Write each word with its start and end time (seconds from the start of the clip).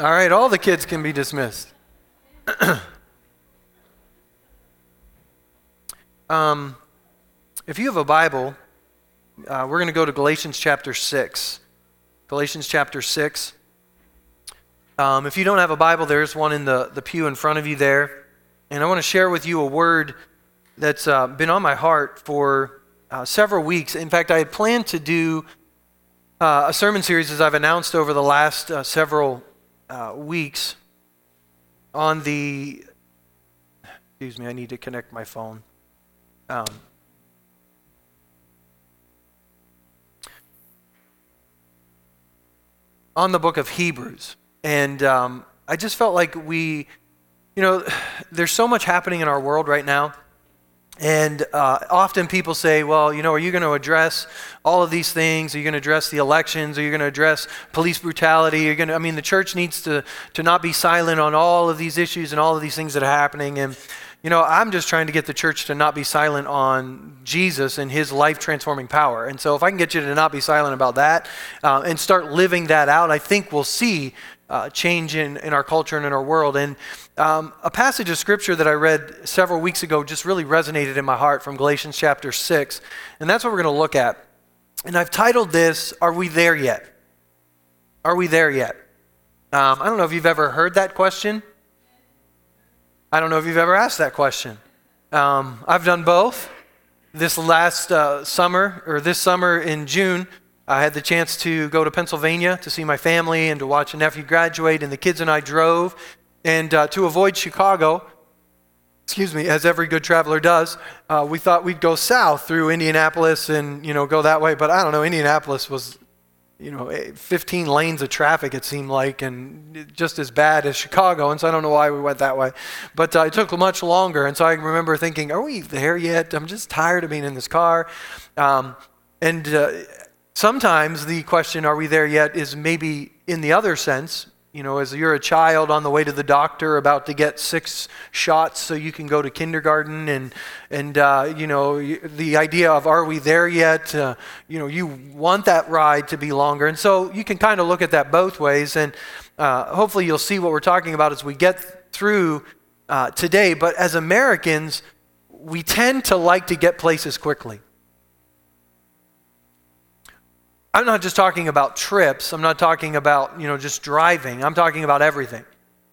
All 0.00 0.10
right, 0.10 0.32
all 0.32 0.48
the 0.48 0.56
kids 0.56 0.86
can 0.86 1.02
be 1.02 1.12
dismissed. 1.12 1.68
um, 6.30 6.74
if 7.66 7.78
you 7.78 7.84
have 7.84 7.98
a 7.98 8.04
Bible, 8.04 8.54
uh, 9.46 9.66
we're 9.68 9.76
going 9.76 9.88
to 9.88 9.92
go 9.92 10.06
to 10.06 10.12
Galatians 10.12 10.58
chapter 10.58 10.94
6. 10.94 11.60
Galatians 12.28 12.66
chapter 12.66 13.02
6. 13.02 13.52
Um, 14.96 15.26
if 15.26 15.36
you 15.36 15.44
don't 15.44 15.58
have 15.58 15.70
a 15.70 15.76
Bible, 15.76 16.06
there's 16.06 16.34
one 16.34 16.54
in 16.54 16.64
the, 16.64 16.90
the 16.94 17.02
pew 17.02 17.26
in 17.26 17.34
front 17.34 17.58
of 17.58 17.66
you 17.66 17.76
there. 17.76 18.24
And 18.70 18.82
I 18.82 18.86
want 18.86 18.96
to 18.96 19.02
share 19.02 19.28
with 19.28 19.44
you 19.44 19.60
a 19.60 19.66
word 19.66 20.14
that's 20.78 21.06
uh, 21.06 21.26
been 21.26 21.50
on 21.50 21.60
my 21.60 21.74
heart 21.74 22.18
for 22.20 22.80
uh, 23.10 23.26
several 23.26 23.62
weeks. 23.62 23.94
In 23.94 24.08
fact, 24.08 24.30
I 24.30 24.38
had 24.38 24.50
planned 24.50 24.86
to 24.86 24.98
do 24.98 25.44
uh, 26.40 26.64
a 26.68 26.72
sermon 26.72 27.02
series, 27.02 27.30
as 27.30 27.42
I've 27.42 27.52
announced 27.52 27.94
over 27.94 28.14
the 28.14 28.22
last 28.22 28.70
uh, 28.70 28.82
several 28.82 29.42
uh, 29.90 30.14
weeks 30.16 30.76
on 31.92 32.22
the. 32.22 32.84
Excuse 34.12 34.38
me, 34.38 34.46
I 34.46 34.52
need 34.52 34.68
to 34.68 34.78
connect 34.78 35.12
my 35.12 35.24
phone. 35.24 35.62
Um, 36.48 36.66
on 43.16 43.32
the 43.32 43.38
book 43.38 43.56
of 43.56 43.68
Hebrews. 43.68 44.36
And 44.62 45.02
um, 45.02 45.44
I 45.68 45.76
just 45.76 45.96
felt 45.96 46.14
like 46.14 46.34
we, 46.34 46.86
you 47.56 47.62
know, 47.62 47.84
there's 48.32 48.52
so 48.52 48.68
much 48.68 48.84
happening 48.84 49.20
in 49.20 49.28
our 49.28 49.40
world 49.40 49.68
right 49.68 49.84
now. 49.84 50.14
And 51.00 51.46
uh, 51.54 51.78
often 51.88 52.26
people 52.26 52.54
say, 52.54 52.84
well, 52.84 53.12
you 53.12 53.22
know, 53.22 53.32
are 53.32 53.38
you 53.38 53.50
going 53.50 53.62
to 53.62 53.72
address 53.72 54.26
all 54.66 54.82
of 54.82 54.90
these 54.90 55.14
things? 55.14 55.54
Are 55.54 55.58
you 55.58 55.64
going 55.64 55.72
to 55.72 55.78
address 55.78 56.10
the 56.10 56.18
elections? 56.18 56.76
Are 56.76 56.82
you 56.82 56.90
going 56.90 57.00
to 57.00 57.06
address 57.06 57.48
police 57.72 57.98
brutality? 57.98 58.66
Are 58.66 58.70
you 58.72 58.76
going 58.76 58.90
to, 58.90 58.94
I 58.94 58.98
mean, 58.98 59.14
the 59.14 59.22
church 59.22 59.56
needs 59.56 59.80
to, 59.82 60.04
to 60.34 60.42
not 60.42 60.60
be 60.60 60.74
silent 60.74 61.18
on 61.18 61.34
all 61.34 61.70
of 61.70 61.78
these 61.78 61.96
issues 61.96 62.32
and 62.32 62.40
all 62.40 62.54
of 62.54 62.60
these 62.60 62.74
things 62.74 62.92
that 62.92 63.02
are 63.02 63.06
happening. 63.06 63.58
And, 63.58 63.78
you 64.22 64.28
know, 64.28 64.42
I'm 64.42 64.70
just 64.70 64.88
trying 64.88 65.06
to 65.06 65.12
get 65.12 65.24
the 65.24 65.32
church 65.32 65.64
to 65.66 65.74
not 65.74 65.94
be 65.94 66.04
silent 66.04 66.46
on 66.46 67.16
Jesus 67.24 67.78
and 67.78 67.90
his 67.90 68.12
life 68.12 68.38
transforming 68.38 68.86
power. 68.86 69.24
And 69.24 69.40
so 69.40 69.56
if 69.56 69.62
I 69.62 69.70
can 69.70 69.78
get 69.78 69.94
you 69.94 70.02
to 70.02 70.14
not 70.14 70.32
be 70.32 70.40
silent 70.40 70.74
about 70.74 70.96
that 70.96 71.26
uh, 71.62 71.80
and 71.80 71.98
start 71.98 72.30
living 72.30 72.66
that 72.66 72.90
out, 72.90 73.10
I 73.10 73.18
think 73.18 73.52
we'll 73.52 73.64
see 73.64 74.12
uh, 74.50 74.68
change 74.68 75.14
in, 75.14 75.38
in 75.38 75.54
our 75.54 75.64
culture 75.64 75.96
and 75.96 76.04
in 76.04 76.12
our 76.12 76.22
world. 76.22 76.56
And 76.56 76.76
um, 77.16 77.54
a 77.62 77.70
passage 77.70 78.10
of 78.10 78.18
scripture 78.18 78.54
that 78.54 78.68
I 78.68 78.72
read 78.72 79.26
several 79.26 79.60
weeks 79.60 79.82
ago 79.82 80.04
just 80.04 80.26
really 80.26 80.44
resonated 80.44 80.98
in 80.98 81.04
my 81.06 81.16
heart 81.16 81.42
from 81.42 81.56
Galatians 81.56 81.96
chapter 81.96 82.32
6. 82.32 82.80
And 83.20 83.30
that's 83.30 83.44
what 83.44 83.52
we're 83.52 83.62
going 83.62 83.74
to 83.74 83.78
look 83.78 83.96
at. 83.96 84.22
And 84.84 84.96
I've 84.96 85.10
titled 85.10 85.52
this, 85.52 85.94
Are 86.02 86.12
We 86.12 86.28
There 86.28 86.56
Yet? 86.56 86.90
Are 88.02 88.16
we 88.16 88.28
there 88.28 88.50
yet? 88.50 88.76
Um, 89.52 89.82
I 89.82 89.86
don't 89.86 89.98
know 89.98 90.04
if 90.04 90.12
you've 90.12 90.24
ever 90.24 90.50
heard 90.50 90.74
that 90.74 90.94
question. 90.94 91.42
I 93.12 93.20
don't 93.20 93.28
know 93.28 93.38
if 93.38 93.44
you've 93.44 93.58
ever 93.58 93.74
asked 93.74 93.98
that 93.98 94.14
question. 94.14 94.56
Um, 95.12 95.62
I've 95.68 95.84
done 95.84 96.02
both. 96.02 96.50
This 97.12 97.36
last 97.36 97.92
uh, 97.92 98.24
summer, 98.24 98.82
or 98.86 99.02
this 99.02 99.18
summer 99.18 99.60
in 99.60 99.86
June, 99.86 100.28
I 100.70 100.82
had 100.82 100.94
the 100.94 101.00
chance 101.00 101.36
to 101.38 101.68
go 101.70 101.82
to 101.82 101.90
Pennsylvania 101.90 102.56
to 102.62 102.70
see 102.70 102.84
my 102.84 102.96
family 102.96 103.48
and 103.48 103.58
to 103.58 103.66
watch 103.66 103.92
a 103.92 103.96
nephew 103.96 104.22
graduate, 104.22 104.84
and 104.84 104.92
the 104.92 104.96
kids 104.96 105.20
and 105.20 105.28
I 105.28 105.40
drove. 105.40 105.96
And 106.44 106.72
uh, 106.72 106.86
to 106.88 107.06
avoid 107.06 107.36
Chicago, 107.36 108.06
excuse 109.02 109.34
me, 109.34 109.48
as 109.48 109.66
every 109.66 109.88
good 109.88 110.04
traveler 110.04 110.38
does, 110.38 110.78
uh, 111.08 111.26
we 111.28 111.40
thought 111.40 111.64
we'd 111.64 111.80
go 111.80 111.96
south 111.96 112.46
through 112.46 112.70
Indianapolis 112.70 113.48
and 113.48 113.84
you 113.84 113.92
know 113.92 114.06
go 114.06 114.22
that 114.22 114.40
way. 114.40 114.54
But 114.54 114.70
I 114.70 114.84
don't 114.84 114.92
know, 114.92 115.02
Indianapolis 115.02 115.68
was 115.68 115.98
you 116.60 116.70
know 116.70 116.88
15 117.16 117.66
lanes 117.66 118.00
of 118.00 118.08
traffic 118.08 118.54
it 118.54 118.64
seemed 118.64 118.90
like, 118.90 119.22
and 119.22 119.92
just 119.92 120.20
as 120.20 120.30
bad 120.30 120.66
as 120.66 120.76
Chicago. 120.76 121.32
And 121.32 121.40
so 121.40 121.48
I 121.48 121.50
don't 121.50 121.64
know 121.64 121.70
why 121.70 121.90
we 121.90 121.98
went 121.98 122.18
that 122.18 122.38
way, 122.38 122.52
but 122.94 123.16
uh, 123.16 123.22
it 123.22 123.32
took 123.32 123.50
much 123.58 123.82
longer. 123.82 124.24
And 124.24 124.36
so 124.36 124.44
I 124.44 124.52
remember 124.52 124.96
thinking, 124.96 125.32
are 125.32 125.42
we 125.42 125.62
there 125.62 125.96
yet? 125.96 126.32
I'm 126.32 126.46
just 126.46 126.70
tired 126.70 127.02
of 127.02 127.10
being 127.10 127.24
in 127.24 127.34
this 127.34 127.48
car. 127.48 127.88
Um, 128.36 128.76
and 129.20 129.46
uh, 129.48 129.72
Sometimes 130.34 131.06
the 131.06 131.22
question, 131.24 131.64
are 131.64 131.76
we 131.76 131.86
there 131.86 132.06
yet, 132.06 132.36
is 132.36 132.56
maybe 132.56 133.12
in 133.26 133.40
the 133.40 133.52
other 133.52 133.76
sense. 133.76 134.26
You 134.52 134.64
know, 134.64 134.78
as 134.78 134.92
you're 134.92 135.14
a 135.14 135.20
child 135.20 135.70
on 135.70 135.84
the 135.84 135.90
way 135.90 136.02
to 136.02 136.10
the 136.10 136.24
doctor 136.24 136.76
about 136.76 137.06
to 137.06 137.14
get 137.14 137.38
six 137.38 137.86
shots 138.10 138.58
so 138.58 138.74
you 138.74 138.90
can 138.90 139.06
go 139.06 139.22
to 139.22 139.30
kindergarten, 139.30 140.08
and, 140.08 140.34
and 140.70 140.98
uh, 140.98 141.32
you 141.36 141.46
know, 141.46 141.78
the 141.80 142.36
idea 142.36 142.72
of 142.72 142.86
are 142.86 143.04
we 143.04 143.20
there 143.20 143.46
yet, 143.46 143.94
uh, 143.94 144.16
you 144.48 144.58
know, 144.58 144.66
you 144.66 144.86
want 145.14 145.44
that 145.44 145.68
ride 145.68 146.08
to 146.08 146.16
be 146.16 146.32
longer. 146.32 146.66
And 146.66 146.76
so 146.76 147.12
you 147.12 147.22
can 147.22 147.38
kind 147.38 147.60
of 147.60 147.68
look 147.68 147.80
at 147.80 147.92
that 147.92 148.10
both 148.10 148.40
ways. 148.40 148.74
And 148.74 148.92
uh, 149.38 149.72
hopefully 149.72 150.04
you'll 150.04 150.18
see 150.18 150.40
what 150.40 150.50
we're 150.50 150.58
talking 150.58 150.94
about 150.94 151.12
as 151.12 151.22
we 151.22 151.34
get 151.34 151.92
through 151.92 152.44
uh, 152.88 153.12
today. 153.12 153.54
But 153.54 153.76
as 153.76 153.94
Americans, 153.94 154.82
we 155.28 155.62
tend 155.62 156.06
to 156.06 156.16
like 156.16 156.48
to 156.48 156.56
get 156.56 156.76
places 156.76 157.18
quickly. 157.18 157.60
I'm 160.72 160.86
not 160.86 161.02
just 161.02 161.16
talking 161.16 161.48
about 161.48 161.76
trips. 161.76 162.32
I'm 162.32 162.42
not 162.42 162.58
talking 162.58 162.94
about, 162.94 163.40
you 163.40 163.48
know, 163.48 163.56
just 163.56 163.82
driving. 163.82 164.44
I'm 164.44 164.54
talking 164.54 164.84
about 164.84 165.02
everything. 165.02 165.44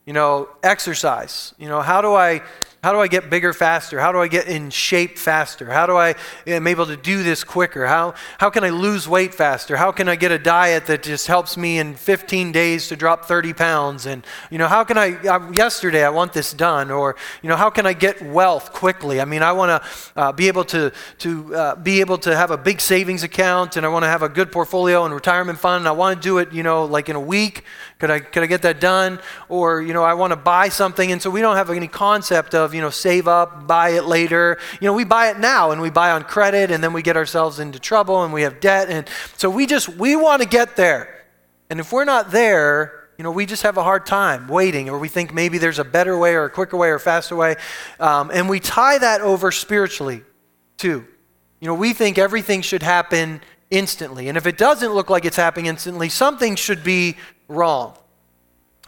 You 0.06 0.14
know, 0.14 0.50
exercise. 0.64 1.54
You 1.58 1.68
know, 1.68 1.82
how 1.82 2.02
do 2.02 2.14
I 2.14 2.42
how 2.84 2.94
do 2.94 3.00
I 3.00 3.08
get 3.08 3.30
bigger 3.30 3.54
faster? 3.54 4.00
How 4.00 4.12
do 4.12 4.20
I 4.20 4.28
get 4.28 4.48
in 4.48 4.70
shape 4.70 5.18
faster? 5.18 5.72
How 5.72 5.86
do 5.86 5.98
I 5.98 6.16
am 6.46 6.68
able 6.68 6.86
to 6.86 6.98
do 6.98 7.24
this 7.24 7.44
quicker? 7.44 7.86
How, 7.86 8.14
how 8.38 8.50
can 8.50 8.64
I 8.64 8.70
lose 8.70 9.08
weight 9.08 9.34
faster? 9.34 9.76
How 9.76 9.92
can 9.92 10.08
I 10.08 10.16
get 10.16 10.32
a 10.32 10.40
diet 10.40 10.86
that 10.86 11.04
just 11.04 11.28
helps 11.28 11.58
me 11.58 11.80
in 11.80 11.96
15 11.96 12.52
days 12.52 12.88
to 12.90 12.96
drop 12.96 13.26
30 13.26 13.54
pounds? 13.54 14.06
And, 14.06 14.26
you 14.52 14.58
know, 14.58 14.68
how 14.68 14.84
can 14.84 14.98
I, 14.98 15.16
uh, 15.28 15.52
yesterday 15.52 16.04
I 16.04 16.10
want 16.10 16.34
this 16.34 16.54
done. 16.54 16.92
Or, 16.92 17.16
you 17.42 17.50
know, 17.50 17.56
how 17.56 17.70
can 17.70 17.86
I 17.86 17.94
get 17.94 18.22
wealth 18.22 18.74
quickly? 18.74 19.20
I 19.20 19.26
mean, 19.26 19.44
I 19.44 19.52
want 19.52 19.70
to 19.70 19.90
uh, 20.16 20.32
be 20.32 20.48
able 20.48 20.66
to, 20.66 20.92
to 21.20 21.56
uh, 21.56 21.76
be 21.76 22.00
able 22.00 22.18
to 22.20 22.36
have 22.36 22.52
a 22.52 22.58
big 22.58 22.80
savings 22.80 23.24
account 23.24 23.76
and 23.76 23.86
I 23.86 23.90
want 23.90 24.04
to 24.04 24.10
have 24.10 24.22
a 24.22 24.30
good 24.30 24.52
portfolio 24.52 25.06
and 25.06 25.14
retirement 25.14 25.60
fund. 25.60 25.82
And 25.82 25.88
I 25.88 25.92
want 25.92 26.22
to 26.22 26.26
do 26.26 26.38
it, 26.38 26.54
you 26.54 26.64
know, 26.64 26.86
like 26.86 27.10
in 27.10 27.16
a 27.16 27.22
week. 27.22 27.64
Could 28.00 28.12
I, 28.12 28.20
could 28.20 28.44
I 28.44 28.46
get 28.46 28.62
that 28.62 28.80
done? 28.80 29.20
Or, 29.50 29.82
you 29.82 29.94
know, 29.94 30.04
I 30.04 30.14
want 30.14 30.32
to 30.32 30.38
buy 30.38 30.70
something. 30.70 31.12
And 31.12 31.22
so 31.22 31.30
we 31.30 31.42
don't 31.42 31.56
have 31.56 31.70
any 31.70 31.88
concept 31.88 32.54
of, 32.54 32.67
you 32.74 32.82
know, 32.82 32.90
save 32.90 33.28
up, 33.28 33.68
buy 33.68 33.90
it 33.90 34.06
later. 34.06 34.58
You 34.80 34.88
know, 34.88 34.94
we 34.94 35.04
buy 35.04 35.30
it 35.30 35.40
now 35.40 35.72
and 35.72 35.82
we 35.82 35.90
buy 35.90 36.12
on 36.12 36.24
credit 36.24 36.72
and 36.72 36.84
then 36.84 36.94
we 36.94 37.02
get 37.02 37.18
ourselves 37.18 37.60
into 37.60 37.80
trouble 37.80 38.24
and 38.24 38.34
we 38.34 38.44
have 38.44 38.60
debt. 38.60 38.90
And 38.90 39.08
so 39.38 39.50
we 39.50 39.66
just, 39.66 39.90
we 39.90 40.16
want 40.16 40.42
to 40.42 40.48
get 40.48 40.76
there. 40.76 41.26
And 41.70 41.80
if 41.80 41.92
we're 41.92 42.06
not 42.06 42.32
there, 42.32 43.10
you 43.18 43.24
know, 43.24 43.32
we 43.32 43.46
just 43.46 43.64
have 43.64 43.78
a 43.78 43.84
hard 43.84 44.06
time 44.06 44.48
waiting, 44.48 44.90
or 44.90 45.00
we 45.00 45.08
think 45.08 45.34
maybe 45.34 45.58
there's 45.58 45.80
a 45.80 45.84
better 45.84 46.18
way, 46.18 46.36
or 46.36 46.46
a 46.46 46.50
quicker 46.50 46.78
way, 46.78 46.90
or 46.90 47.00
faster 47.00 47.36
way. 47.36 47.56
Um, 48.00 48.30
and 48.32 48.48
we 48.48 48.60
tie 48.60 49.00
that 49.00 49.22
over 49.22 49.52
spiritually, 49.52 50.22
too. 50.78 51.06
You 51.60 51.68
know, 51.68 51.74
we 51.74 51.94
think 51.94 52.20
everything 52.20 52.62
should 52.62 52.84
happen 52.84 53.42
instantly. 53.72 54.30
And 54.30 54.38
if 54.38 54.46
it 54.46 54.58
doesn't 54.58 54.94
look 54.94 55.10
like 55.10 55.26
it's 55.26 55.36
happening 55.36 55.66
instantly, 55.66 56.10
something 56.10 56.56
should 56.56 56.84
be 56.84 57.18
wrong. 57.48 57.98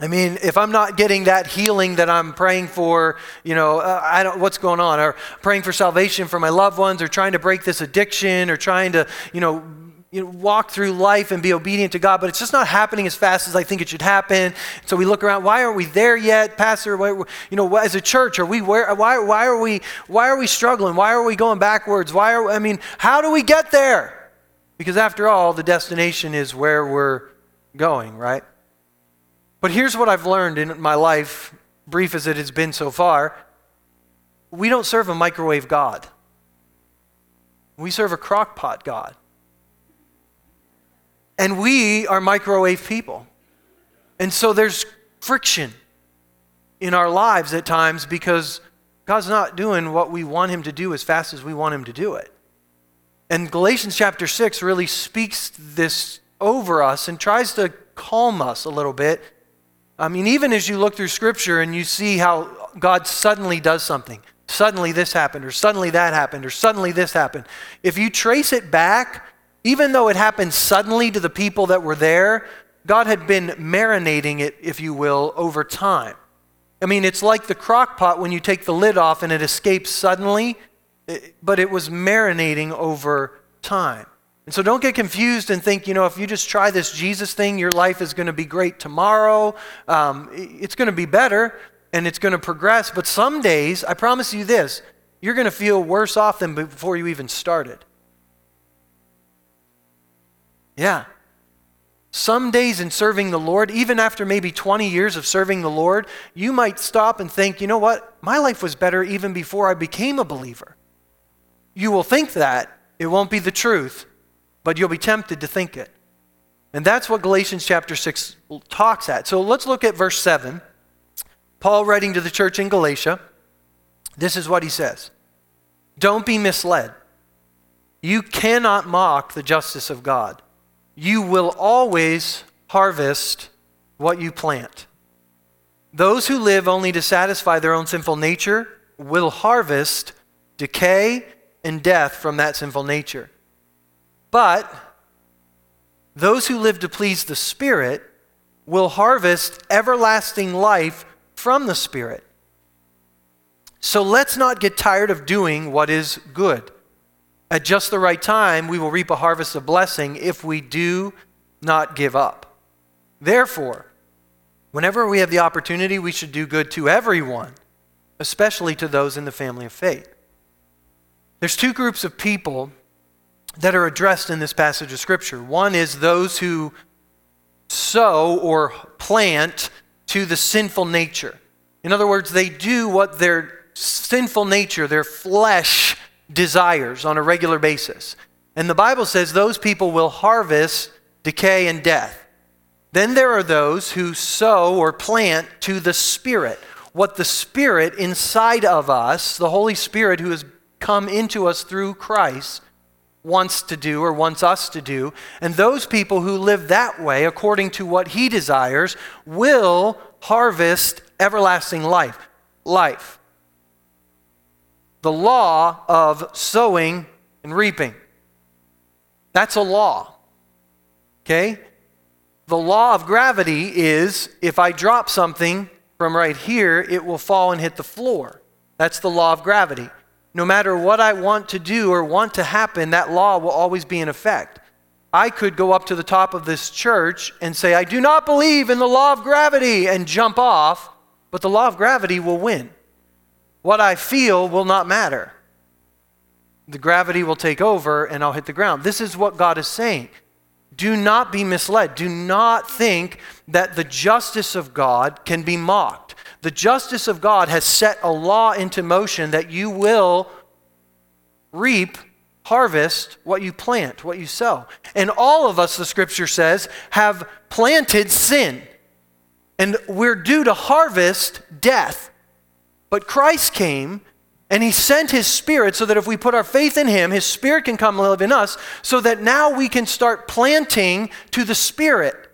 I 0.01 0.07
mean, 0.07 0.37
if 0.41 0.55
I'm 0.55 0.71
not 0.71 0.95
getting 0.95 1.25
that 1.25 1.47
healing 1.47 1.95
that 1.95 2.09
I'm 2.09 2.33
praying 2.33 2.67
for, 2.67 3.17
you 3.43 3.53
know, 3.53 3.79
uh, 3.79 4.01
I 4.01 4.23
don't, 4.23 4.39
what's 4.39 4.57
going 4.57 4.79
on? 4.79 4.99
Or 4.99 5.13
praying 5.41 5.63
for 5.63 5.73
salvation 5.73 6.27
for 6.27 6.39
my 6.39 6.49
loved 6.49 6.77
ones, 6.77 7.01
or 7.01 7.09
trying 7.09 7.33
to 7.33 7.39
break 7.39 7.65
this 7.65 7.81
addiction, 7.81 8.49
or 8.49 8.55
trying 8.55 8.93
to, 8.93 9.07
you 9.33 9.41
know, 9.41 9.63
you 10.11 10.23
know, 10.23 10.29
walk 10.29 10.71
through 10.71 10.93
life 10.93 11.31
and 11.31 11.43
be 11.43 11.53
obedient 11.53 11.91
to 11.91 11.99
God, 11.99 12.19
but 12.19 12.29
it's 12.29 12.39
just 12.39 12.53
not 12.53 12.67
happening 12.67 13.05
as 13.05 13.13
fast 13.13 13.47
as 13.47 13.55
I 13.55 13.63
think 13.63 13.81
it 13.81 13.89
should 13.89 14.01
happen. 14.01 14.55
So 14.85 14.95
we 14.95 15.05
look 15.05 15.23
around. 15.23 15.43
Why 15.43 15.63
aren't 15.63 15.77
we 15.77 15.85
there 15.85 16.17
yet, 16.17 16.57
Pastor? 16.57 16.97
Why, 16.97 17.09
you 17.09 17.57
know, 17.57 17.75
as 17.75 17.93
a 17.93 18.01
church, 18.01 18.39
are 18.39 18.45
we 18.45 18.61
where? 18.61 18.93
Why, 18.95 19.19
why 19.19 19.45
are 19.45 19.59
we? 19.59 19.81
Why 20.07 20.29
are 20.29 20.37
we 20.37 20.47
struggling? 20.47 20.95
Why 20.95 21.11
are 21.11 21.23
we 21.23 21.35
going 21.35 21.59
backwards? 21.59 22.11
Why 22.11 22.33
are? 22.33 22.49
I 22.49 22.57
mean, 22.57 22.79
how 22.97 23.21
do 23.21 23.31
we 23.31 23.43
get 23.43 23.69
there? 23.69 24.31
Because 24.79 24.97
after 24.97 25.27
all, 25.27 25.53
the 25.53 25.61
destination 25.61 26.33
is 26.33 26.55
where 26.55 26.87
we're 26.87 27.29
going, 27.75 28.17
right? 28.17 28.43
But 29.61 29.71
here's 29.71 29.97
what 29.97 30.07
I've 30.07 30.25
learned 30.25 30.57
in 30.57 30.79
my 30.79 30.95
life, 30.95 31.53
brief 31.85 32.15
as 32.15 32.27
it 32.27 32.37
has 32.37 32.51
been 32.51 32.73
so 32.73 32.91
far 32.91 33.35
we 34.51 34.67
don't 34.67 34.85
serve 34.85 35.09
a 35.09 35.15
microwave 35.15 35.67
God, 35.67 36.07
we 37.77 37.91
serve 37.91 38.11
a 38.11 38.17
crockpot 38.17 38.83
God. 38.83 39.15
And 41.37 41.57
we 41.57 42.05
are 42.07 42.19
microwave 42.19 42.85
people. 42.85 43.25
And 44.19 44.33
so 44.33 44.51
there's 44.51 44.85
friction 45.21 45.71
in 46.81 46.93
our 46.93 47.09
lives 47.09 47.53
at 47.53 47.65
times 47.65 48.05
because 48.05 48.59
God's 49.05 49.29
not 49.29 49.55
doing 49.55 49.93
what 49.93 50.11
we 50.11 50.25
want 50.25 50.51
Him 50.51 50.63
to 50.63 50.73
do 50.73 50.93
as 50.93 51.01
fast 51.01 51.33
as 51.33 51.41
we 51.41 51.53
want 51.53 51.73
Him 51.73 51.85
to 51.85 51.93
do 51.93 52.15
it. 52.15 52.33
And 53.29 53.49
Galatians 53.49 53.95
chapter 53.95 54.27
6 54.27 54.61
really 54.61 54.87
speaks 54.87 55.51
this 55.57 56.19
over 56.41 56.83
us 56.83 57.07
and 57.07 57.17
tries 57.17 57.53
to 57.53 57.69
calm 57.95 58.41
us 58.41 58.65
a 58.65 58.69
little 58.69 58.91
bit 58.91 59.21
I 59.99 60.07
mean, 60.07 60.27
even 60.27 60.53
as 60.53 60.69
you 60.69 60.77
look 60.77 60.95
through 60.95 61.09
Scripture 61.09 61.59
and 61.61 61.75
you 61.75 61.83
see 61.83 62.17
how 62.17 62.69
God 62.79 63.05
suddenly 63.05 63.59
does 63.59 63.83
something, 63.83 64.21
suddenly 64.47 64.93
this 64.93 65.11
happened, 65.11 65.43
or 65.43 65.51
suddenly 65.51 65.89
that 65.89 66.13
happened, 66.13 66.45
or 66.45 66.49
suddenly 66.49 66.93
this 66.93 67.11
happened, 67.11 67.45
if 67.83 67.97
you 67.97 68.09
trace 68.09 68.53
it 68.53 68.71
back, 68.71 69.27
even 69.65 69.91
though 69.91 70.07
it 70.07 70.15
happened 70.15 70.53
suddenly 70.53 71.11
to 71.11 71.19
the 71.19 71.29
people 71.29 71.67
that 71.67 71.83
were 71.83 71.95
there, 71.95 72.47
God 72.87 73.07
had 73.07 73.27
been 73.27 73.49
marinating 73.49 74.39
it, 74.39 74.55
if 74.61 74.79
you 74.79 74.93
will, 74.93 75.33
over 75.35 75.65
time. 75.65 76.15
I 76.81 76.85
mean, 76.85 77.03
it's 77.03 77.21
like 77.21 77.47
the 77.47 77.55
crock 77.55 77.97
pot 77.97 78.19
when 78.19 78.31
you 78.31 78.39
take 78.39 78.63
the 78.63 78.73
lid 78.73 78.97
off 78.97 79.21
and 79.21 79.33
it 79.33 79.41
escapes 79.41 79.89
suddenly, 79.89 80.57
eh, 81.09 81.19
but 81.43 81.59
it 81.59 81.69
was 81.69 81.89
marinating 81.89 82.71
over 82.71 83.37
time. 83.61 84.05
And 84.45 84.53
so 84.53 84.63
don't 84.63 84.81
get 84.81 84.95
confused 84.95 85.49
and 85.51 85.63
think, 85.63 85.87
you 85.87 85.93
know, 85.93 86.05
if 86.05 86.17
you 86.17 86.25
just 86.25 86.49
try 86.49 86.71
this 86.71 86.91
Jesus 86.91 87.33
thing, 87.33 87.59
your 87.59 87.71
life 87.71 88.01
is 88.01 88.13
going 88.13 88.27
to 88.27 88.33
be 88.33 88.45
great 88.45 88.79
tomorrow. 88.79 89.55
Um, 89.87 90.29
it's 90.33 90.75
going 90.75 90.87
to 90.87 90.91
be 90.91 91.05
better 91.05 91.59
and 91.93 92.07
it's 92.07 92.19
going 92.19 92.31
to 92.31 92.39
progress. 92.39 92.91
But 92.91 93.05
some 93.05 93.41
days, 93.41 93.83
I 93.83 93.93
promise 93.93 94.33
you 94.33 94.45
this, 94.45 94.81
you're 95.21 95.35
going 95.35 95.45
to 95.45 95.51
feel 95.51 95.83
worse 95.83 96.17
off 96.17 96.39
than 96.39 96.55
before 96.55 96.97
you 96.97 97.07
even 97.07 97.27
started. 97.27 97.85
Yeah. 100.77 101.05
Some 102.11 102.49
days 102.49 102.79
in 102.79 102.89
serving 102.89 103.29
the 103.29 103.39
Lord, 103.39 103.69
even 103.69 103.99
after 103.99 104.25
maybe 104.25 104.51
20 104.51 104.89
years 104.89 105.15
of 105.15 105.27
serving 105.27 105.61
the 105.61 105.69
Lord, 105.69 106.07
you 106.33 106.51
might 106.51 106.79
stop 106.79 107.19
and 107.19 107.31
think, 107.31 107.61
you 107.61 107.67
know 107.67 107.77
what? 107.77 108.17
My 108.21 108.39
life 108.39 108.63
was 108.63 108.75
better 108.75 109.03
even 109.03 109.31
before 109.31 109.69
I 109.69 109.75
became 109.75 110.17
a 110.17 110.25
believer. 110.25 110.75
You 111.75 111.91
will 111.91 112.03
think 112.03 112.33
that. 112.33 112.75
It 112.97 113.07
won't 113.07 113.29
be 113.29 113.39
the 113.39 113.51
truth, 113.51 114.05
but 114.69 114.77
you'll 114.77 114.87
be 114.87 114.99
tempted 114.99 115.41
to 115.41 115.47
think 115.47 115.75
it. 115.75 115.89
And 116.73 116.85
that's 116.85 117.09
what 117.09 117.23
Galatians 117.23 117.65
chapter 117.65 117.95
6 117.95 118.35
talks 118.69 119.09
at. 119.09 119.25
So 119.25 119.41
let's 119.41 119.65
look 119.65 119.83
at 119.83 119.95
verse 119.95 120.21
7. 120.21 120.61
Paul 121.59 121.85
writing 121.85 122.13
to 122.13 122.21
the 122.21 122.29
church 122.29 122.59
in 122.59 122.69
Galatia, 122.69 123.19
this 124.15 124.35
is 124.35 124.47
what 124.47 124.61
he 124.61 124.69
says 124.69 125.09
Don't 125.97 126.25
be 126.25 126.37
misled. 126.37 126.93
You 128.03 128.21
cannot 128.21 128.87
mock 128.87 129.33
the 129.33 129.41
justice 129.41 129.89
of 129.89 130.03
God 130.03 130.41
you 130.99 131.21
will 131.21 131.55
always 131.57 132.43
harvest 132.67 133.49
what 133.95 134.19
you 134.19 134.33
plant. 134.33 134.85
Those 135.93 136.27
who 136.27 136.37
live 136.37 136.67
only 136.67 136.91
to 136.91 137.01
satisfy 137.01 137.59
their 137.59 137.73
own 137.73 137.87
sinful 137.87 138.17
nature 138.17 138.67
will 138.97 139.29
harvest 139.29 140.11
decay 140.57 141.25
and 141.63 141.81
death 141.81 142.15
from 142.15 142.35
that 142.37 142.57
sinful 142.57 142.83
nature. 142.83 143.31
But 144.31 144.71
those 146.15 146.47
who 146.47 146.59
live 146.59 146.79
to 146.79 146.89
please 146.89 147.23
the 147.23 147.35
Spirit 147.35 148.03
will 148.65 148.89
harvest 148.89 149.63
everlasting 149.69 150.53
life 150.53 151.05
from 151.33 151.65
the 151.65 151.75
Spirit. 151.75 152.23
So 153.79 154.03
let's 154.03 154.35
not 154.35 154.59
get 154.59 154.77
tired 154.77 155.09
of 155.09 155.25
doing 155.25 155.71
what 155.71 155.89
is 155.89 156.19
good. 156.33 156.71
At 157.49 157.63
just 157.63 157.89
the 157.89 157.99
right 157.99 158.21
time, 158.21 158.67
we 158.67 158.77
will 158.77 158.91
reap 158.91 159.09
a 159.09 159.15
harvest 159.15 159.55
of 159.55 159.65
blessing 159.65 160.17
if 160.17 160.43
we 160.43 160.61
do 160.61 161.13
not 161.61 161.95
give 161.95 162.15
up. 162.15 162.57
Therefore, 163.19 163.87
whenever 164.71 165.07
we 165.07 165.19
have 165.19 165.31
the 165.31 165.39
opportunity, 165.39 165.97
we 165.97 166.11
should 166.11 166.31
do 166.31 166.45
good 166.45 166.69
to 166.71 166.87
everyone, 166.87 167.53
especially 168.19 168.75
to 168.75 168.87
those 168.87 169.17
in 169.17 169.25
the 169.25 169.31
family 169.31 169.65
of 169.65 169.71
faith. 169.71 170.13
There's 171.39 171.55
two 171.55 171.73
groups 171.73 172.03
of 172.03 172.17
people 172.17 172.71
that 173.57 173.75
are 173.75 173.85
addressed 173.85 174.29
in 174.29 174.39
this 174.39 174.53
passage 174.53 174.93
of 174.93 174.99
Scripture. 174.99 175.41
One 175.41 175.75
is 175.75 175.99
those 175.99 176.39
who 176.39 176.73
sow 177.67 178.39
or 178.39 178.69
plant 178.97 179.69
to 180.07 180.25
the 180.25 180.37
sinful 180.37 180.85
nature. 180.85 181.37
In 181.83 181.93
other 181.93 182.07
words, 182.07 182.31
they 182.31 182.49
do 182.49 182.89
what 182.89 183.19
their 183.19 183.65
sinful 183.73 184.45
nature, 184.45 184.87
their 184.87 185.03
flesh, 185.03 185.95
desires 186.31 187.05
on 187.05 187.17
a 187.17 187.21
regular 187.21 187.59
basis. 187.59 188.15
And 188.55 188.69
the 188.69 188.75
Bible 188.75 189.05
says 189.05 189.33
those 189.33 189.57
people 189.57 189.91
will 189.91 190.09
harvest 190.09 190.91
decay 191.23 191.67
and 191.67 191.83
death. 191.83 192.25
Then 192.91 193.13
there 193.13 193.31
are 193.31 193.43
those 193.43 193.91
who 193.91 194.13
sow 194.13 194.75
or 194.75 194.91
plant 194.91 195.47
to 195.61 195.79
the 195.79 195.93
Spirit. 195.93 196.59
What 196.91 197.15
the 197.15 197.25
Spirit 197.25 197.93
inside 197.95 198.65
of 198.65 198.89
us, 198.89 199.37
the 199.37 199.51
Holy 199.51 199.75
Spirit 199.75 200.19
who 200.19 200.31
has 200.31 200.45
come 200.79 201.07
into 201.07 201.47
us 201.47 201.63
through 201.63 201.95
Christ, 201.95 202.61
wants 203.23 203.61
to 203.63 203.77
do 203.77 204.01
or 204.01 204.13
wants 204.13 204.43
us 204.43 204.69
to 204.69 204.81
do. 204.81 205.13
And 205.41 205.55
those 205.55 205.85
people 205.85 206.21
who 206.21 206.37
live 206.37 206.67
that 206.69 207.01
way, 207.01 207.25
according 207.25 207.71
to 207.71 207.85
what 207.85 208.09
He 208.09 208.29
desires, 208.29 208.95
will 209.25 209.97
harvest 210.21 211.01
everlasting 211.19 211.83
life. 211.83 212.27
Life 212.65 213.19
the 215.01 215.11
law 215.11 215.83
of 215.87 216.29
sowing 216.33 217.05
and 217.43 217.55
reaping. 217.55 217.93
That's 219.31 219.55
a 219.55 219.61
law. 219.61 220.15
Okay? 221.25 221.59
The 222.47 222.57
law 222.57 222.95
of 222.95 223.05
gravity 223.05 223.71
is 223.75 224.29
if 224.41 224.59
I 224.59 224.71
drop 224.71 225.09
something 225.09 225.69
from 225.97 226.15
right 226.15 226.35
here, 226.35 226.81
it 226.81 227.05
will 227.05 227.17
fall 227.17 227.51
and 227.51 227.61
hit 227.61 227.75
the 227.75 227.83
floor. 227.83 228.41
That's 228.77 228.99
the 228.99 229.09
law 229.09 229.33
of 229.33 229.43
gravity. 229.43 229.89
No 230.33 230.45
matter 230.45 230.77
what 230.77 230.99
I 230.99 231.13
want 231.13 231.49
to 231.49 231.59
do 231.59 231.91
or 231.91 232.03
want 232.03 232.35
to 232.35 232.43
happen, 232.43 232.91
that 232.91 233.11
law 233.11 233.37
will 233.37 233.49
always 233.49 233.85
be 233.85 233.99
in 233.99 234.09
effect. 234.09 234.59
I 235.11 235.29
could 235.29 235.55
go 235.55 235.71
up 235.71 235.85
to 235.85 235.95
the 235.95 236.03
top 236.03 236.33
of 236.33 236.45
this 236.45 236.69
church 236.69 237.33
and 237.41 237.55
say, 237.55 237.73
I 237.73 237.83
do 237.83 237.99
not 237.99 238.25
believe 238.25 238.69
in 238.69 238.77
the 238.77 238.87
law 238.87 239.13
of 239.13 239.23
gravity, 239.23 239.87
and 239.87 240.07
jump 240.07 240.37
off, 240.37 240.89
but 241.31 241.41
the 241.41 241.49
law 241.49 241.67
of 241.67 241.77
gravity 241.77 242.19
will 242.19 242.37
win. 242.37 242.69
What 243.61 243.81
I 243.81 243.95
feel 243.95 244.47
will 244.47 244.65
not 244.65 244.87
matter. 244.87 245.33
The 246.67 246.77
gravity 246.77 247.23
will 247.23 247.35
take 247.35 247.61
over 247.61 248.05
and 248.05 248.23
I'll 248.23 248.33
hit 248.33 248.45
the 248.45 248.53
ground. 248.53 248.83
This 248.83 249.01
is 249.01 249.17
what 249.17 249.37
God 249.37 249.57
is 249.57 249.67
saying. 249.67 250.09
Do 250.75 250.95
not 250.95 251.31
be 251.31 251.43
misled. 251.43 251.95
Do 251.95 252.07
not 252.07 252.69
think 252.69 253.19
that 253.47 253.75
the 253.75 253.83
justice 253.83 254.55
of 254.55 254.73
God 254.73 255.25
can 255.25 255.41
be 255.41 255.57
mocked. 255.57 256.08
The 256.41 256.51
justice 256.51 257.07
of 257.07 257.19
God 257.19 257.49
has 257.49 257.65
set 257.65 257.99
a 258.01 258.11
law 258.11 258.53
into 258.53 258.81
motion 258.81 259.31
that 259.31 259.51
you 259.51 259.69
will 259.69 260.29
reap, 261.51 261.97
harvest 262.43 263.17
what 263.23 263.41
you 263.41 263.51
plant, 263.51 264.03
what 264.03 264.17
you 264.17 264.25
sow. 264.25 264.65
And 264.95 265.09
all 265.09 265.49
of 265.49 265.59
us, 265.59 265.75
the 265.75 265.85
scripture 265.85 266.27
says, 266.27 266.69
have 266.91 267.27
planted 267.49 268.09
sin. 268.11 268.61
And 269.57 269.75
we're 269.87 270.15
due 270.15 270.45
to 270.45 270.53
harvest 270.53 271.41
death. 271.59 272.09
But 272.89 273.07
Christ 273.07 273.53
came 273.53 274.01
and 274.49 274.63
he 274.63 274.71
sent 274.71 275.11
his 275.11 275.27
spirit 275.27 275.75
so 275.75 275.85
that 275.85 275.97
if 275.97 276.07
we 276.07 276.15
put 276.15 276.33
our 276.33 276.43
faith 276.43 276.77
in 276.77 276.87
him, 276.87 277.11
his 277.11 277.25
spirit 277.25 277.65
can 277.65 277.75
come 277.75 277.99
live 277.99 278.21
in 278.21 278.31
us 278.31 278.57
so 278.81 279.01
that 279.01 279.21
now 279.21 279.55
we 279.55 279.67
can 279.67 279.85
start 279.85 280.27
planting 280.27 281.09
to 281.31 281.43
the 281.43 281.53
spirit 281.53 282.28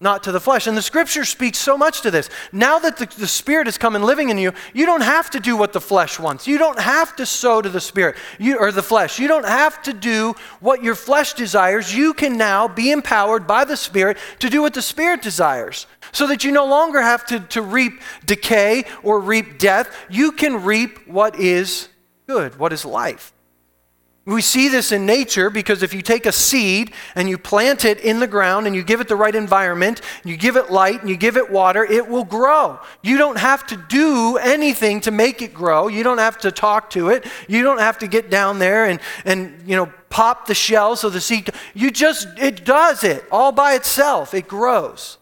not 0.00 0.22
to 0.22 0.32
the 0.32 0.40
flesh. 0.40 0.66
And 0.66 0.76
the 0.76 0.82
scripture 0.82 1.24
speaks 1.24 1.58
so 1.58 1.76
much 1.76 2.02
to 2.02 2.10
this. 2.10 2.30
Now 2.52 2.78
that 2.78 2.96
the, 2.96 3.06
the, 3.06 3.26
Spirit 3.26 3.66
is 3.66 3.78
come 3.78 3.96
and 3.96 4.04
living 4.04 4.28
in 4.30 4.38
you, 4.38 4.52
you 4.72 4.86
don't 4.86 5.02
have 5.02 5.30
to 5.30 5.40
do 5.40 5.56
what 5.56 5.72
the 5.72 5.80
flesh 5.80 6.18
wants. 6.18 6.46
You 6.46 6.58
don't 6.58 6.78
have 6.78 7.16
to 7.16 7.26
sow 7.26 7.60
to 7.60 7.68
the 7.68 7.80
Spirit 7.80 8.16
you, 8.38 8.58
or 8.58 8.70
the 8.70 8.82
flesh. 8.82 9.18
You 9.18 9.26
don't 9.26 9.46
have 9.46 9.82
to 9.82 9.92
do 9.92 10.34
what 10.60 10.82
your 10.82 10.94
flesh 10.94 11.34
desires. 11.34 11.94
You 11.94 12.14
can 12.14 12.36
now 12.36 12.68
be 12.68 12.90
empowered 12.90 13.46
by 13.46 13.64
the 13.64 13.76
Spirit 13.76 14.18
to 14.38 14.48
do 14.48 14.62
what 14.62 14.74
the 14.74 14.82
Spirit 14.82 15.22
desires. 15.22 15.86
So 16.12 16.26
that 16.28 16.44
you 16.44 16.52
no 16.52 16.66
longer 16.66 17.02
have 17.02 17.26
to, 17.26 17.40
to 17.40 17.62
reap 17.62 18.00
decay 18.24 18.84
or 19.02 19.20
reap 19.20 19.58
death. 19.58 19.94
You 20.08 20.32
can 20.32 20.62
reap 20.64 21.08
what 21.08 21.38
is 21.38 21.88
good, 22.26 22.58
what 22.58 22.72
is 22.72 22.84
life. 22.84 23.32
We 24.28 24.42
see 24.42 24.68
this 24.68 24.92
in 24.92 25.06
nature 25.06 25.48
because 25.48 25.82
if 25.82 25.94
you 25.94 26.02
take 26.02 26.26
a 26.26 26.32
seed 26.32 26.92
and 27.14 27.30
you 27.30 27.38
plant 27.38 27.86
it 27.86 27.98
in 28.00 28.20
the 28.20 28.26
ground 28.26 28.66
and 28.66 28.76
you 28.76 28.82
give 28.82 29.00
it 29.00 29.08
the 29.08 29.16
right 29.16 29.34
environment, 29.34 30.02
you 30.22 30.36
give 30.36 30.56
it 30.56 30.70
light 30.70 31.00
and 31.00 31.08
you 31.08 31.16
give 31.16 31.38
it 31.38 31.50
water, 31.50 31.82
it 31.82 32.06
will 32.06 32.26
grow. 32.26 32.78
You 33.02 33.16
don't 33.16 33.38
have 33.38 33.66
to 33.68 33.76
do 33.88 34.36
anything 34.36 35.00
to 35.00 35.10
make 35.10 35.40
it 35.40 35.54
grow. 35.54 35.88
You 35.88 36.02
don't 36.02 36.18
have 36.18 36.36
to 36.40 36.52
talk 36.52 36.90
to 36.90 37.08
it. 37.08 37.26
You 37.48 37.62
don't 37.62 37.78
have 37.78 37.96
to 38.00 38.06
get 38.06 38.28
down 38.28 38.58
there 38.58 38.84
and, 38.84 39.00
and 39.24 39.62
you 39.66 39.76
know, 39.76 39.90
pop 40.10 40.46
the 40.46 40.54
shell 40.54 40.94
so 40.94 41.08
the 41.08 41.22
seed. 41.22 41.48
You 41.72 41.90
just, 41.90 42.28
it 42.38 42.66
does 42.66 43.04
it 43.04 43.24
all 43.32 43.50
by 43.50 43.76
itself. 43.76 44.34
It 44.34 44.46
grows. 44.46 45.16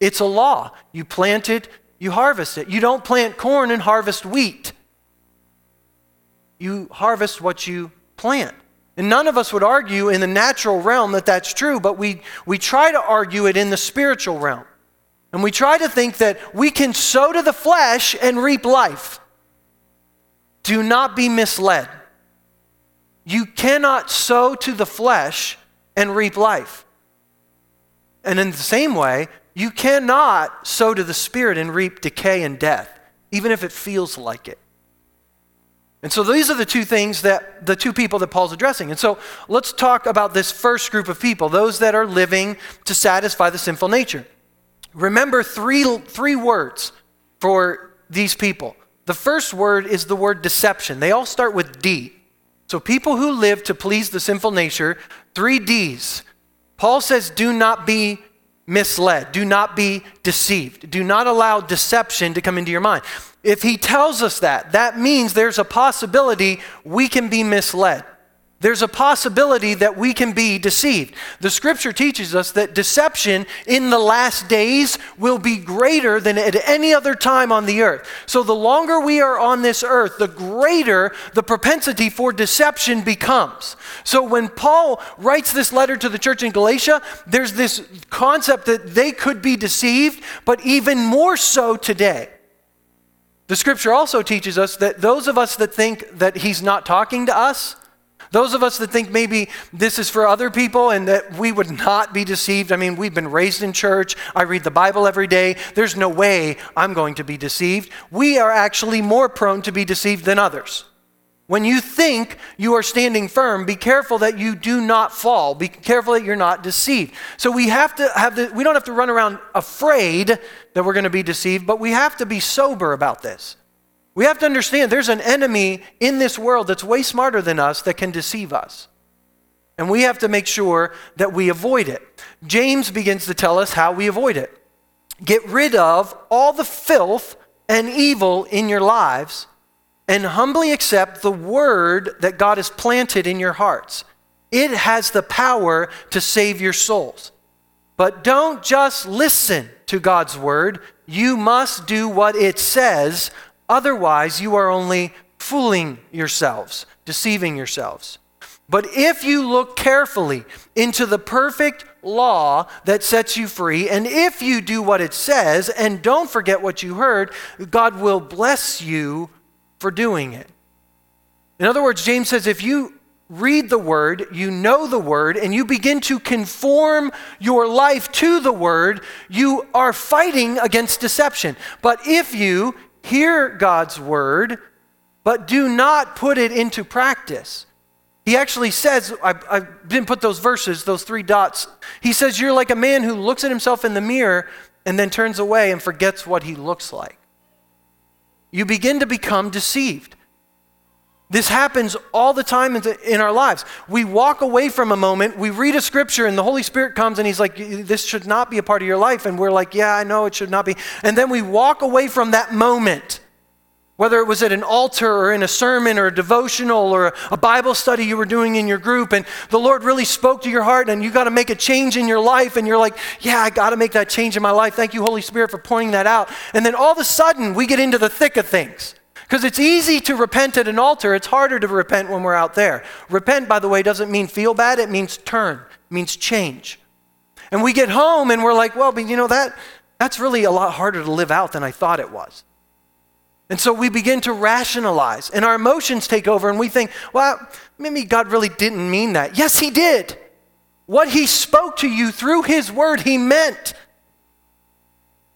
It's 0.00 0.20
a 0.20 0.26
law. 0.26 0.72
You 0.92 1.06
plant 1.06 1.48
it, 1.48 1.70
you 1.98 2.10
harvest 2.10 2.58
it. 2.58 2.68
You 2.68 2.80
don't 2.80 3.02
plant 3.02 3.38
corn 3.38 3.70
and 3.70 3.80
harvest 3.80 4.26
wheat. 4.26 4.72
You 6.58 6.88
harvest 6.92 7.40
what 7.40 7.66
you 7.66 7.90
plant. 8.16 8.54
And 8.96 9.08
none 9.08 9.26
of 9.26 9.36
us 9.36 9.52
would 9.52 9.62
argue 9.62 10.08
in 10.08 10.20
the 10.20 10.26
natural 10.26 10.80
realm 10.80 11.12
that 11.12 11.26
that's 11.26 11.52
true, 11.52 11.80
but 11.80 11.98
we, 11.98 12.22
we 12.46 12.58
try 12.58 12.92
to 12.92 13.02
argue 13.02 13.46
it 13.46 13.56
in 13.56 13.70
the 13.70 13.76
spiritual 13.76 14.38
realm. 14.38 14.64
And 15.32 15.42
we 15.42 15.50
try 15.50 15.78
to 15.78 15.88
think 15.88 16.18
that 16.18 16.54
we 16.54 16.70
can 16.70 16.94
sow 16.94 17.32
to 17.32 17.42
the 17.42 17.52
flesh 17.52 18.14
and 18.22 18.38
reap 18.38 18.64
life. 18.64 19.18
Do 20.62 20.82
not 20.82 21.16
be 21.16 21.28
misled. 21.28 21.88
You 23.24 23.46
cannot 23.46 24.10
sow 24.10 24.54
to 24.54 24.72
the 24.72 24.86
flesh 24.86 25.58
and 25.96 26.14
reap 26.14 26.36
life. 26.36 26.84
And 28.22 28.38
in 28.38 28.52
the 28.52 28.56
same 28.56 28.94
way, 28.94 29.26
you 29.54 29.70
cannot 29.70 30.66
sow 30.66 30.94
to 30.94 31.02
the 31.02 31.14
spirit 31.14 31.58
and 31.58 31.74
reap 31.74 32.00
decay 32.00 32.42
and 32.42 32.58
death, 32.58 33.00
even 33.32 33.50
if 33.50 33.64
it 33.64 33.72
feels 33.72 34.16
like 34.16 34.46
it. 34.46 34.58
And 36.04 36.12
so 36.12 36.22
these 36.22 36.50
are 36.50 36.54
the 36.54 36.66
two 36.66 36.84
things 36.84 37.22
that 37.22 37.64
the 37.64 37.74
two 37.74 37.94
people 37.94 38.18
that 38.18 38.26
Paul's 38.26 38.52
addressing. 38.52 38.90
And 38.90 39.00
so 39.00 39.18
let's 39.48 39.72
talk 39.72 40.04
about 40.04 40.34
this 40.34 40.52
first 40.52 40.90
group 40.90 41.08
of 41.08 41.18
people, 41.18 41.48
those 41.48 41.78
that 41.78 41.94
are 41.94 42.06
living 42.06 42.58
to 42.84 42.94
satisfy 42.94 43.48
the 43.48 43.56
sinful 43.56 43.88
nature. 43.88 44.26
Remember 44.92 45.42
three, 45.42 45.96
three 45.96 46.36
words 46.36 46.92
for 47.40 47.94
these 48.10 48.34
people. 48.36 48.76
The 49.06 49.14
first 49.14 49.54
word 49.54 49.86
is 49.86 50.04
the 50.04 50.14
word 50.14 50.42
deception. 50.42 51.00
They 51.00 51.10
all 51.10 51.24
start 51.24 51.54
with 51.54 51.80
D. 51.80 52.12
So 52.66 52.78
people 52.78 53.16
who 53.16 53.32
live 53.32 53.62
to 53.64 53.74
please 53.74 54.10
the 54.10 54.20
sinful 54.20 54.50
nature, 54.50 54.98
three 55.34 55.58
D's. 55.58 56.22
Paul 56.76 57.00
says, 57.00 57.30
do 57.30 57.50
not 57.50 57.86
be 57.86 58.18
misled, 58.66 59.32
do 59.32 59.46
not 59.46 59.74
be 59.74 60.02
deceived, 60.22 60.90
do 60.90 61.02
not 61.02 61.26
allow 61.26 61.60
deception 61.60 62.34
to 62.34 62.42
come 62.42 62.58
into 62.58 62.72
your 62.72 62.82
mind. 62.82 63.04
If 63.44 63.62
he 63.62 63.76
tells 63.76 64.22
us 64.22 64.40
that, 64.40 64.72
that 64.72 64.98
means 64.98 65.34
there's 65.34 65.58
a 65.58 65.64
possibility 65.64 66.60
we 66.82 67.08
can 67.08 67.28
be 67.28 67.44
misled. 67.44 68.04
There's 68.60 68.80
a 68.80 68.88
possibility 68.88 69.74
that 69.74 69.98
we 69.98 70.14
can 70.14 70.32
be 70.32 70.58
deceived. 70.58 71.14
The 71.40 71.50
scripture 71.50 71.92
teaches 71.92 72.34
us 72.34 72.52
that 72.52 72.74
deception 72.74 73.44
in 73.66 73.90
the 73.90 73.98
last 73.98 74.48
days 74.48 74.98
will 75.18 75.36
be 75.36 75.58
greater 75.58 76.18
than 76.18 76.38
at 76.38 76.66
any 76.66 76.94
other 76.94 77.14
time 77.14 77.52
on 77.52 77.66
the 77.66 77.82
earth. 77.82 78.08
So, 78.24 78.42
the 78.42 78.54
longer 78.54 79.00
we 79.00 79.20
are 79.20 79.38
on 79.38 79.60
this 79.60 79.84
earth, 79.86 80.16
the 80.16 80.28
greater 80.28 81.12
the 81.34 81.42
propensity 81.42 82.08
for 82.08 82.32
deception 82.32 83.02
becomes. 83.02 83.76
So, 84.02 84.22
when 84.22 84.48
Paul 84.48 85.02
writes 85.18 85.52
this 85.52 85.70
letter 85.70 85.98
to 85.98 86.08
the 86.08 86.18
church 86.18 86.42
in 86.42 86.50
Galatia, 86.50 87.02
there's 87.26 87.52
this 87.52 87.86
concept 88.08 88.64
that 88.64 88.94
they 88.94 89.12
could 89.12 89.42
be 89.42 89.56
deceived, 89.56 90.24
but 90.46 90.64
even 90.64 91.04
more 91.04 91.36
so 91.36 91.76
today. 91.76 92.30
The 93.46 93.56
scripture 93.56 93.92
also 93.92 94.22
teaches 94.22 94.58
us 94.58 94.76
that 94.76 95.00
those 95.00 95.28
of 95.28 95.36
us 95.36 95.56
that 95.56 95.74
think 95.74 96.18
that 96.18 96.36
he's 96.36 96.62
not 96.62 96.86
talking 96.86 97.26
to 97.26 97.36
us, 97.36 97.76
those 98.30 98.54
of 98.54 98.62
us 98.62 98.78
that 98.78 98.90
think 98.90 99.10
maybe 99.10 99.48
this 99.72 99.98
is 99.98 100.10
for 100.10 100.26
other 100.26 100.50
people 100.50 100.90
and 100.90 101.06
that 101.08 101.34
we 101.34 101.52
would 101.52 101.70
not 101.70 102.12
be 102.12 102.24
deceived. 102.24 102.72
I 102.72 102.76
mean, 102.76 102.96
we've 102.96 103.14
been 103.14 103.30
raised 103.30 103.62
in 103.62 103.72
church. 103.72 104.16
I 104.34 104.42
read 104.42 104.64
the 104.64 104.70
Bible 104.70 105.06
every 105.06 105.26
day. 105.26 105.56
There's 105.74 105.94
no 105.94 106.08
way 106.08 106.56
I'm 106.76 106.94
going 106.94 107.14
to 107.16 107.24
be 107.24 107.36
deceived. 107.36 107.90
We 108.10 108.38
are 108.38 108.50
actually 108.50 109.02
more 109.02 109.28
prone 109.28 109.62
to 109.62 109.72
be 109.72 109.84
deceived 109.84 110.24
than 110.24 110.38
others. 110.38 110.84
When 111.46 111.64
you 111.64 111.82
think 111.82 112.38
you 112.56 112.72
are 112.72 112.82
standing 112.82 113.28
firm, 113.28 113.66
be 113.66 113.76
careful 113.76 114.18
that 114.18 114.38
you 114.38 114.56
do 114.56 114.80
not 114.80 115.12
fall. 115.12 115.54
Be 115.54 115.68
careful 115.68 116.14
that 116.14 116.24
you're 116.24 116.36
not 116.36 116.62
deceived. 116.62 117.12
So 117.36 117.50
we 117.52 117.68
have 117.68 117.94
to 117.96 118.08
have 118.16 118.34
the, 118.34 118.50
we 118.54 118.64
don't 118.64 118.74
have 118.74 118.84
to 118.84 118.94
run 118.94 119.10
around 119.10 119.38
afraid 119.54 120.38
that 120.74 120.84
we're 120.84 120.92
going 120.92 121.04
to 121.04 121.10
be 121.10 121.22
deceived, 121.22 121.66
but 121.66 121.80
we 121.80 121.92
have 121.92 122.16
to 122.18 122.26
be 122.26 122.40
sober 122.40 122.92
about 122.92 123.22
this. 123.22 123.56
We 124.14 124.24
have 124.24 124.38
to 124.40 124.46
understand 124.46 124.92
there's 124.92 125.08
an 125.08 125.20
enemy 125.20 125.82
in 125.98 126.18
this 126.18 126.38
world 126.38 126.68
that's 126.68 126.84
way 126.84 127.02
smarter 127.02 127.42
than 127.42 127.58
us 127.58 127.82
that 127.82 127.96
can 127.96 128.10
deceive 128.10 128.52
us. 128.52 128.88
And 129.76 129.90
we 129.90 130.02
have 130.02 130.18
to 130.20 130.28
make 130.28 130.46
sure 130.46 130.92
that 131.16 131.32
we 131.32 131.48
avoid 131.48 131.88
it. 131.88 132.02
James 132.46 132.90
begins 132.90 133.26
to 133.26 133.34
tell 133.34 133.58
us 133.58 133.72
how 133.72 133.92
we 133.92 134.06
avoid 134.06 134.36
it. 134.36 134.56
Get 135.24 135.44
rid 135.48 135.74
of 135.74 136.16
all 136.30 136.52
the 136.52 136.64
filth 136.64 137.36
and 137.68 137.88
evil 137.88 138.44
in 138.44 138.68
your 138.68 138.80
lives 138.80 139.46
and 140.06 140.24
humbly 140.24 140.72
accept 140.72 141.22
the 141.22 141.32
word 141.32 142.10
that 142.20 142.38
God 142.38 142.58
has 142.58 142.70
planted 142.70 143.26
in 143.26 143.40
your 143.40 143.54
hearts. 143.54 144.04
It 144.52 144.70
has 144.70 145.10
the 145.10 145.22
power 145.22 145.88
to 146.10 146.20
save 146.20 146.60
your 146.60 146.72
souls. 146.72 147.32
But 147.96 148.24
don't 148.24 148.62
just 148.62 149.06
listen 149.06 149.70
to 149.86 150.00
God's 150.00 150.36
word, 150.36 150.80
you 151.06 151.36
must 151.36 151.86
do 151.86 152.08
what 152.08 152.34
it 152.34 152.58
says. 152.58 153.30
Otherwise, 153.68 154.40
you 154.40 154.54
are 154.56 154.68
only 154.68 155.12
fooling 155.38 155.98
yourselves, 156.10 156.86
deceiving 157.04 157.56
yourselves. 157.56 158.18
But 158.68 158.86
if 158.92 159.24
you 159.24 159.46
look 159.46 159.76
carefully 159.76 160.44
into 160.74 161.04
the 161.06 161.18
perfect 161.18 161.84
law 162.02 162.66
that 162.86 163.02
sets 163.02 163.36
you 163.36 163.46
free, 163.46 163.88
and 163.88 164.06
if 164.06 164.40
you 164.40 164.60
do 164.60 164.82
what 164.82 165.00
it 165.00 165.12
says 165.12 165.68
and 165.68 166.02
don't 166.02 166.30
forget 166.30 166.62
what 166.62 166.82
you 166.82 166.94
heard, 166.94 167.32
God 167.70 168.00
will 168.00 168.20
bless 168.20 168.80
you 168.80 169.28
for 169.78 169.90
doing 169.90 170.32
it. 170.32 170.48
In 171.58 171.66
other 171.66 171.82
words, 171.82 172.04
James 172.04 172.30
says 172.30 172.46
if 172.46 172.62
you 172.62 172.94
read 173.40 173.68
the 173.70 173.78
word, 173.78 174.26
you 174.32 174.50
know 174.50 174.86
the 174.86 174.98
word, 174.98 175.36
and 175.36 175.54
you 175.54 175.64
begin 175.64 176.00
to 176.02 176.18
conform 176.18 177.12
your 177.38 177.68
life 177.68 178.10
to 178.12 178.40
the 178.40 178.52
word, 178.52 179.02
you 179.28 179.66
are 179.74 179.92
fighting 179.92 180.58
against 180.58 181.00
deception. 181.00 181.56
But 181.82 182.00
if 182.06 182.34
you 182.34 182.74
hear 183.02 183.50
God's 183.50 184.00
word, 184.00 184.58
but 185.22 185.46
do 185.46 185.68
not 185.68 186.16
put 186.16 186.38
it 186.38 186.52
into 186.52 186.84
practice, 186.84 187.66
he 188.24 188.36
actually 188.36 188.70
says, 188.70 189.14
I, 189.22 189.34
I, 189.50 189.60
didn't 189.86 190.06
put 190.06 190.20
those 190.20 190.38
verses, 190.38 190.84
those 190.84 191.02
three 191.02 191.22
dots. 191.22 191.66
He 192.00 192.14
says, 192.14 192.40
You're 192.40 192.52
like 192.52 192.70
a 192.70 192.76
man 192.76 193.02
who 193.02 193.14
looks 193.14 193.44
at 193.44 193.50
himself 193.50 193.84
in 193.84 193.92
the 193.92 194.00
mirror 194.00 194.48
and 194.86 194.98
then 194.98 195.10
turns 195.10 195.38
away 195.38 195.72
and 195.72 195.82
forgets 195.82 196.26
what 196.26 196.42
he 196.42 196.54
looks 196.54 196.90
like 196.92 197.18
you 198.54 198.64
begin 198.64 199.00
to 199.00 199.06
become 199.06 199.50
deceived. 199.50 200.14
This 201.34 201.48
happens 201.48 201.96
all 202.12 202.32
the 202.32 202.44
time 202.44 202.76
in 202.76 203.20
our 203.20 203.32
lives. 203.32 203.64
We 203.88 204.04
walk 204.04 204.40
away 204.40 204.68
from 204.68 204.92
a 204.92 204.96
moment, 204.96 205.36
we 205.36 205.50
read 205.50 205.74
a 205.74 205.80
scripture, 205.80 206.26
and 206.26 206.38
the 206.38 206.44
Holy 206.44 206.62
Spirit 206.62 206.94
comes 206.94 207.18
and 207.18 207.26
He's 207.26 207.40
like, 207.40 207.56
This 207.56 208.06
should 208.06 208.24
not 208.24 208.52
be 208.52 208.58
a 208.58 208.62
part 208.62 208.82
of 208.82 208.86
your 208.86 208.98
life. 208.98 209.26
And 209.26 209.36
we're 209.36 209.50
like, 209.50 209.74
Yeah, 209.74 209.96
I 209.96 210.04
know 210.04 210.26
it 210.26 210.36
should 210.36 210.48
not 210.48 210.64
be. 210.64 210.76
And 211.02 211.18
then 211.18 211.30
we 211.30 211.42
walk 211.42 211.82
away 211.82 212.06
from 212.06 212.30
that 212.30 212.54
moment 212.54 213.18
whether 213.96 214.20
it 214.20 214.28
was 214.28 214.44
at 214.44 214.52
an 214.52 214.62
altar 214.62 215.10
or 215.12 215.32
in 215.32 215.42
a 215.42 215.48
sermon 215.48 215.98
or 215.98 216.06
a 216.06 216.14
devotional 216.14 216.92
or 216.92 217.12
a 217.32 217.36
Bible 217.36 217.74
study 217.74 218.04
you 218.04 218.16
were 218.16 218.24
doing 218.24 218.54
in 218.54 218.68
your 218.68 218.78
group, 218.78 219.12
and 219.12 219.26
the 219.50 219.58
Lord 219.58 219.82
really 219.82 220.04
spoke 220.04 220.42
to 220.42 220.50
your 220.50 220.62
heart, 220.62 220.88
and 220.88 221.02
you 221.02 221.10
got 221.10 221.24
to 221.24 221.32
make 221.32 221.50
a 221.50 221.56
change 221.56 221.96
in 221.96 222.06
your 222.06 222.20
life, 222.20 222.56
and 222.56 222.64
you're 222.64 222.78
like, 222.78 222.96
Yeah, 223.18 223.38
I 223.38 223.50
got 223.50 223.70
to 223.70 223.76
make 223.76 223.90
that 223.92 224.08
change 224.08 224.36
in 224.36 224.42
my 224.44 224.52
life. 224.52 224.74
Thank 224.74 224.94
you, 224.94 225.02
Holy 225.02 225.20
Spirit, 225.20 225.50
for 225.50 225.58
pointing 225.58 225.90
that 225.90 226.06
out. 226.06 226.30
And 226.52 226.64
then 226.64 226.76
all 226.76 226.92
of 226.92 226.98
a 226.98 227.04
sudden, 227.04 227.54
we 227.54 227.66
get 227.66 227.80
into 227.80 227.98
the 227.98 228.08
thick 228.08 228.36
of 228.36 228.46
things. 228.46 228.94
Because 229.34 229.42
it's 229.42 229.58
easy 229.58 229.98
to 230.02 230.14
repent 230.14 230.56
at 230.58 230.68
an 230.68 230.78
altar, 230.78 231.12
it's 231.12 231.26
harder 231.26 231.58
to 231.58 231.66
repent 231.66 232.08
when 232.08 232.22
we're 232.22 232.34
out 232.36 232.54
there. 232.54 232.84
Repent, 233.10 233.48
by 233.48 233.58
the 233.58 233.68
way, 233.68 233.82
doesn't 233.82 234.08
mean 234.08 234.28
feel 234.28 234.54
bad, 234.54 234.78
it 234.78 234.88
means 234.88 235.16
turn, 235.16 235.60
means 235.90 236.14
change. 236.14 236.78
And 237.50 237.60
we 237.60 237.72
get 237.72 237.88
home 237.88 238.30
and 238.30 238.44
we're 238.44 238.54
like, 238.54 238.76
well, 238.76 238.92
but 238.92 239.08
you 239.08 239.16
know, 239.16 239.26
that, 239.26 239.58
that's 239.98 240.20
really 240.20 240.44
a 240.44 240.52
lot 240.52 240.74
harder 240.74 241.02
to 241.02 241.10
live 241.10 241.32
out 241.32 241.50
than 241.50 241.64
I 241.64 241.72
thought 241.72 241.98
it 241.98 242.12
was. 242.12 242.44
And 243.50 243.58
so 243.58 243.72
we 243.72 243.88
begin 243.88 244.20
to 244.20 244.32
rationalize, 244.32 245.30
and 245.30 245.44
our 245.44 245.56
emotions 245.56 246.06
take 246.06 246.28
over, 246.28 246.48
and 246.48 246.56
we 246.56 246.68
think, 246.68 246.92
well, 247.12 247.36
maybe 247.76 248.04
God 248.04 248.28
really 248.28 248.50
didn't 248.50 248.88
mean 248.88 249.14
that. 249.14 249.36
Yes, 249.36 249.58
He 249.58 249.70
did. 249.70 250.16
What 250.86 251.08
He 251.08 251.26
spoke 251.26 251.78
to 251.78 251.88
you 251.88 252.12
through 252.12 252.42
His 252.42 252.70
word, 252.70 253.00
He 253.00 253.18
meant. 253.18 253.74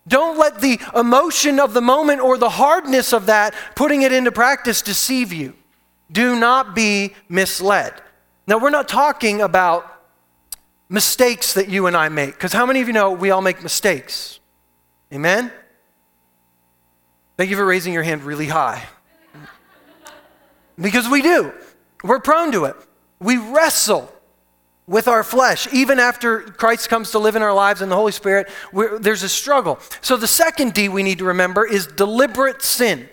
Don't 0.09 0.39
let 0.39 0.61
the 0.61 0.81
emotion 0.97 1.61
of 1.61 1.75
the 1.75 1.81
moment 1.81 2.21
or 2.21 2.39
the 2.39 2.49
hardness 2.49 3.13
of 3.13 3.27
that, 3.27 3.55
putting 3.77 4.03
it 4.03 4.13
into 4.13 4.33
practice, 4.33 4.83
deceive 4.83 5.33
you. 5.33 5.55
Do 6.11 6.35
not 6.39 6.75
be 6.75 7.15
misled. 7.29 7.93
Now, 8.47 8.59
we're 8.59 8.71
not 8.71 8.89
talking 8.89 9.43
about 9.43 9.85
mistakes 10.89 11.53
that 11.53 11.69
you 11.69 11.87
and 11.87 11.97
I 11.97 12.09
make, 12.09 12.33
because 12.33 12.53
how 12.53 12.65
many 12.65 12.81
of 12.81 12.87
you 12.87 12.95
know 12.95 13.13
we 13.13 13.31
all 13.31 13.43
make 13.43 13.63
mistakes? 13.63 14.41
Amen? 15.13 15.53
Thank 17.37 17.51
you 17.51 17.57
for 17.57 17.65
raising 17.65 17.93
your 17.93 18.03
hand 18.03 18.25
really 18.25 18.47
high. 18.47 18.85
Because 20.81 21.09
we 21.09 21.23
do. 21.23 21.53
We're 22.03 22.21
prone 22.21 22.53
to 22.53 22.65
it. 22.65 22.77
We 23.21 23.37
wrestle 23.37 24.13
with 24.89 25.07
our 25.07 25.23
flesh. 25.23 25.69
Even 25.73 26.01
after 26.01 26.41
Christ 26.41 26.89
comes 26.89 27.13
to 27.13 27.19
live 27.21 27.37
in 27.37 27.43
our 27.43 27.55
lives 27.55 27.83
and 27.83 27.93
the 27.93 27.97
Holy 27.97 28.11
Spirit, 28.11 28.49
there's 28.73 29.23
a 29.23 29.29
struggle. 29.29 29.79
So 30.01 30.17
the 30.17 30.27
second 30.27 30.75
D 30.75 30.89
we 30.89 31.05
need 31.05 31.19
to 31.19 31.25
remember 31.25 31.65
is 31.65 31.87
deliberate 31.87 32.63
sin. 32.63 33.09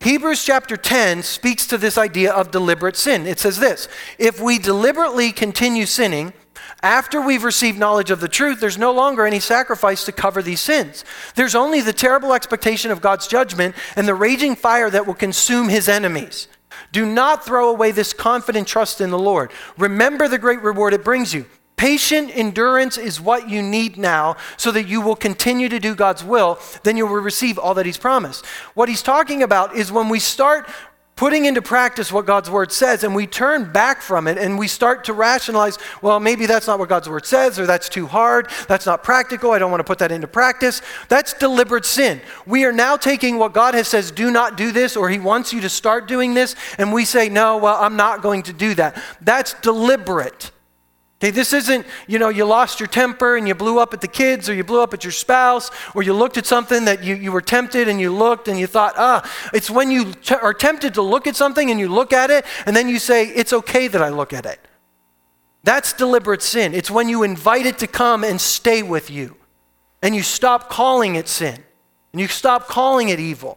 Hebrews 0.00 0.44
chapter 0.44 0.76
10 0.76 1.22
speaks 1.22 1.66
to 1.68 1.78
this 1.78 1.96
idea 1.96 2.30
of 2.30 2.50
deliberate 2.50 2.94
sin. 2.94 3.26
It 3.26 3.40
says 3.40 3.58
this 3.58 3.88
If 4.18 4.38
we 4.38 4.58
deliberately 4.58 5.32
continue 5.32 5.86
sinning, 5.86 6.34
after 6.82 7.22
we've 7.22 7.44
received 7.44 7.78
knowledge 7.78 8.10
of 8.10 8.20
the 8.20 8.28
truth, 8.28 8.60
there's 8.60 8.76
no 8.76 8.92
longer 8.92 9.24
any 9.24 9.40
sacrifice 9.40 10.04
to 10.04 10.12
cover 10.12 10.42
these 10.42 10.60
sins. 10.60 11.06
There's 11.34 11.54
only 11.54 11.80
the 11.80 11.94
terrible 11.94 12.34
expectation 12.34 12.90
of 12.90 13.00
God's 13.00 13.26
judgment 13.26 13.74
and 13.96 14.06
the 14.06 14.14
raging 14.14 14.54
fire 14.54 14.90
that 14.90 15.06
will 15.06 15.14
consume 15.14 15.70
his 15.70 15.88
enemies. 15.88 16.48
Do 16.92 17.06
not 17.06 17.44
throw 17.44 17.68
away 17.68 17.90
this 17.90 18.12
confident 18.12 18.68
trust 18.68 19.00
in 19.00 19.10
the 19.10 19.18
Lord. 19.18 19.50
Remember 19.78 20.28
the 20.28 20.38
great 20.38 20.62
reward 20.62 20.94
it 20.94 21.04
brings 21.04 21.34
you. 21.34 21.46
Patient 21.76 22.30
endurance 22.32 22.96
is 22.96 23.20
what 23.20 23.48
you 23.48 23.60
need 23.60 23.98
now 23.98 24.36
so 24.56 24.70
that 24.70 24.86
you 24.86 25.00
will 25.00 25.16
continue 25.16 25.68
to 25.68 25.80
do 25.80 25.94
God's 25.94 26.22
will. 26.22 26.58
Then 26.84 26.96
you 26.96 27.06
will 27.06 27.16
receive 27.16 27.58
all 27.58 27.74
that 27.74 27.84
He's 27.84 27.98
promised. 27.98 28.46
What 28.74 28.88
He's 28.88 29.02
talking 29.02 29.42
about 29.42 29.74
is 29.74 29.90
when 29.90 30.08
we 30.08 30.20
start 30.20 30.68
putting 31.16 31.44
into 31.44 31.62
practice 31.62 32.12
what 32.12 32.26
God's 32.26 32.50
word 32.50 32.72
says, 32.72 33.04
and 33.04 33.14
we 33.14 33.26
turn 33.26 33.72
back 33.72 34.02
from 34.02 34.26
it 34.26 34.36
and 34.36 34.58
we 34.58 34.66
start 34.66 35.04
to 35.04 35.12
rationalize, 35.12 35.78
well, 36.02 36.18
maybe 36.18 36.46
that's 36.46 36.66
not 36.66 36.78
what 36.78 36.88
God's 36.88 37.08
word 37.08 37.24
says, 37.24 37.58
or 37.58 37.66
that's 37.66 37.88
too 37.88 38.06
hard, 38.06 38.48
that's 38.66 38.86
not 38.86 39.04
practical, 39.04 39.52
I 39.52 39.58
don't 39.58 39.70
want 39.70 39.80
to 39.80 39.84
put 39.84 39.98
that 39.98 40.10
into 40.10 40.26
practice. 40.26 40.82
That's 41.08 41.32
deliberate 41.34 41.84
sin. 41.84 42.20
We 42.46 42.64
are 42.64 42.72
now 42.72 42.96
taking 42.96 43.38
what 43.38 43.52
God 43.52 43.74
has 43.74 43.86
says, 43.86 44.10
do 44.10 44.30
not 44.30 44.56
do 44.56 44.72
this, 44.72 44.96
or 44.96 45.08
He 45.08 45.18
wants 45.18 45.52
you 45.52 45.60
to 45.60 45.68
start 45.68 46.08
doing 46.08 46.34
this, 46.34 46.56
and 46.78 46.92
we 46.92 47.04
say, 47.04 47.28
no, 47.28 47.58
well, 47.58 47.76
I'm 47.80 47.96
not 47.96 48.22
going 48.22 48.42
to 48.44 48.52
do 48.52 48.74
that. 48.74 49.00
That's 49.20 49.54
deliberate. 49.54 50.50
Okay, 51.24 51.30
this 51.30 51.54
isn't, 51.54 51.86
you 52.06 52.18
know, 52.18 52.28
you 52.28 52.44
lost 52.44 52.80
your 52.80 52.86
temper 52.86 53.38
and 53.38 53.48
you 53.48 53.54
blew 53.54 53.78
up 53.78 53.94
at 53.94 54.02
the 54.02 54.08
kids 54.08 54.46
or 54.50 54.52
you 54.52 54.62
blew 54.62 54.82
up 54.82 54.92
at 54.92 55.04
your 55.04 55.10
spouse 55.10 55.70
or 55.94 56.02
you 56.02 56.12
looked 56.12 56.36
at 56.36 56.44
something 56.44 56.84
that 56.84 57.02
you, 57.02 57.14
you 57.14 57.32
were 57.32 57.40
tempted 57.40 57.88
and 57.88 57.98
you 57.98 58.14
looked 58.14 58.46
and 58.46 58.58
you 58.58 58.66
thought, 58.66 58.92
ah, 58.98 59.26
it's 59.54 59.70
when 59.70 59.90
you 59.90 60.12
t- 60.12 60.34
are 60.34 60.52
tempted 60.52 60.92
to 60.92 61.00
look 61.00 61.26
at 61.26 61.34
something 61.34 61.70
and 61.70 61.80
you 61.80 61.88
look 61.88 62.12
at 62.12 62.30
it 62.30 62.44
and 62.66 62.76
then 62.76 62.90
you 62.90 62.98
say, 62.98 63.28
it's 63.28 63.54
okay 63.54 63.88
that 63.88 64.02
I 64.02 64.10
look 64.10 64.34
at 64.34 64.44
it. 64.44 64.60
That's 65.62 65.94
deliberate 65.94 66.42
sin. 66.42 66.74
It's 66.74 66.90
when 66.90 67.08
you 67.08 67.22
invite 67.22 67.64
it 67.64 67.78
to 67.78 67.86
come 67.86 68.22
and 68.22 68.38
stay 68.38 68.82
with 68.82 69.10
you 69.10 69.34
and 70.02 70.14
you 70.14 70.22
stop 70.22 70.68
calling 70.68 71.14
it 71.14 71.26
sin 71.26 71.64
and 72.12 72.20
you 72.20 72.28
stop 72.28 72.68
calling 72.68 73.08
it 73.08 73.18
evil. 73.18 73.56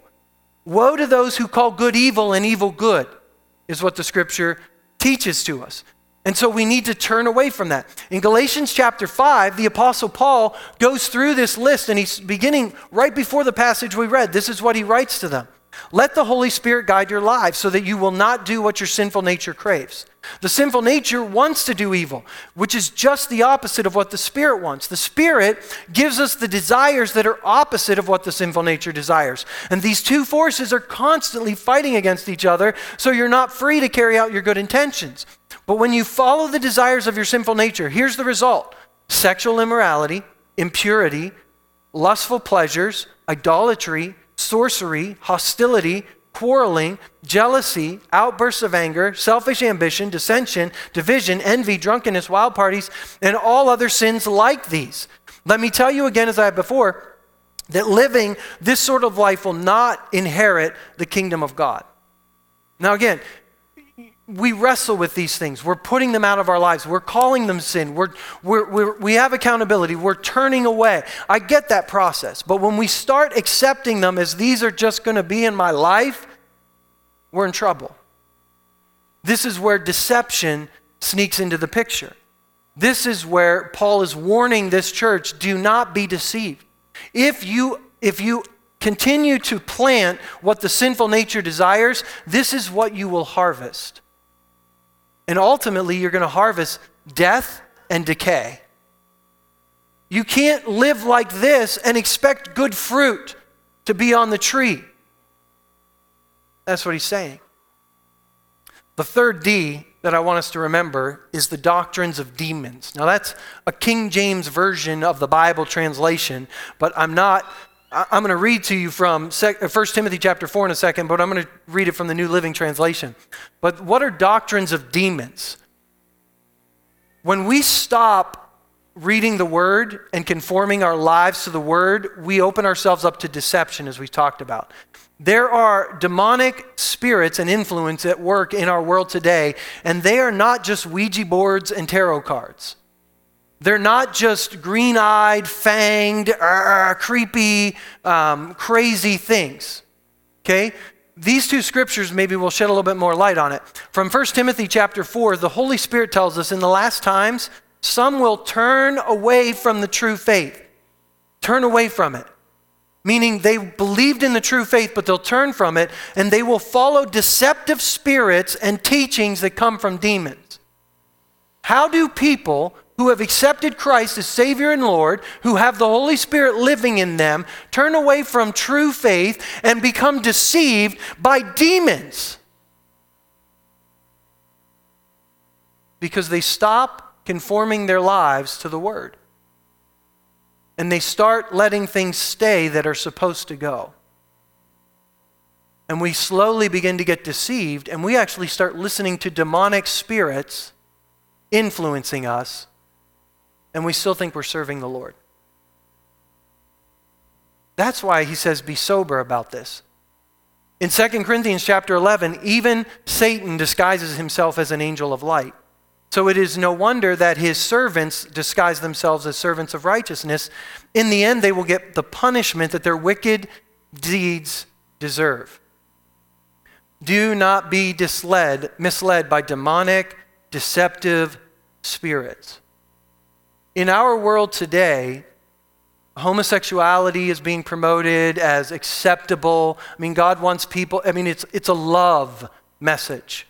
Woe 0.63 0.95
to 0.95 1.05
those 1.05 1.35
who 1.35 1.49
call 1.49 1.71
good 1.71 1.97
evil 1.97 2.31
and 2.31 2.45
evil 2.45 2.71
good, 2.71 3.07
is 3.67 3.83
what 3.83 3.97
the 3.97 4.05
scripture 4.05 4.57
teaches 4.99 5.43
to 5.43 5.61
us. 5.61 5.83
And 6.27 6.35
so 6.35 6.49
we 6.49 6.65
need 6.65 6.83
to 6.85 6.93
turn 6.93 7.25
away 7.25 7.49
from 7.49 7.69
that. 7.69 7.87
In 8.11 8.19
Galatians 8.19 8.73
chapter 8.73 9.07
5, 9.07 9.55
the 9.55 9.65
Apostle 9.65 10.09
Paul 10.09 10.57
goes 10.77 11.07
through 11.07 11.35
this 11.35 11.57
list, 11.57 11.87
and 11.87 11.97
he's 11.97 12.19
beginning 12.19 12.73
right 12.91 13.15
before 13.15 13.45
the 13.45 13.53
passage 13.53 13.95
we 13.95 14.07
read. 14.07 14.33
This 14.33 14.49
is 14.49 14.61
what 14.61 14.75
he 14.75 14.83
writes 14.83 15.19
to 15.19 15.29
them 15.29 15.47
Let 15.93 16.15
the 16.15 16.25
Holy 16.25 16.49
Spirit 16.49 16.85
guide 16.85 17.09
your 17.09 17.21
lives 17.21 17.57
so 17.57 17.69
that 17.69 17.85
you 17.85 17.95
will 17.95 18.11
not 18.11 18.45
do 18.45 18.61
what 18.61 18.81
your 18.81 18.87
sinful 18.87 19.21
nature 19.21 19.53
craves. 19.53 20.05
The 20.41 20.49
sinful 20.49 20.81
nature 20.81 21.23
wants 21.23 21.63
to 21.63 21.73
do 21.73 21.93
evil, 21.93 22.25
which 22.55 22.75
is 22.75 22.89
just 22.89 23.29
the 23.29 23.43
opposite 23.43 23.85
of 23.85 23.95
what 23.95 24.11
the 24.11 24.17
Spirit 24.17 24.61
wants. 24.61 24.87
The 24.87 24.97
Spirit 24.97 25.59
gives 25.93 26.19
us 26.19 26.35
the 26.35 26.49
desires 26.49 27.13
that 27.13 27.25
are 27.25 27.39
opposite 27.41 27.97
of 27.97 28.09
what 28.09 28.25
the 28.25 28.33
sinful 28.33 28.63
nature 28.63 28.91
desires. 28.91 29.45
And 29.69 29.81
these 29.81 30.03
two 30.03 30.25
forces 30.25 30.73
are 30.73 30.81
constantly 30.81 31.55
fighting 31.55 31.95
against 31.95 32.27
each 32.27 32.43
other, 32.43 32.75
so 32.97 33.11
you're 33.11 33.29
not 33.29 33.53
free 33.53 33.79
to 33.79 33.87
carry 33.87 34.17
out 34.17 34.33
your 34.33 34.41
good 34.41 34.57
intentions. 34.57 35.25
But 35.67 35.77
when 35.77 35.93
you 35.93 36.03
follow 36.03 36.47
the 36.47 36.59
desires 36.59 37.05
of 37.05 37.15
your 37.15 37.25
sinful 37.25 37.53
nature, 37.53 37.89
here's 37.89 38.15
the 38.15 38.23
result 38.23 38.73
sexual 39.09 39.59
immorality, 39.59 40.23
impurity, 40.57 41.31
lustful 41.93 42.39
pleasures, 42.39 43.05
idolatry, 43.29 44.15
sorcery, 44.35 45.17
hostility, 45.19 46.03
quarreling, 46.33 46.99
jealousy, 47.25 47.99
outbursts 48.13 48.61
of 48.61 48.73
anger, 48.75 49.13
selfish 49.13 49.61
ambition, 49.61 50.09
dissension, 50.09 50.71
division, 50.93 51.41
envy, 51.41 51.77
drunkenness, 51.77 52.29
wild 52.29 52.55
parties, 52.55 52.89
and 53.21 53.35
all 53.35 53.69
other 53.69 53.89
sins 53.89 54.25
like 54.27 54.69
these. 54.69 55.07
Let 55.45 55.59
me 55.59 55.69
tell 55.69 55.91
you 55.91 56.05
again, 56.05 56.29
as 56.29 56.39
I 56.39 56.45
have 56.45 56.55
before, 56.55 57.15
that 57.69 57.87
living 57.87 58.37
this 58.61 58.79
sort 58.79 59.03
of 59.03 59.17
life 59.17 59.45
will 59.45 59.53
not 59.53 60.07
inherit 60.13 60.73
the 60.97 61.05
kingdom 61.05 61.43
of 61.43 61.55
God. 61.55 61.83
Now, 62.79 62.93
again, 62.93 63.19
we 64.27 64.51
wrestle 64.51 64.97
with 64.97 65.15
these 65.15 65.37
things. 65.37 65.63
We're 65.63 65.75
putting 65.75 66.11
them 66.11 66.25
out 66.25 66.37
of 66.37 66.49
our 66.49 66.59
lives. 66.59 66.85
We're 66.85 66.99
calling 66.99 67.47
them 67.47 67.61
sin. 67.61 67.95
We're, 67.95 68.09
we're, 68.43 68.69
we're, 68.69 68.97
we 68.99 69.13
have 69.13 69.31
accountability. 69.31 69.95
We're 69.95 70.15
turning 70.15 70.65
away. 70.65 71.03
I 71.29 71.39
get 71.39 71.69
that 71.69 71.87
process. 71.87 72.41
But 72.41 72.59
when 72.59 72.75
we 72.75 72.87
start 72.87 73.37
accepting 73.37 74.01
them 74.01 74.17
as 74.17 74.35
these 74.35 74.61
are 74.63 74.71
just 74.71 75.05
going 75.05 75.15
to 75.15 75.23
be 75.23 75.45
in 75.45 75.55
my 75.55 75.71
life, 75.71 76.27
we're 77.31 77.45
in 77.45 77.53
trouble. 77.53 77.95
This 79.23 79.45
is 79.45 79.59
where 79.59 79.79
deception 79.79 80.67
sneaks 80.99 81.39
into 81.39 81.57
the 81.57 81.67
picture. 81.67 82.13
This 82.75 83.05
is 83.05 83.25
where 83.25 83.69
Paul 83.73 84.01
is 84.01 84.13
warning 84.13 84.69
this 84.69 84.91
church 84.91 85.39
do 85.39 85.57
not 85.57 85.95
be 85.95 86.05
deceived. 86.05 86.65
If 87.13 87.45
you, 87.45 87.79
if 88.01 88.19
you 88.19 88.43
continue 88.81 89.39
to 89.39 89.59
plant 89.59 90.19
what 90.41 90.59
the 90.59 90.69
sinful 90.69 91.07
nature 91.07 91.41
desires, 91.41 92.03
this 92.25 92.53
is 92.53 92.69
what 92.69 92.93
you 92.93 93.07
will 93.07 93.23
harvest. 93.23 94.01
And 95.27 95.37
ultimately, 95.37 95.97
you're 95.97 96.11
going 96.11 96.21
to 96.21 96.27
harvest 96.27 96.79
death 97.13 97.61
and 97.89 98.05
decay. 98.05 98.61
You 100.09 100.23
can't 100.23 100.67
live 100.67 101.03
like 101.03 101.33
this 101.33 101.77
and 101.77 101.97
expect 101.97 102.55
good 102.55 102.75
fruit 102.75 103.35
to 103.85 103.93
be 103.93 104.13
on 104.13 104.29
the 104.29 104.37
tree. 104.37 104.83
That's 106.65 106.85
what 106.85 106.93
he's 106.93 107.03
saying. 107.03 107.39
The 108.95 109.03
third 109.03 109.43
D 109.43 109.85
that 110.01 110.13
I 110.13 110.19
want 110.19 110.37
us 110.37 110.51
to 110.51 110.59
remember 110.59 111.27
is 111.33 111.47
the 111.49 111.57
doctrines 111.57 112.19
of 112.19 112.37
demons. 112.37 112.95
Now, 112.95 113.05
that's 113.05 113.35
a 113.65 113.71
King 113.71 114.09
James 114.09 114.47
version 114.47 115.03
of 115.03 115.19
the 115.19 115.27
Bible 115.27 115.65
translation, 115.65 116.47
but 116.79 116.93
I'm 116.95 117.13
not 117.13 117.45
I'm 117.91 118.21
going 118.21 118.29
to 118.29 118.35
read 118.35 118.65
to 118.65 118.75
you 118.75 118.91
from 118.91 119.29
1 119.29 119.55
uh, 119.61 119.85
Timothy 119.85 120.17
chapter 120.17 120.45
4 120.45 120.65
in 120.65 120.71
a 120.71 120.75
second, 120.75 121.07
but 121.07 121.21
I'm 121.21 121.29
going 121.29 121.43
to 121.43 121.49
read 121.67 121.87
it 121.87 121.93
from 121.93 122.07
the 122.07 122.13
New 122.13 122.27
Living 122.27 122.51
Translation. 122.51 123.15
But 123.61 123.81
what 123.81 124.03
are 124.03 124.11
doctrines 124.11 124.73
of 124.73 124.91
demons? 124.91 125.57
When 127.23 127.45
we 127.45 127.61
stop 127.61 128.61
reading 128.93 129.37
the 129.37 129.45
Word 129.45 130.07
and 130.13 130.25
conforming 130.25 130.83
our 130.83 130.97
lives 130.97 131.45
to 131.45 131.49
the 131.49 131.61
Word, 131.61 132.25
we 132.25 132.41
open 132.41 132.65
ourselves 132.65 133.05
up 133.05 133.19
to 133.19 133.27
deception, 133.27 133.87
as 133.87 133.99
we 133.99 134.07
talked 134.07 134.41
about. 134.41 134.73
There 135.19 135.49
are 135.49 135.97
demonic 135.99 136.65
spirits 136.75 137.39
and 137.39 137.49
influence 137.49 138.05
at 138.05 138.19
work 138.19 138.53
in 138.53 138.69
our 138.69 138.81
world 138.81 139.09
today, 139.09 139.55
and 139.83 140.03
they 140.03 140.19
are 140.19 140.31
not 140.31 140.63
just 140.63 140.85
Ouija 140.85 141.25
boards 141.25 141.71
and 141.71 141.87
tarot 141.87 142.21
cards. 142.21 142.76
They're 143.59 143.79
not 143.79 144.13
just 144.13 144.61
green 144.61 144.97
eyed, 144.97 145.45
fanged, 145.45 146.29
uh, 146.39 146.93
creepy, 146.95 147.75
um, 148.05 148.53
crazy 148.53 149.17
things. 149.17 149.81
Okay? 150.45 150.73
These 151.15 151.47
two 151.47 151.63
scriptures 151.63 152.11
maybe 152.11 152.35
will 152.35 152.51
shed 152.51 152.65
a 152.65 152.67
little 152.67 152.83
bit 152.83 152.97
more 152.97 153.15
light 153.15 153.39
on 153.39 153.51
it. 153.51 153.63
From 153.91 154.09
1 154.09 154.25
Timothy 154.27 154.67
chapter 154.67 155.03
4, 155.03 155.37
the 155.37 155.49
Holy 155.49 155.77
Spirit 155.77 156.11
tells 156.11 156.37
us 156.37 156.51
in 156.51 156.59
the 156.59 156.67
last 156.67 157.01
times, 157.01 157.49
some 157.81 158.19
will 158.19 158.37
turn 158.37 158.99
away 158.99 159.53
from 159.53 159.81
the 159.81 159.87
true 159.87 160.17
faith. 160.17 160.61
Turn 161.41 161.63
away 161.63 161.89
from 161.89 162.13
it. 162.13 162.27
Meaning 163.03 163.39
they 163.39 163.57
believed 163.57 164.21
in 164.21 164.33
the 164.33 164.41
true 164.41 164.65
faith, 164.65 164.91
but 164.93 165.05
they'll 165.05 165.17
turn 165.17 165.53
from 165.53 165.77
it 165.77 165.89
and 166.15 166.29
they 166.29 166.43
will 166.43 166.59
follow 166.59 167.05
deceptive 167.05 167.81
spirits 167.81 168.55
and 168.55 168.83
teachings 168.83 169.41
that 169.41 169.51
come 169.51 169.79
from 169.79 169.97
demons. 169.97 170.59
How 171.63 171.87
do 171.87 172.09
people 172.09 172.75
who 172.97 173.09
have 173.09 173.21
accepted 173.21 173.77
Christ 173.77 174.17
as 174.17 174.25
Savior 174.25 174.71
and 174.71 174.81
Lord, 174.81 175.21
who 175.43 175.55
have 175.55 175.77
the 175.77 175.87
Holy 175.87 176.15
Spirit 176.15 176.55
living 176.55 176.97
in 176.97 177.17
them, 177.17 177.45
turn 177.69 177.93
away 177.93 178.23
from 178.23 178.51
true 178.51 178.91
faith 178.91 179.43
and 179.63 179.81
become 179.81 180.21
deceived 180.21 180.97
by 181.19 181.41
demons. 181.41 182.39
Because 185.99 186.29
they 186.29 186.41
stop 186.41 187.23
conforming 187.23 187.85
their 187.85 188.01
lives 188.01 188.57
to 188.59 188.69
the 188.69 188.79
Word. 188.79 189.15
And 190.77 190.91
they 190.91 190.99
start 190.99 191.53
letting 191.53 191.85
things 191.85 192.17
stay 192.17 192.67
that 192.67 192.87
are 192.87 192.95
supposed 192.95 193.47
to 193.49 193.55
go. 193.55 193.93
And 195.89 196.01
we 196.01 196.13
slowly 196.13 196.67
begin 196.67 196.97
to 196.97 197.05
get 197.05 197.23
deceived, 197.23 197.87
and 197.87 198.03
we 198.03 198.17
actually 198.17 198.47
start 198.47 198.75
listening 198.75 199.17
to 199.19 199.29
demonic 199.29 199.87
spirits 199.87 200.73
influencing 201.51 202.25
us 202.25 202.66
and 203.73 203.85
we 203.85 203.93
still 203.93 204.13
think 204.13 204.35
we're 204.35 204.43
serving 204.43 204.79
the 204.79 204.89
Lord. 204.89 205.15
That's 207.75 208.03
why 208.03 208.23
he 208.23 208.35
says, 208.35 208.61
be 208.61 208.75
sober 208.75 209.19
about 209.19 209.51
this. 209.51 209.83
In 210.79 210.89
2 210.89 211.23
Corinthians 211.23 211.63
chapter 211.63 211.95
11, 211.95 212.39
even 212.43 212.85
Satan 213.05 213.57
disguises 213.57 214.17
himself 214.17 214.57
as 214.57 214.71
an 214.71 214.81
angel 214.81 215.13
of 215.13 215.23
light. 215.23 215.53
So 216.11 216.27
it 216.29 216.37
is 216.37 216.57
no 216.57 216.71
wonder 216.71 217.15
that 217.15 217.37
his 217.37 217.57
servants 217.57 218.25
disguise 218.25 218.79
themselves 218.79 219.27
as 219.27 219.37
servants 219.37 219.73
of 219.73 219.85
righteousness. 219.85 220.49
In 220.93 221.09
the 221.09 221.23
end, 221.23 221.41
they 221.41 221.51
will 221.51 221.63
get 221.63 221.95
the 221.95 222.03
punishment 222.03 222.71
that 222.71 222.83
their 222.83 222.97
wicked 222.97 223.47
deeds 223.93 224.65
deserve. 224.99 225.59
Do 227.03 227.35
not 227.35 227.69
be 227.69 227.93
misled, 227.97 228.71
misled 228.77 229.29
by 229.29 229.41
demonic, 229.41 230.15
deceptive 230.49 231.37
spirits. 231.81 232.61
In 233.77 233.89
our 233.89 234.17
world 234.17 234.53
today, 234.53 235.23
homosexuality 236.15 237.29
is 237.29 237.39
being 237.39 237.61
promoted 237.61 238.39
as 238.39 238.71
acceptable. 238.71 239.77
I 239.95 240.01
mean, 240.01 240.15
God 240.15 240.41
wants 240.41 240.65
people, 240.65 241.03
I 241.05 241.11
mean, 241.11 241.27
it's, 241.27 241.45
it's 241.53 241.69
a 241.69 241.75
love 241.75 242.49
message. 242.79 243.45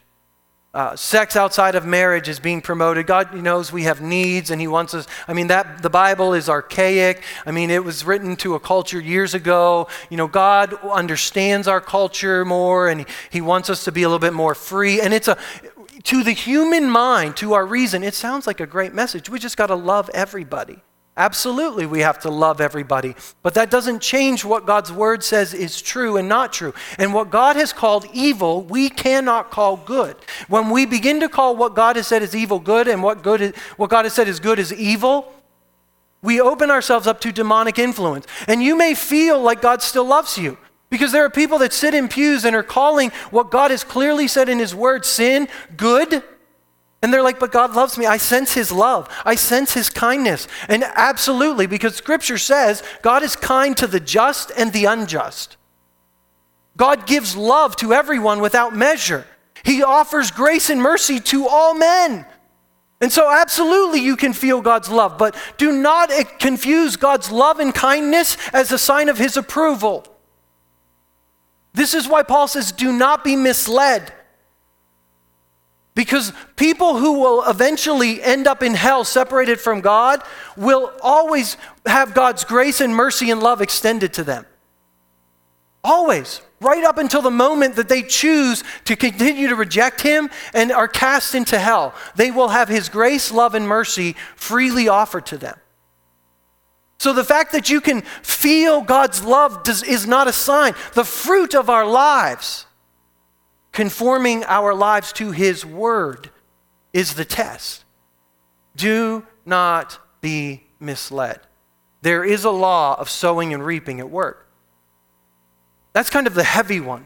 uh, 0.77 0.95
sex 0.95 1.35
outside 1.35 1.73
of 1.73 1.87
marriage 1.87 2.29
is 2.29 2.39
being 2.39 2.61
promoted. 2.61 3.07
God 3.07 3.33
knows 3.33 3.71
we 3.71 3.85
have 3.85 3.99
needs 3.99 4.51
and 4.51 4.61
He 4.61 4.67
wants 4.67 4.93
us. 4.93 5.07
I 5.27 5.33
mean, 5.33 5.47
that 5.47 5.81
the 5.81 5.89
Bible 5.89 6.35
is 6.35 6.49
archaic. 6.49 7.23
I 7.47 7.51
mean, 7.51 7.71
it 7.71 7.83
was 7.83 8.05
written 8.05 8.35
to 8.37 8.53
a 8.53 8.59
culture 8.59 8.99
years 8.99 9.33
ago. 9.33 9.87
You 10.11 10.17
know, 10.17 10.27
God 10.27 10.75
understands 10.83 11.67
our 11.67 11.81
culture 11.81 12.45
more 12.45 12.89
and 12.89 13.07
He 13.31 13.41
wants 13.41 13.71
us 13.71 13.85
to 13.85 13.91
be 13.91 14.03
a 14.03 14.07
little 14.07 14.19
bit 14.19 14.33
more 14.33 14.53
free. 14.53 15.01
And 15.01 15.15
it's 15.15 15.27
a, 15.27 15.37
to 16.07 16.23
the 16.23 16.31
human 16.31 16.89
mind, 16.89 17.35
to 17.35 17.51
our 17.51 17.65
reason, 17.65 18.01
it 18.01 18.13
sounds 18.13 18.47
like 18.47 18.61
a 18.61 18.65
great 18.65 18.93
message. 18.93 19.29
We 19.29 19.39
just 19.39 19.57
got 19.57 19.67
to 19.67 19.75
love 19.75 20.09
everybody. 20.13 20.81
Absolutely, 21.17 21.85
we 21.85 21.99
have 21.99 22.19
to 22.19 22.29
love 22.29 22.61
everybody. 22.61 23.13
But 23.43 23.55
that 23.55 23.69
doesn't 23.69 24.01
change 24.01 24.45
what 24.45 24.65
God's 24.65 24.89
word 24.89 25.21
says 25.21 25.53
is 25.53 25.81
true 25.81 26.15
and 26.15 26.29
not 26.29 26.53
true. 26.53 26.73
And 26.97 27.13
what 27.13 27.29
God 27.29 27.57
has 27.57 27.73
called 27.73 28.05
evil, 28.13 28.61
we 28.61 28.87
cannot 28.87 29.51
call 29.51 29.75
good. 29.75 30.15
When 30.47 30.69
we 30.69 30.85
begin 30.85 31.19
to 31.19 31.27
call 31.27 31.57
what 31.57 31.75
God 31.75 31.97
has 31.97 32.07
said 32.07 32.21
is 32.21 32.33
evil 32.33 32.59
good 32.59 32.87
and 32.87 33.03
what, 33.03 33.21
good 33.21 33.41
is, 33.41 33.55
what 33.75 33.89
God 33.89 34.05
has 34.05 34.13
said 34.13 34.29
is 34.29 34.39
good 34.39 34.59
is 34.59 34.71
evil, 34.71 35.33
we 36.21 36.39
open 36.39 36.71
ourselves 36.71 37.05
up 37.05 37.19
to 37.21 37.33
demonic 37.33 37.77
influence. 37.77 38.27
And 38.47 38.63
you 38.63 38.77
may 38.77 38.93
feel 38.93 39.41
like 39.41 39.61
God 39.61 39.81
still 39.81 40.05
loves 40.05 40.37
you. 40.37 40.57
Because 40.89 41.11
there 41.11 41.25
are 41.25 41.29
people 41.29 41.57
that 41.59 41.73
sit 41.73 41.93
in 41.93 42.07
pews 42.07 42.45
and 42.45 42.55
are 42.55 42.63
calling 42.63 43.11
what 43.31 43.51
God 43.51 43.71
has 43.71 43.83
clearly 43.83 44.27
said 44.27 44.49
in 44.49 44.59
His 44.59 44.73
Word 44.73 45.05
sin 45.05 45.47
good 45.75 46.23
and 47.01 47.13
they're 47.13 47.23
like, 47.23 47.39
but 47.39 47.51
God 47.51 47.73
loves 47.73 47.97
me. 47.97 48.05
I 48.05 48.17
sense 48.17 48.53
His 48.53 48.71
love. 48.71 49.07
I 49.23 49.35
sense 49.35 49.73
His 49.73 49.89
kindness. 49.89 50.47
And 50.67 50.83
absolutely, 50.83 51.67
because 51.67 51.95
Scripture 51.95 52.37
says 52.37 52.81
God 53.01 53.23
is 53.23 53.35
kind 53.35 53.77
to 53.77 53.87
the 53.87 53.99
just 53.99 54.51
and 54.57 54.73
the 54.73 54.85
unjust. 54.85 55.57
God 56.75 57.07
gives 57.07 57.35
love 57.35 57.75
to 57.77 57.93
everyone 57.93 58.39
without 58.39 58.75
measure. 58.75 59.25
He 59.63 59.83
offers 59.83 60.31
grace 60.31 60.69
and 60.69 60.81
mercy 60.81 61.19
to 61.19 61.47
all 61.47 61.73
men. 61.73 62.25
And 62.99 63.11
so, 63.11 63.31
absolutely, 63.31 63.99
you 63.99 64.15
can 64.15 64.33
feel 64.33 64.61
God's 64.61 64.89
love, 64.89 65.19
but 65.19 65.35
do 65.57 65.71
not 65.71 66.09
eh, 66.09 66.23
confuse 66.23 66.95
God's 66.95 67.31
love 67.31 67.59
and 67.59 67.73
kindness 67.73 68.37
as 68.53 68.71
a 68.71 68.79
sign 68.79 69.07
of 69.07 69.19
His 69.19 69.37
approval. 69.37 70.16
This 71.77 71.93
is 71.93 72.07
why 72.07 72.23
Paul 72.23 72.47
says, 72.47 72.71
do 72.71 72.91
not 72.91 73.23
be 73.23 73.35
misled. 73.35 74.11
Because 75.93 76.33
people 76.55 76.97
who 76.97 77.19
will 77.19 77.47
eventually 77.47 78.19
end 78.19 78.47
up 78.47 78.63
in 78.63 78.73
hell 78.73 79.03
separated 79.03 79.59
from 79.59 79.81
God 79.81 80.23
will 80.55 80.91
always 81.03 81.55
have 81.85 82.15
God's 82.15 82.43
grace 82.43 82.81
and 82.81 82.95
mercy 82.95 83.29
and 83.29 83.43
love 83.43 83.61
extended 83.61 84.11
to 84.13 84.23
them. 84.23 84.47
Always. 85.83 86.41
Right 86.59 86.83
up 86.83 86.97
until 86.97 87.21
the 87.21 87.29
moment 87.29 87.75
that 87.75 87.89
they 87.89 88.01
choose 88.01 88.63
to 88.85 88.95
continue 88.95 89.47
to 89.47 89.55
reject 89.55 90.01
Him 90.01 90.31
and 90.55 90.71
are 90.71 90.87
cast 90.87 91.35
into 91.35 91.59
hell, 91.59 91.93
they 92.15 92.31
will 92.31 92.47
have 92.47 92.69
His 92.69 92.89
grace, 92.89 93.31
love, 93.31 93.53
and 93.53 93.67
mercy 93.67 94.15
freely 94.35 94.87
offered 94.87 95.27
to 95.27 95.37
them. 95.37 95.59
So 96.99 97.13
the 97.13 97.23
fact 97.23 97.51
that 97.51 97.69
you 97.69 97.79
can 97.79 98.01
feel 98.01 98.81
God's 98.81 99.23
love 99.23 99.63
does, 99.63 99.83
is 99.83 100.07
not 100.07 100.27
a 100.27 100.33
sign. 100.33 100.73
The 100.93 101.03
fruit 101.03 101.53
of 101.53 101.69
our 101.69 101.85
lives 101.85 102.67
Conforming 103.77 104.43
our 104.45 104.73
lives 104.73 105.13
to 105.13 105.29
His 105.29 105.63
Word 105.63 106.31
is 106.93 107.13
the 107.13 107.23
test. 107.23 107.85
Do 108.75 109.23
not 109.45 109.99
be 110.19 110.63
misled. 110.79 111.41
There 112.01 112.23
is 112.23 112.43
a 112.43 112.49
law 112.49 112.99
of 112.99 113.07
sowing 113.07 113.53
and 113.53 113.63
reaping 113.63 113.99
at 113.99 114.09
work. 114.09 114.49
That's 115.93 116.09
kind 116.09 116.25
of 116.25 116.33
the 116.33 116.43
heavy 116.43 116.79
one, 116.79 117.05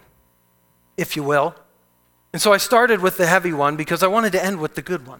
if 0.95 1.17
you 1.17 1.23
will. 1.23 1.55
And 2.31 2.41
so 2.41 2.53
I 2.53 2.57
started 2.57 3.01
with 3.01 3.17
the 3.17 3.27
heavy 3.27 3.51
one 3.51 3.75
because 3.75 4.01
I 4.01 4.07
wanted 4.07 4.31
to 4.31 4.41
end 4.41 4.61
with 4.61 4.75
the 4.75 4.81
good 4.81 5.05
one. 5.05 5.19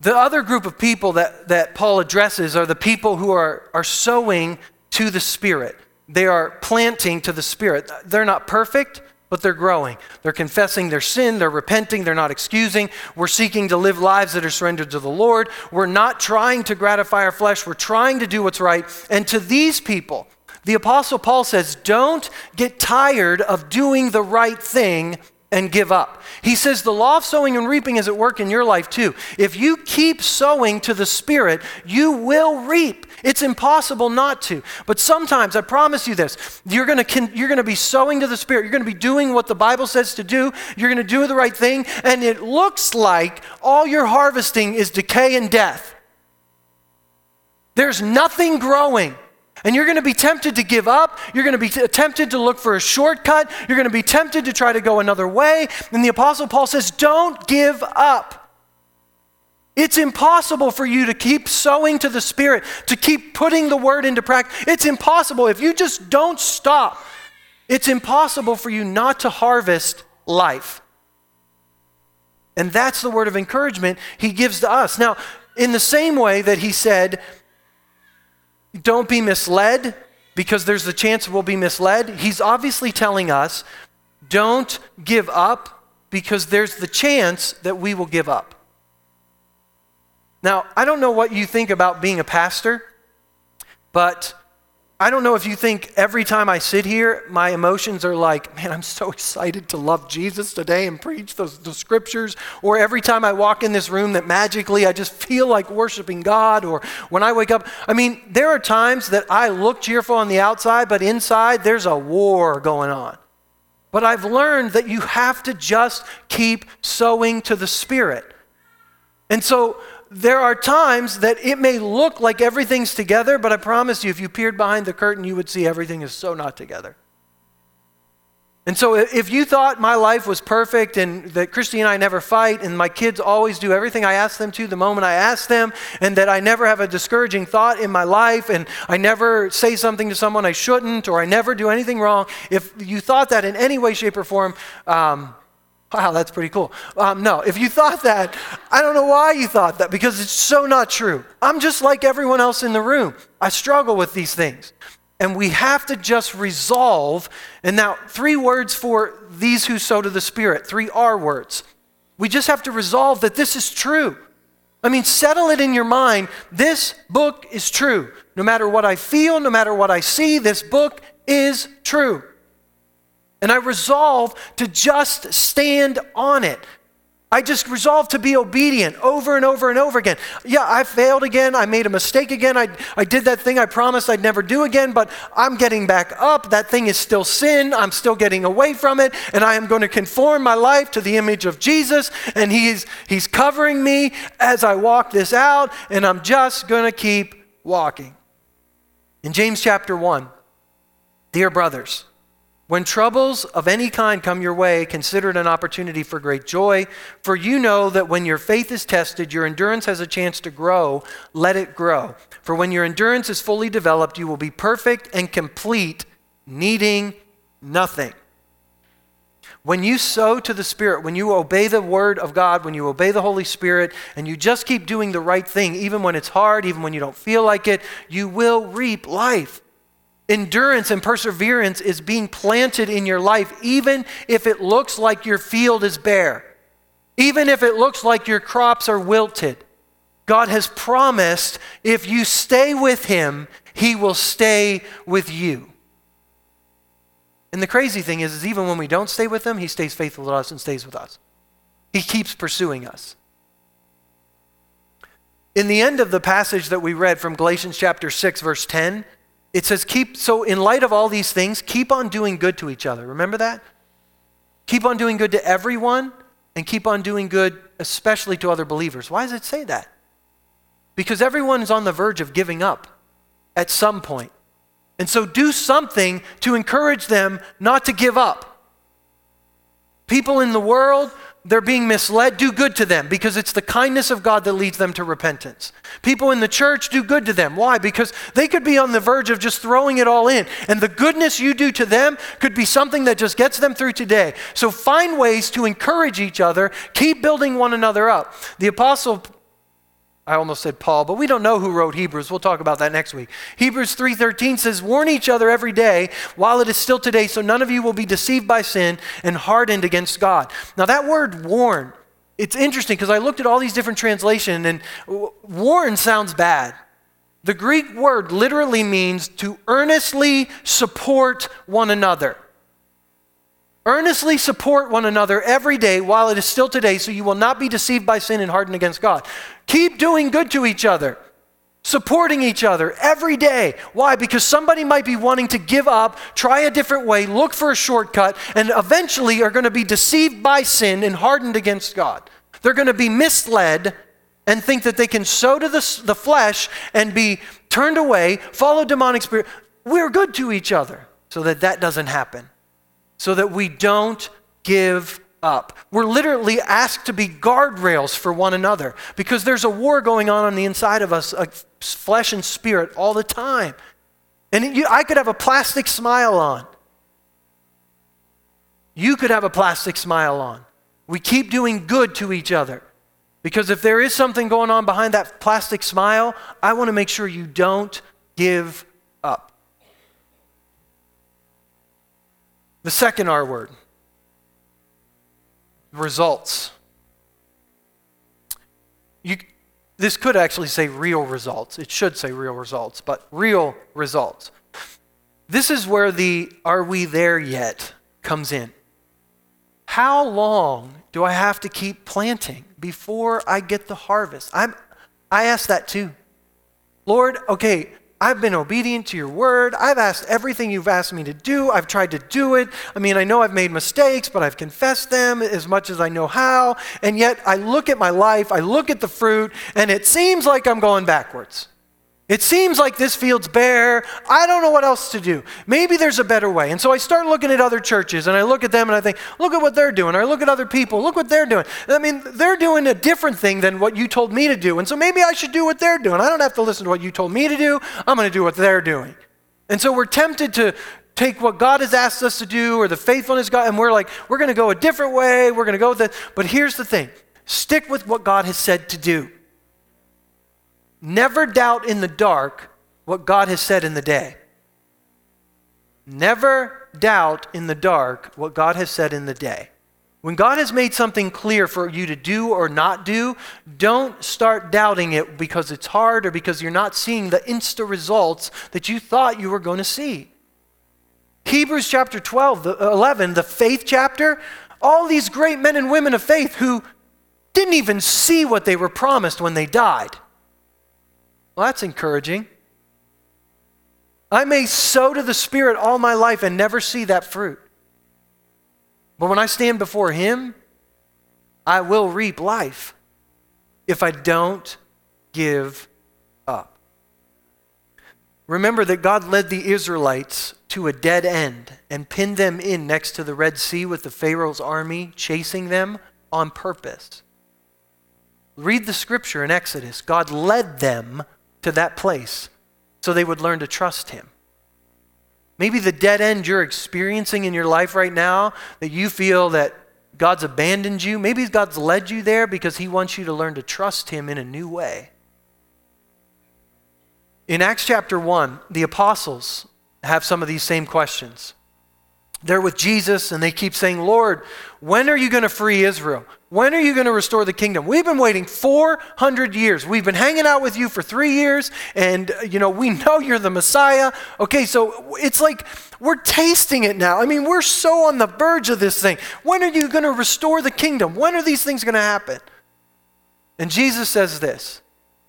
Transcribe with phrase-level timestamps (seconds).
[0.00, 3.84] The other group of people that, that Paul addresses are the people who are, are
[3.84, 4.58] sowing
[4.90, 5.76] to the Spirit.
[6.08, 7.90] They are planting to the Spirit.
[8.04, 9.96] They're not perfect, but they're growing.
[10.22, 12.90] They're confessing their sin, they're repenting, they're not excusing.
[13.16, 15.48] We're seeking to live lives that are surrendered to the Lord.
[15.72, 18.84] We're not trying to gratify our flesh, we're trying to do what's right.
[19.10, 20.28] And to these people,
[20.64, 25.18] the Apostle Paul says, don't get tired of doing the right thing
[25.50, 26.22] and give up.
[26.42, 29.14] He says the law of sowing and reaping is at work in your life too.
[29.38, 33.06] If you keep sowing to the Spirit, you will reap.
[33.22, 34.62] It's impossible not to.
[34.86, 38.26] But sometimes, I promise you this, you're going to you're going to be sowing to
[38.26, 38.62] the Spirit.
[38.62, 40.52] You're going to be doing what the Bible says to do.
[40.76, 41.86] You're going to do the right thing.
[42.02, 45.94] And it looks like all you're harvesting is decay and death.
[47.74, 49.14] There's nothing growing.
[49.64, 51.18] And you're going to be tempted to give up.
[51.32, 53.50] You're going to be t- tempted to look for a shortcut.
[53.66, 55.68] You're going to be tempted to try to go another way.
[55.90, 58.44] And the Apostle Paul says, Don't give up.
[59.74, 64.04] It's impossible for you to keep sowing to the Spirit, to keep putting the word
[64.04, 64.64] into practice.
[64.68, 65.48] It's impossible.
[65.48, 67.02] If you just don't stop,
[67.68, 70.80] it's impossible for you not to harvest life.
[72.56, 74.98] And that's the word of encouragement he gives to us.
[74.98, 75.16] Now,
[75.56, 77.20] in the same way that he said,
[78.82, 79.94] don't be misled,
[80.34, 83.64] because there's the chance we'll be misled, he's obviously telling us,
[84.28, 88.54] don't give up, because there's the chance that we will give up.
[90.42, 92.82] Now, I don't know what you think about being a pastor,
[93.92, 94.34] but
[95.04, 98.56] I don't know if you think every time I sit here, my emotions are like,
[98.56, 102.36] man, I'm so excited to love Jesus today and preach the, the scriptures.
[102.62, 106.22] Or every time I walk in this room, that magically I just feel like worshiping
[106.22, 106.64] God.
[106.64, 110.28] Or when I wake up, I mean, there are times that I look cheerful on
[110.28, 113.18] the outside, but inside there's a war going on.
[113.90, 118.24] But I've learned that you have to just keep sowing to the Spirit.
[119.28, 119.82] And so
[120.14, 124.20] there are times that it may look like everything's together, but I promise you, if
[124.20, 126.96] you peered behind the curtain, you would see everything is so not together.
[128.66, 132.22] And so, if you thought my life was perfect and that Christy and I never
[132.22, 135.48] fight and my kids always do everything I ask them to the moment I ask
[135.48, 139.50] them, and that I never have a discouraging thought in my life and I never
[139.50, 143.30] say something to someone I shouldn't or I never do anything wrong, if you thought
[143.30, 144.54] that in any way, shape, or form,
[144.86, 145.34] um,
[145.94, 146.72] Wow, that's pretty cool.
[146.96, 148.36] Um, no, if you thought that,
[148.68, 151.24] I don't know why you thought that because it's so not true.
[151.40, 153.14] I'm just like everyone else in the room.
[153.40, 154.72] I struggle with these things.
[155.20, 157.28] And we have to just resolve.
[157.62, 161.62] And now, three words for these who sow to the Spirit, three R words.
[162.18, 164.18] We just have to resolve that this is true.
[164.82, 166.26] I mean, settle it in your mind.
[166.50, 168.12] This book is true.
[168.34, 172.24] No matter what I feel, no matter what I see, this book is true.
[173.44, 176.58] And I resolve to just stand on it.
[177.30, 180.16] I just resolved to be obedient over and over and over again.
[180.46, 181.54] Yeah, I failed again.
[181.54, 182.56] I made a mistake again.
[182.56, 186.14] I, I did that thing I promised I'd never do again, but I'm getting back
[186.18, 186.48] up.
[186.48, 187.74] That thing is still sin.
[187.74, 189.12] I'm still getting away from it.
[189.34, 192.10] And I am going to conform my life to the image of Jesus.
[192.34, 195.70] And he's, he's covering me as I walk this out.
[195.90, 198.16] And I'm just going to keep walking.
[199.22, 200.30] In James chapter 1,
[201.32, 202.06] dear brothers,
[202.66, 206.86] when troubles of any kind come your way, consider it an opportunity for great joy,
[207.22, 210.50] for you know that when your faith is tested, your endurance has a chance to
[210.50, 211.02] grow.
[211.34, 212.14] Let it grow.
[212.40, 216.06] For when your endurance is fully developed, you will be perfect and complete,
[216.46, 217.12] needing
[217.60, 218.14] nothing.
[219.62, 222.88] When you sow to the Spirit, when you obey the Word of God, when you
[222.88, 226.28] obey the Holy Spirit, and you just keep doing the right thing, even when it's
[226.28, 229.60] hard, even when you don't feel like it, you will reap life.
[230.28, 235.38] Endurance and perseverance is being planted in your life, even if it looks like your
[235.38, 236.44] field is bare,
[237.16, 239.64] even if it looks like your crops are wilted.
[240.26, 245.70] God has promised if you stay with Him, He will stay with you.
[247.52, 249.94] And the crazy thing is, is even when we don't stay with Him, He stays
[249.94, 251.18] faithful to us and stays with us.
[251.92, 253.14] He keeps pursuing us.
[255.54, 259.04] In the end of the passage that we read from Galatians chapter 6, verse 10,
[259.54, 262.68] it says, keep, so in light of all these things, keep on doing good to
[262.68, 263.06] each other.
[263.06, 263.62] Remember that?
[264.66, 266.12] Keep on doing good to everyone
[266.56, 269.10] and keep on doing good, especially to other believers.
[269.10, 269.88] Why does it say that?
[270.96, 272.88] Because everyone is on the verge of giving up
[273.56, 274.32] at some point.
[274.98, 278.68] And so do something to encourage them not to give up.
[280.08, 281.12] People in the world
[281.46, 284.78] they're being misled, do good to them because it's the kindness of God that leads
[284.78, 285.72] them to repentance.
[286.00, 287.54] People in the church do good to them.
[287.54, 287.76] Why?
[287.76, 290.46] Because they could be on the verge of just throwing it all in.
[290.68, 293.92] And the goodness you do to them could be something that just gets them through
[293.92, 294.32] today.
[294.54, 298.34] So find ways to encourage each other, keep building one another up.
[298.58, 299.22] The apostle
[300.26, 302.30] I almost said Paul, but we don't know who wrote Hebrews.
[302.30, 303.28] We'll talk about that next week.
[303.56, 307.60] Hebrews 3:13 says, "Warn each other every day while it is still today, so none
[307.60, 311.92] of you will be deceived by sin and hardened against God." Now that word warn,
[312.38, 316.74] it's interesting because I looked at all these different translations and warn sounds bad.
[317.44, 322.38] The Greek word literally means to earnestly support one another.
[323.86, 327.60] Earnestly support one another every day while it is still today, so you will not
[327.60, 329.26] be deceived by sin and hardened against God.
[329.66, 331.18] Keep doing good to each other,
[331.82, 333.74] supporting each other every day.
[333.92, 334.16] Why?
[334.16, 337.76] Because somebody might be wanting to give up, try a different way, look for a
[337.76, 342.30] shortcut, and eventually are going to be deceived by sin and hardened against God.
[342.62, 343.94] They're going to be misled
[344.46, 348.86] and think that they can sow to the, the flesh and be turned away, follow
[348.86, 349.46] demonic spirit.
[349.84, 352.48] We're good to each other so that that doesn't happen
[353.24, 354.28] so that we don't
[354.64, 355.78] give up.
[355.90, 360.44] We're literally asked to be guardrails for one another because there's a war going on
[360.44, 361.32] on the inside of us,
[361.80, 363.74] flesh and spirit, all the time.
[364.52, 366.66] And you, I could have a plastic smile on.
[368.92, 370.60] You could have a plastic smile on.
[371.06, 372.82] We keep doing good to each other.
[373.42, 377.08] Because if there is something going on behind that plastic smile, I want to make
[377.08, 378.02] sure you don't
[378.36, 378.84] give
[379.22, 379.53] up.
[382.84, 383.70] The second R word
[385.90, 386.70] results.
[389.22, 389.38] You,
[389.96, 391.78] this could actually say real results.
[391.78, 394.50] It should say real results, but real results.
[395.48, 398.72] This is where the are we there yet comes in.
[399.86, 404.50] How long do I have to keep planting before I get the harvest?
[404.52, 404.74] I'm,
[405.30, 406.10] I ask that too.
[407.06, 409.74] Lord, okay, I've been obedient to your word.
[409.74, 411.70] I've asked everything you've asked me to do.
[411.70, 412.68] I've tried to do it.
[412.94, 416.08] I mean, I know I've made mistakes, but I've confessed them as much as I
[416.08, 416.76] know how.
[417.02, 420.46] And yet I look at my life, I look at the fruit, and it seems
[420.46, 421.68] like I'm going backwards.
[422.26, 424.02] It seems like this field's bare.
[424.30, 425.44] I don't know what else to do.
[425.66, 426.70] Maybe there's a better way.
[426.70, 429.02] And so I start looking at other churches and I look at them and I
[429.02, 430.14] think, look at what they're doing.
[430.14, 431.66] Or I look at other people, look what they're doing.
[431.86, 434.78] I mean, they're doing a different thing than what you told me to do.
[434.78, 436.22] And so maybe I should do what they're doing.
[436.22, 437.78] I don't have to listen to what you told me to do.
[438.06, 439.14] I'm going to do what they're doing.
[439.68, 440.74] And so we're tempted to
[441.14, 444.08] take what God has asked us to do or the faithfulness God, and we're like,
[444.28, 445.50] we're going to go a different way.
[445.52, 446.12] We're going to go with it.
[446.34, 447.10] But here's the thing
[447.44, 449.30] stick with what God has said to do.
[451.06, 452.70] Never doubt in the dark
[453.04, 454.38] what God has said in the day.
[456.06, 459.68] Never doubt in the dark what God has said in the day.
[460.22, 463.36] When God has made something clear for you to do or not do,
[463.76, 468.50] don't start doubting it because it's hard or because you're not seeing the insta results
[468.70, 470.30] that you thought you were going to see.
[471.44, 474.40] Hebrews chapter 12, the, uh, 11, the faith chapter,
[474.80, 476.82] all these great men and women of faith who
[477.52, 480.16] didn't even see what they were promised when they died.
[481.54, 482.46] Well, that's encouraging.
[484.30, 487.58] I may sow to the Spirit all my life and never see that fruit.
[489.18, 490.54] But when I stand before Him,
[491.66, 492.94] I will reap life
[493.86, 494.76] if I don't
[495.32, 495.88] give
[496.48, 496.78] up.
[498.46, 503.12] Remember that God led the Israelites to a dead end and pinned them in next
[503.12, 505.98] to the Red Sea with the Pharaoh's army chasing them
[506.32, 507.22] on purpose.
[508.56, 510.00] Read the scripture in Exodus.
[510.00, 511.22] God led them
[511.64, 512.48] to that place
[513.02, 514.30] so they would learn to trust Him.
[515.58, 519.74] Maybe the dead end you're experiencing in your life right now, that you feel that
[520.16, 523.62] God's abandoned you, maybe God's led you there because He wants you to learn to
[523.62, 525.10] trust Him in a new way.
[527.46, 529.66] In Acts chapter 1, the apostles
[530.02, 531.54] have some of these same questions.
[532.42, 534.44] They're with Jesus and they keep saying, Lord,
[534.80, 536.24] when are you going to free Israel?
[536.54, 537.84] When are you going to restore the kingdom?
[537.84, 539.84] We've been waiting 400 years.
[539.84, 543.18] We've been hanging out with you for three years, and, uh, you know, we know
[543.18, 544.12] you're the Messiah.
[544.38, 545.66] Okay, so it's like
[545.98, 547.20] we're tasting it now.
[547.20, 549.18] I mean, we're so on the verge of this thing.
[549.42, 551.16] When are you going to restore the kingdom?
[551.16, 552.38] When are these things going to happen?
[553.58, 554.80] And Jesus says this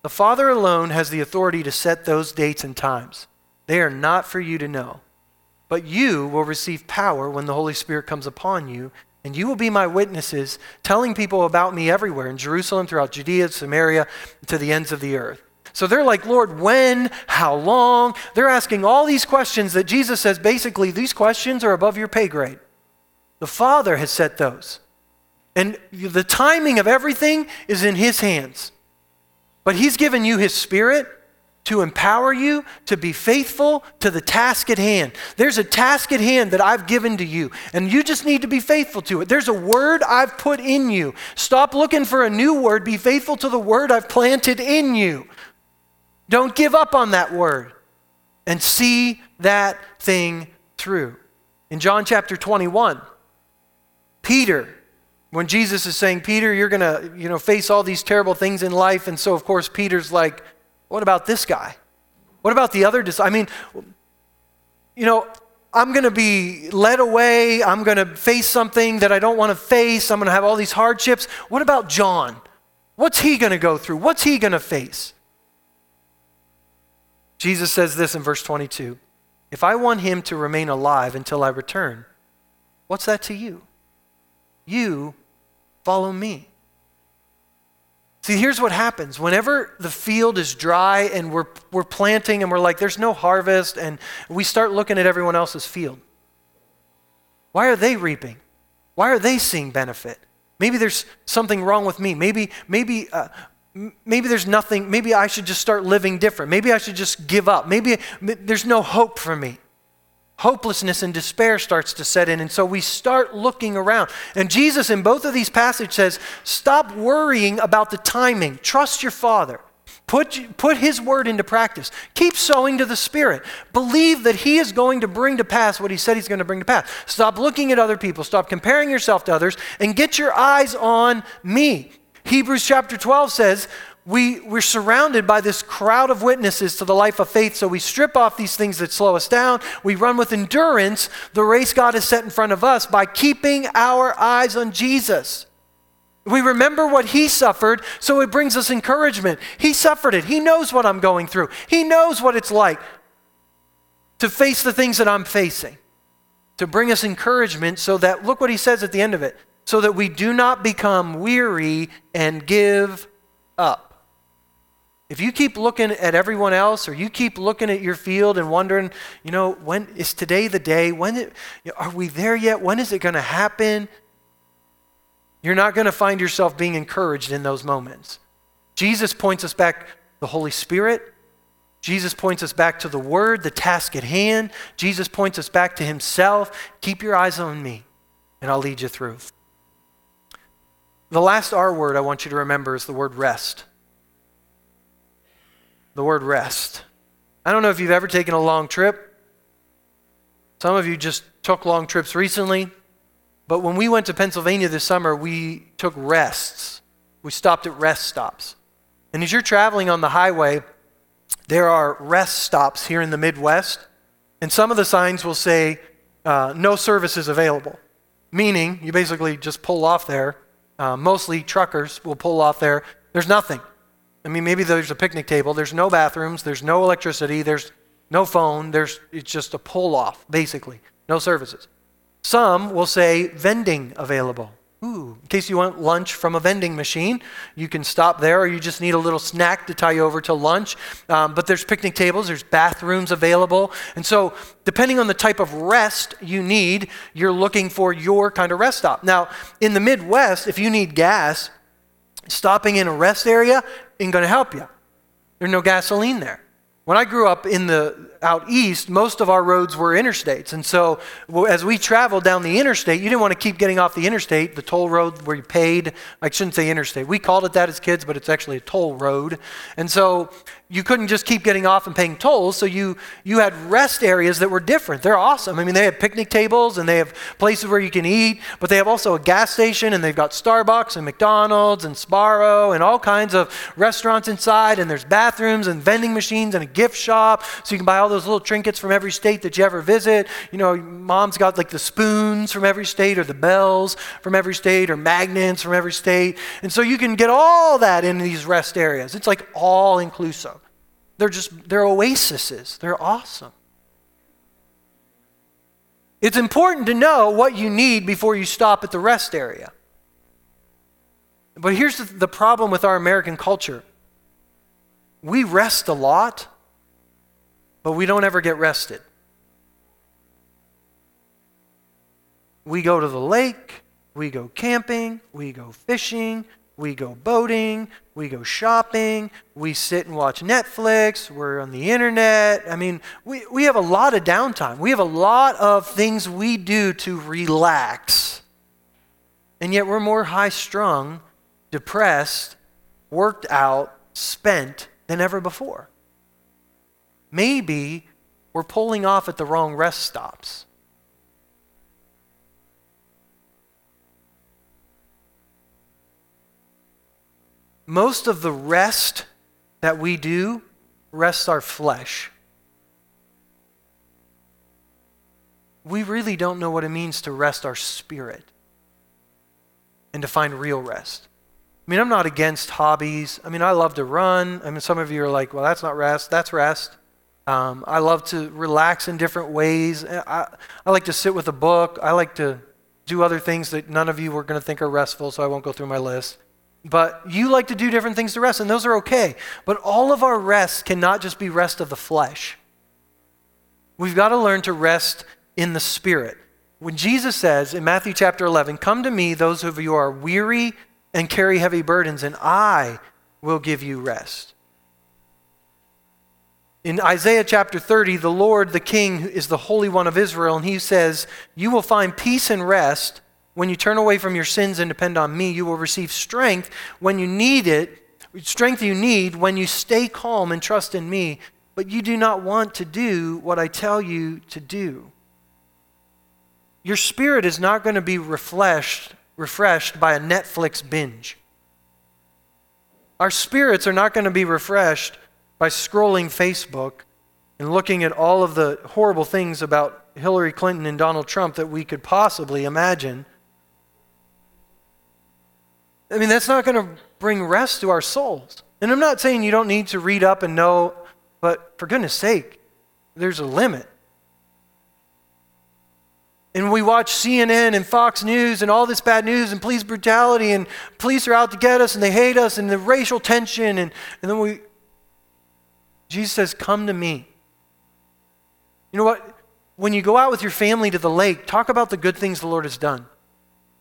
[0.02, 3.26] The Father alone has the authority to set those dates and times.
[3.66, 5.00] They are not for you to know.
[5.68, 8.92] But you will receive power when the Holy Spirit comes upon you,
[9.26, 13.48] and you will be my witnesses, telling people about me everywhere in Jerusalem, throughout Judea,
[13.48, 14.06] Samaria,
[14.46, 15.42] to the ends of the earth.
[15.72, 17.10] So they're like, Lord, when?
[17.26, 18.14] How long?
[18.36, 22.28] They're asking all these questions that Jesus says basically, these questions are above your pay
[22.28, 22.60] grade.
[23.40, 24.78] The Father has set those.
[25.56, 28.70] And the timing of everything is in His hands.
[29.64, 31.08] But He's given you His Spirit
[31.66, 35.12] to empower you to be faithful to the task at hand.
[35.36, 38.48] There's a task at hand that I've given to you, and you just need to
[38.48, 39.28] be faithful to it.
[39.28, 41.14] There's a word I've put in you.
[41.34, 42.84] Stop looking for a new word.
[42.84, 45.28] Be faithful to the word I've planted in you.
[46.28, 47.72] Don't give up on that word
[48.46, 50.46] and see that thing
[50.78, 51.16] through.
[51.70, 53.00] In John chapter 21,
[54.22, 54.72] Peter,
[55.30, 58.62] when Jesus is saying, Peter, you're going to you know, face all these terrible things
[58.62, 59.08] in life.
[59.08, 60.42] And so, of course, Peter's like,
[60.88, 61.76] what about this guy?
[62.42, 63.04] What about the other?
[63.20, 63.48] I mean,
[64.94, 65.28] you know,
[65.74, 67.62] I'm going to be led away.
[67.62, 70.10] I'm going to face something that I don't want to face.
[70.10, 71.26] I'm going to have all these hardships.
[71.48, 72.36] What about John?
[72.94, 73.98] What's he going to go through?
[73.98, 75.12] What's he going to face?
[77.36, 78.98] Jesus says this in verse 22
[79.50, 82.06] If I want him to remain alive until I return,
[82.86, 83.62] what's that to you?
[84.64, 85.14] You
[85.84, 86.48] follow me.
[88.26, 89.20] See, here's what happens.
[89.20, 93.78] Whenever the field is dry and we're, we're planting and we're like, there's no harvest,
[93.78, 96.00] and we start looking at everyone else's field.
[97.52, 98.38] Why are they reaping?
[98.96, 100.18] Why are they seeing benefit?
[100.58, 102.16] Maybe there's something wrong with me.
[102.16, 103.28] Maybe, maybe, uh,
[104.04, 104.90] maybe there's nothing.
[104.90, 106.50] Maybe I should just start living different.
[106.50, 107.68] Maybe I should just give up.
[107.68, 109.58] Maybe there's no hope for me
[110.38, 112.40] hopelessness and despair starts to set in.
[112.40, 114.10] And so we start looking around.
[114.34, 118.58] And Jesus, in both of these passages, says, Stop worrying about the timing.
[118.62, 119.60] Trust your Father.
[120.06, 121.90] Put, put His word into practice.
[122.14, 123.42] Keep sowing to the Spirit.
[123.72, 126.44] Believe that He is going to bring to pass what He said He's going to
[126.44, 126.88] bring to pass.
[127.06, 128.22] Stop looking at other people.
[128.22, 131.92] Stop comparing yourself to others and get your eyes on me.
[132.24, 133.68] Hebrews chapter 12 says,
[134.06, 137.80] we, we're surrounded by this crowd of witnesses to the life of faith, so we
[137.80, 139.60] strip off these things that slow us down.
[139.82, 143.66] We run with endurance the race God has set in front of us by keeping
[143.74, 145.46] our eyes on Jesus.
[146.24, 149.40] We remember what he suffered, so it brings us encouragement.
[149.58, 150.24] He suffered it.
[150.24, 151.48] He knows what I'm going through.
[151.68, 152.80] He knows what it's like
[154.18, 155.78] to face the things that I'm facing,
[156.58, 159.36] to bring us encouragement so that, look what he says at the end of it,
[159.64, 163.08] so that we do not become weary and give
[163.58, 163.85] up.
[165.08, 168.50] If you keep looking at everyone else or you keep looking at your field and
[168.50, 168.90] wondering,
[169.22, 170.90] you know, when is today the day?
[170.90, 171.32] When it,
[171.76, 172.60] are we there yet?
[172.60, 173.88] When is it going to happen?
[175.42, 178.18] You're not going to find yourself being encouraged in those moments.
[178.74, 179.86] Jesus points us back
[180.18, 181.14] the Holy Spirit.
[181.80, 184.50] Jesus points us back to the word, the task at hand.
[184.76, 186.72] Jesus points us back to himself.
[186.80, 187.84] Keep your eyes on me
[188.40, 189.18] and I'll lead you through.
[191.10, 193.66] The last R word I want you to remember is the word rest
[195.96, 196.84] the word rest.
[197.44, 199.14] I don't know if you've ever taken a long trip.
[200.60, 202.70] Some of you just took long trips recently.
[203.48, 206.82] But when we went to Pennsylvania this summer, we took rests.
[207.22, 208.56] We stopped at rest stops.
[209.12, 210.62] And as you're traveling on the highway,
[211.48, 213.78] there are rest stops here in the Midwest.
[214.42, 215.80] And some of the signs will say,
[216.26, 217.78] uh, no services available,
[218.30, 220.36] meaning you basically just pull off there.
[220.78, 222.82] Uh, mostly truckers will pull off there.
[223.12, 223.60] There's nothing.
[224.26, 225.54] I mean, maybe there's a picnic table.
[225.54, 226.42] There's no bathrooms.
[226.42, 227.42] There's no electricity.
[227.42, 227.70] There's
[228.10, 228.72] no phone.
[228.72, 230.80] There's, it's just a pull off, basically.
[231.08, 231.68] No services.
[232.22, 234.50] Some will say vending available.
[234.82, 237.22] Ooh, in case you want lunch from a vending machine,
[237.54, 240.20] you can stop there, or you just need a little snack to tie you over
[240.22, 240.76] to lunch.
[241.08, 243.70] Um, but there's picnic tables, there's bathrooms available.
[243.94, 248.50] And so, depending on the type of rest you need, you're looking for your kind
[248.50, 249.04] of rest stop.
[249.04, 249.28] Now,
[249.60, 251.50] in the Midwest, if you need gas,
[252.28, 253.62] stopping in a rest area
[254.00, 254.66] ain't going to help you.
[255.38, 256.42] There's no gasoline there.
[256.84, 260.52] When I grew up in the out east, most of our roads were interstates.
[260.52, 261.00] And so
[261.48, 264.54] as we traveled down the interstate, you didn't want to keep getting off the interstate,
[264.54, 265.94] the toll road where you paid.
[266.22, 267.08] I shouldn't say interstate.
[267.08, 269.40] We called it that as kids, but it's actually a toll road.
[269.76, 270.30] And so
[270.68, 274.40] you couldn't just keep getting off and paying tolls, so you, you had rest areas
[274.40, 275.00] that were different.
[275.00, 275.60] They're awesome.
[275.60, 278.68] I mean, they have picnic tables and they have places where you can eat, but
[278.68, 282.82] they have also a gas station and they've got Starbucks and McDonald's and Sbarro and
[282.82, 287.44] all kinds of restaurants inside, and there's bathrooms and vending machines and a gift shop,
[287.62, 290.26] so you can buy all those little trinkets from every state that you ever visit.
[290.50, 294.54] You know, mom's got like the spoons from every state or the bells from every
[294.54, 296.38] state or magnets from every state.
[296.62, 299.14] And so you can get all that in these rest areas.
[299.14, 300.55] It's like all inclusive.
[301.18, 302.78] They're just, they're oases.
[302.78, 303.52] They're awesome.
[306.20, 309.72] It's important to know what you need before you stop at the rest area.
[311.54, 313.82] But here's the, the problem with our American culture
[315.22, 316.46] we rest a lot,
[317.82, 319.00] but we don't ever get rested.
[322.64, 323.82] We go to the lake,
[324.14, 326.44] we go camping, we go fishing,
[326.76, 332.64] we go boating, we go shopping, we sit and watch Netflix, we're on the internet.
[332.70, 334.78] I mean, we, we have a lot of downtime.
[334.78, 338.42] We have a lot of things we do to relax.
[339.60, 341.20] And yet we're more high strung,
[341.70, 342.56] depressed,
[343.10, 345.88] worked out, spent than ever before.
[347.30, 348.06] Maybe
[348.52, 350.65] we're pulling off at the wrong rest stops.
[357.86, 359.24] Most of the rest
[359.80, 360.62] that we do
[361.12, 362.30] rests our flesh.
[365.84, 368.42] We really don't know what it means to rest our spirit
[370.12, 371.28] and to find real rest.
[371.86, 373.38] I mean, I'm not against hobbies.
[373.44, 374.60] I mean, I love to run.
[374.64, 376.96] I mean, some of you are like, well, that's not rest, that's rest.
[377.46, 380.04] Um, I love to relax in different ways.
[380.04, 380.48] I,
[380.84, 382.00] I like to sit with a book.
[382.02, 382.58] I like to
[383.06, 385.46] do other things that none of you were going to think are restful, so I
[385.46, 386.38] won't go through my list.
[386.88, 389.34] But you like to do different things to rest, and those are okay.
[389.64, 392.56] But all of our rest cannot just be rest of the flesh.
[393.98, 395.24] We've got to learn to rest
[395.56, 396.36] in the spirit.
[396.78, 400.12] When Jesus says in Matthew chapter 11, Come to me, those of you who are
[400.12, 400.74] weary
[401.12, 403.00] and carry heavy burdens, and I
[403.40, 404.54] will give you rest.
[406.84, 410.64] In Isaiah chapter 30, the Lord, the King, is the Holy One of Israel, and
[410.64, 411.26] he says,
[411.56, 413.22] You will find peace and rest
[413.56, 416.68] when you turn away from your sins and depend on me, you will receive strength
[417.00, 418.02] when you need it,
[418.42, 421.40] strength you need when you stay calm and trust in me,
[421.74, 425.10] but you do not want to do what I tell you to do.
[426.82, 431.38] Your spirit is not going to be refreshed, refreshed by a Netflix binge.
[433.18, 435.16] Our spirits are not going to be refreshed
[435.58, 437.06] by scrolling Facebook
[437.58, 441.70] and looking at all of the horrible things about Hillary Clinton and Donald Trump that
[441.70, 443.24] we could possibly imagine.
[446.10, 448.62] I mean, that's not going to bring rest to our souls.
[448.80, 450.94] And I'm not saying you don't need to read up and know,
[451.40, 452.60] but for goodness sake,
[453.14, 453.86] there's a limit.
[456.54, 460.52] And we watch CNN and Fox News and all this bad news and police brutality
[460.52, 463.76] and police are out to get us and they hate us and the racial tension
[463.76, 463.92] and,
[464.22, 464.60] and then we
[466.08, 467.28] Jesus says, Come to me.
[468.92, 469.38] You know what?
[469.76, 472.40] When you go out with your family to the lake, talk about the good things
[472.40, 473.06] the Lord has done.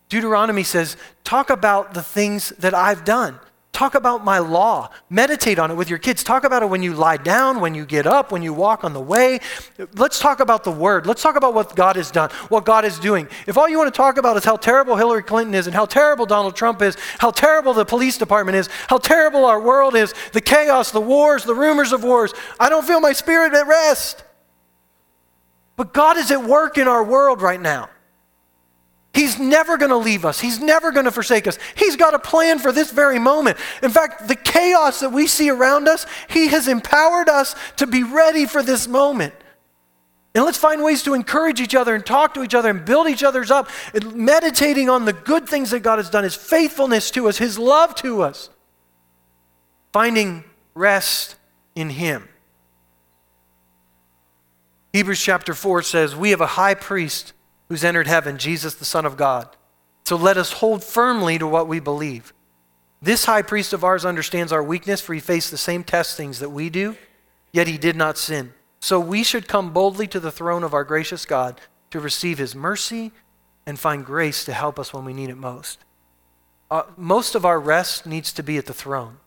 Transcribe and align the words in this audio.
Deuteronomy 0.10 0.64
says, 0.64 0.98
talk 1.24 1.50
about 1.50 1.94
the 1.94 2.04
things 2.04 2.50
that 2.60 2.74
I've 2.74 3.04
done. 3.04 3.40
Talk 3.76 3.94
about 3.94 4.24
my 4.24 4.40
law. 4.40 4.90
Meditate 5.10 5.60
on 5.60 5.70
it 5.70 5.74
with 5.74 5.90
your 5.90 6.00
kids. 6.00 6.24
Talk 6.24 6.46
about 6.46 6.64
it 6.64 6.70
when 6.70 6.82
you 6.82 6.94
lie 6.94 7.18
down, 7.18 7.60
when 7.60 7.76
you 7.76 7.86
get 7.86 8.08
up, 8.08 8.32
when 8.32 8.42
you 8.42 8.54
walk 8.54 8.86
on 8.86 8.94
the 8.94 9.02
way. 9.02 9.42
Let's 9.96 10.18
talk 10.18 10.40
about 10.40 10.64
the 10.64 10.72
word. 10.72 11.06
Let's 11.06 11.22
talk 11.22 11.36
about 11.36 11.54
what 11.54 11.76
God 11.76 11.98
has 11.98 12.10
done, 12.10 12.30
what 12.48 12.64
God 12.64 12.86
is 12.86 12.98
doing. 12.98 13.28
If 13.48 13.58
all 13.58 13.68
you 13.68 13.78
want 13.78 13.94
to 13.94 13.98
talk 13.98 14.18
about 14.18 14.38
is 14.38 14.46
how 14.46 14.56
terrible 14.56 14.96
Hillary 14.96 15.24
Clinton 15.24 15.54
is 15.54 15.68
and 15.68 15.76
how 15.76 15.86
terrible 15.86 16.26
Donald 16.26 16.56
Trump 16.56 16.82
is, 16.82 16.96
how 17.20 17.32
terrible 17.32 17.74
the 17.74 17.84
police 17.84 18.18
department 18.18 18.56
is, 18.56 18.70
how 18.88 18.98
terrible 18.98 19.44
our 19.44 19.60
world 19.60 19.94
is, 19.94 20.14
the 20.32 20.40
chaos, 20.40 20.92
the 20.92 21.02
wars, 21.02 21.44
the 21.44 21.54
rumors 21.54 21.92
of 21.92 22.02
wars, 22.02 22.34
I 22.58 22.70
don't 22.70 22.88
feel 22.88 23.02
my 23.02 23.12
spirit 23.12 23.54
at 23.54 23.68
rest. 23.68 24.24
But 25.76 25.94
God 25.94 26.16
is 26.16 26.32
at 26.32 26.46
work 26.46 26.78
in 26.78 26.88
our 26.88 27.04
world 27.04 27.42
right 27.42 27.60
now. 27.60 27.90
He's 29.16 29.40
never 29.40 29.78
going 29.78 29.92
to 29.92 29.98
leave 29.98 30.26
us. 30.26 30.42
He's 30.42 30.60
never 30.60 30.92
going 30.92 31.06
to 31.06 31.12
forsake 31.12 31.48
us. 31.48 31.58
He's 31.76 31.96
got 31.96 32.14
a 32.14 32.20
plan 32.20 32.60
for 32.60 32.74
this 32.74 32.92
very 32.92 33.18
moment. 33.18 33.58
In 33.82 33.90
fact, 33.90 34.28
the 34.28 34.36
chaos 34.36 35.00
that 35.00 35.14
we 35.14 35.26
see 35.26 35.50
around 35.50 35.88
us, 35.88 36.06
He 36.30 36.50
has 36.50 36.68
empowered 36.68 37.30
us 37.30 37.56
to 37.78 37.88
be 37.88 38.04
ready 38.04 38.46
for 38.46 38.62
this 38.62 38.90
moment. 38.90 39.34
And 40.36 40.44
let's 40.44 40.58
find 40.58 40.84
ways 40.84 41.02
to 41.04 41.14
encourage 41.14 41.62
each 41.62 41.76
other 41.76 41.96
and 41.96 42.06
talk 42.06 42.34
to 42.34 42.44
each 42.44 42.54
other 42.54 42.70
and 42.70 42.84
build 42.84 43.08
each 43.08 43.24
other's 43.24 43.52
up, 43.52 43.70
meditating 44.04 44.90
on 44.90 45.06
the 45.06 45.14
good 45.14 45.48
things 45.48 45.70
that 45.70 45.80
God 45.80 45.98
has 45.98 46.10
done, 46.10 46.26
His 46.26 46.36
faithfulness 46.36 47.10
to 47.12 47.30
us, 47.30 47.38
His 47.38 47.58
love 47.58 47.96
to 47.96 48.22
us. 48.22 48.50
Finding 49.94 50.44
rest 50.74 51.38
in 51.74 51.90
Him. 51.90 52.28
Hebrews 54.92 55.22
chapter 55.22 55.54
4 55.54 55.84
says, 55.84 56.18
We 56.18 56.32
have 56.32 56.42
a 56.42 56.48
high 56.48 56.74
priest 56.74 57.32
who's 57.70 57.84
entered 57.84 58.08
heaven, 58.08 58.38
Jesus, 58.38 58.76
the 58.76 58.86
Son 58.86 59.06
of 59.06 59.18
God. 59.18 59.50
So 60.06 60.16
let 60.16 60.38
us 60.38 60.54
hold 60.54 60.84
firmly 60.84 61.40
to 61.40 61.48
what 61.48 61.68
we 61.68 61.80
believe. 61.80 62.34
This 63.02 63.26
high 63.26 63.42
priest 63.42 63.74
of 63.74 63.84
ours 63.84 64.06
understands 64.06 64.52
our 64.52 64.64
weakness, 64.64 65.02
for 65.02 65.14
he 65.14 65.20
faced 65.20 65.52
the 65.52 65.58
same 65.58 65.84
testings 65.84 66.40
that 66.40 66.50
we 66.50 66.70
do, 66.70 66.96
yet 67.52 67.68
he 67.68 67.78
did 67.78 67.96
not 67.96 68.18
sin. 68.18 68.54
So 68.80 69.00
we 69.00 69.24
should 69.24 69.48
come 69.48 69.74
boldly 69.74 70.08
to 70.08 70.20
the 70.20 70.32
throne 70.32 70.64
of 70.64 70.74
our 70.74 70.84
gracious 70.84 71.26
God 71.26 71.60
to 71.92 72.00
receive 72.00 72.38
his 72.38 72.56
mercy 72.56 73.12
and 73.66 73.80
find 73.80 74.06
grace 74.06 74.46
to 74.46 74.54
help 74.54 74.78
us 74.78 74.94
when 74.94 75.06
we 75.06 75.14
need 75.14 75.30
it 75.30 75.38
most. 75.38 75.80
Uh, 76.70 76.84
most 76.98 77.36
of 77.36 77.46
our 77.46 77.60
rest 77.60 78.06
needs 78.06 78.32
to 78.34 78.44
be 78.44 78.58
at 78.58 78.66
the 78.66 78.74
throne 78.74 79.18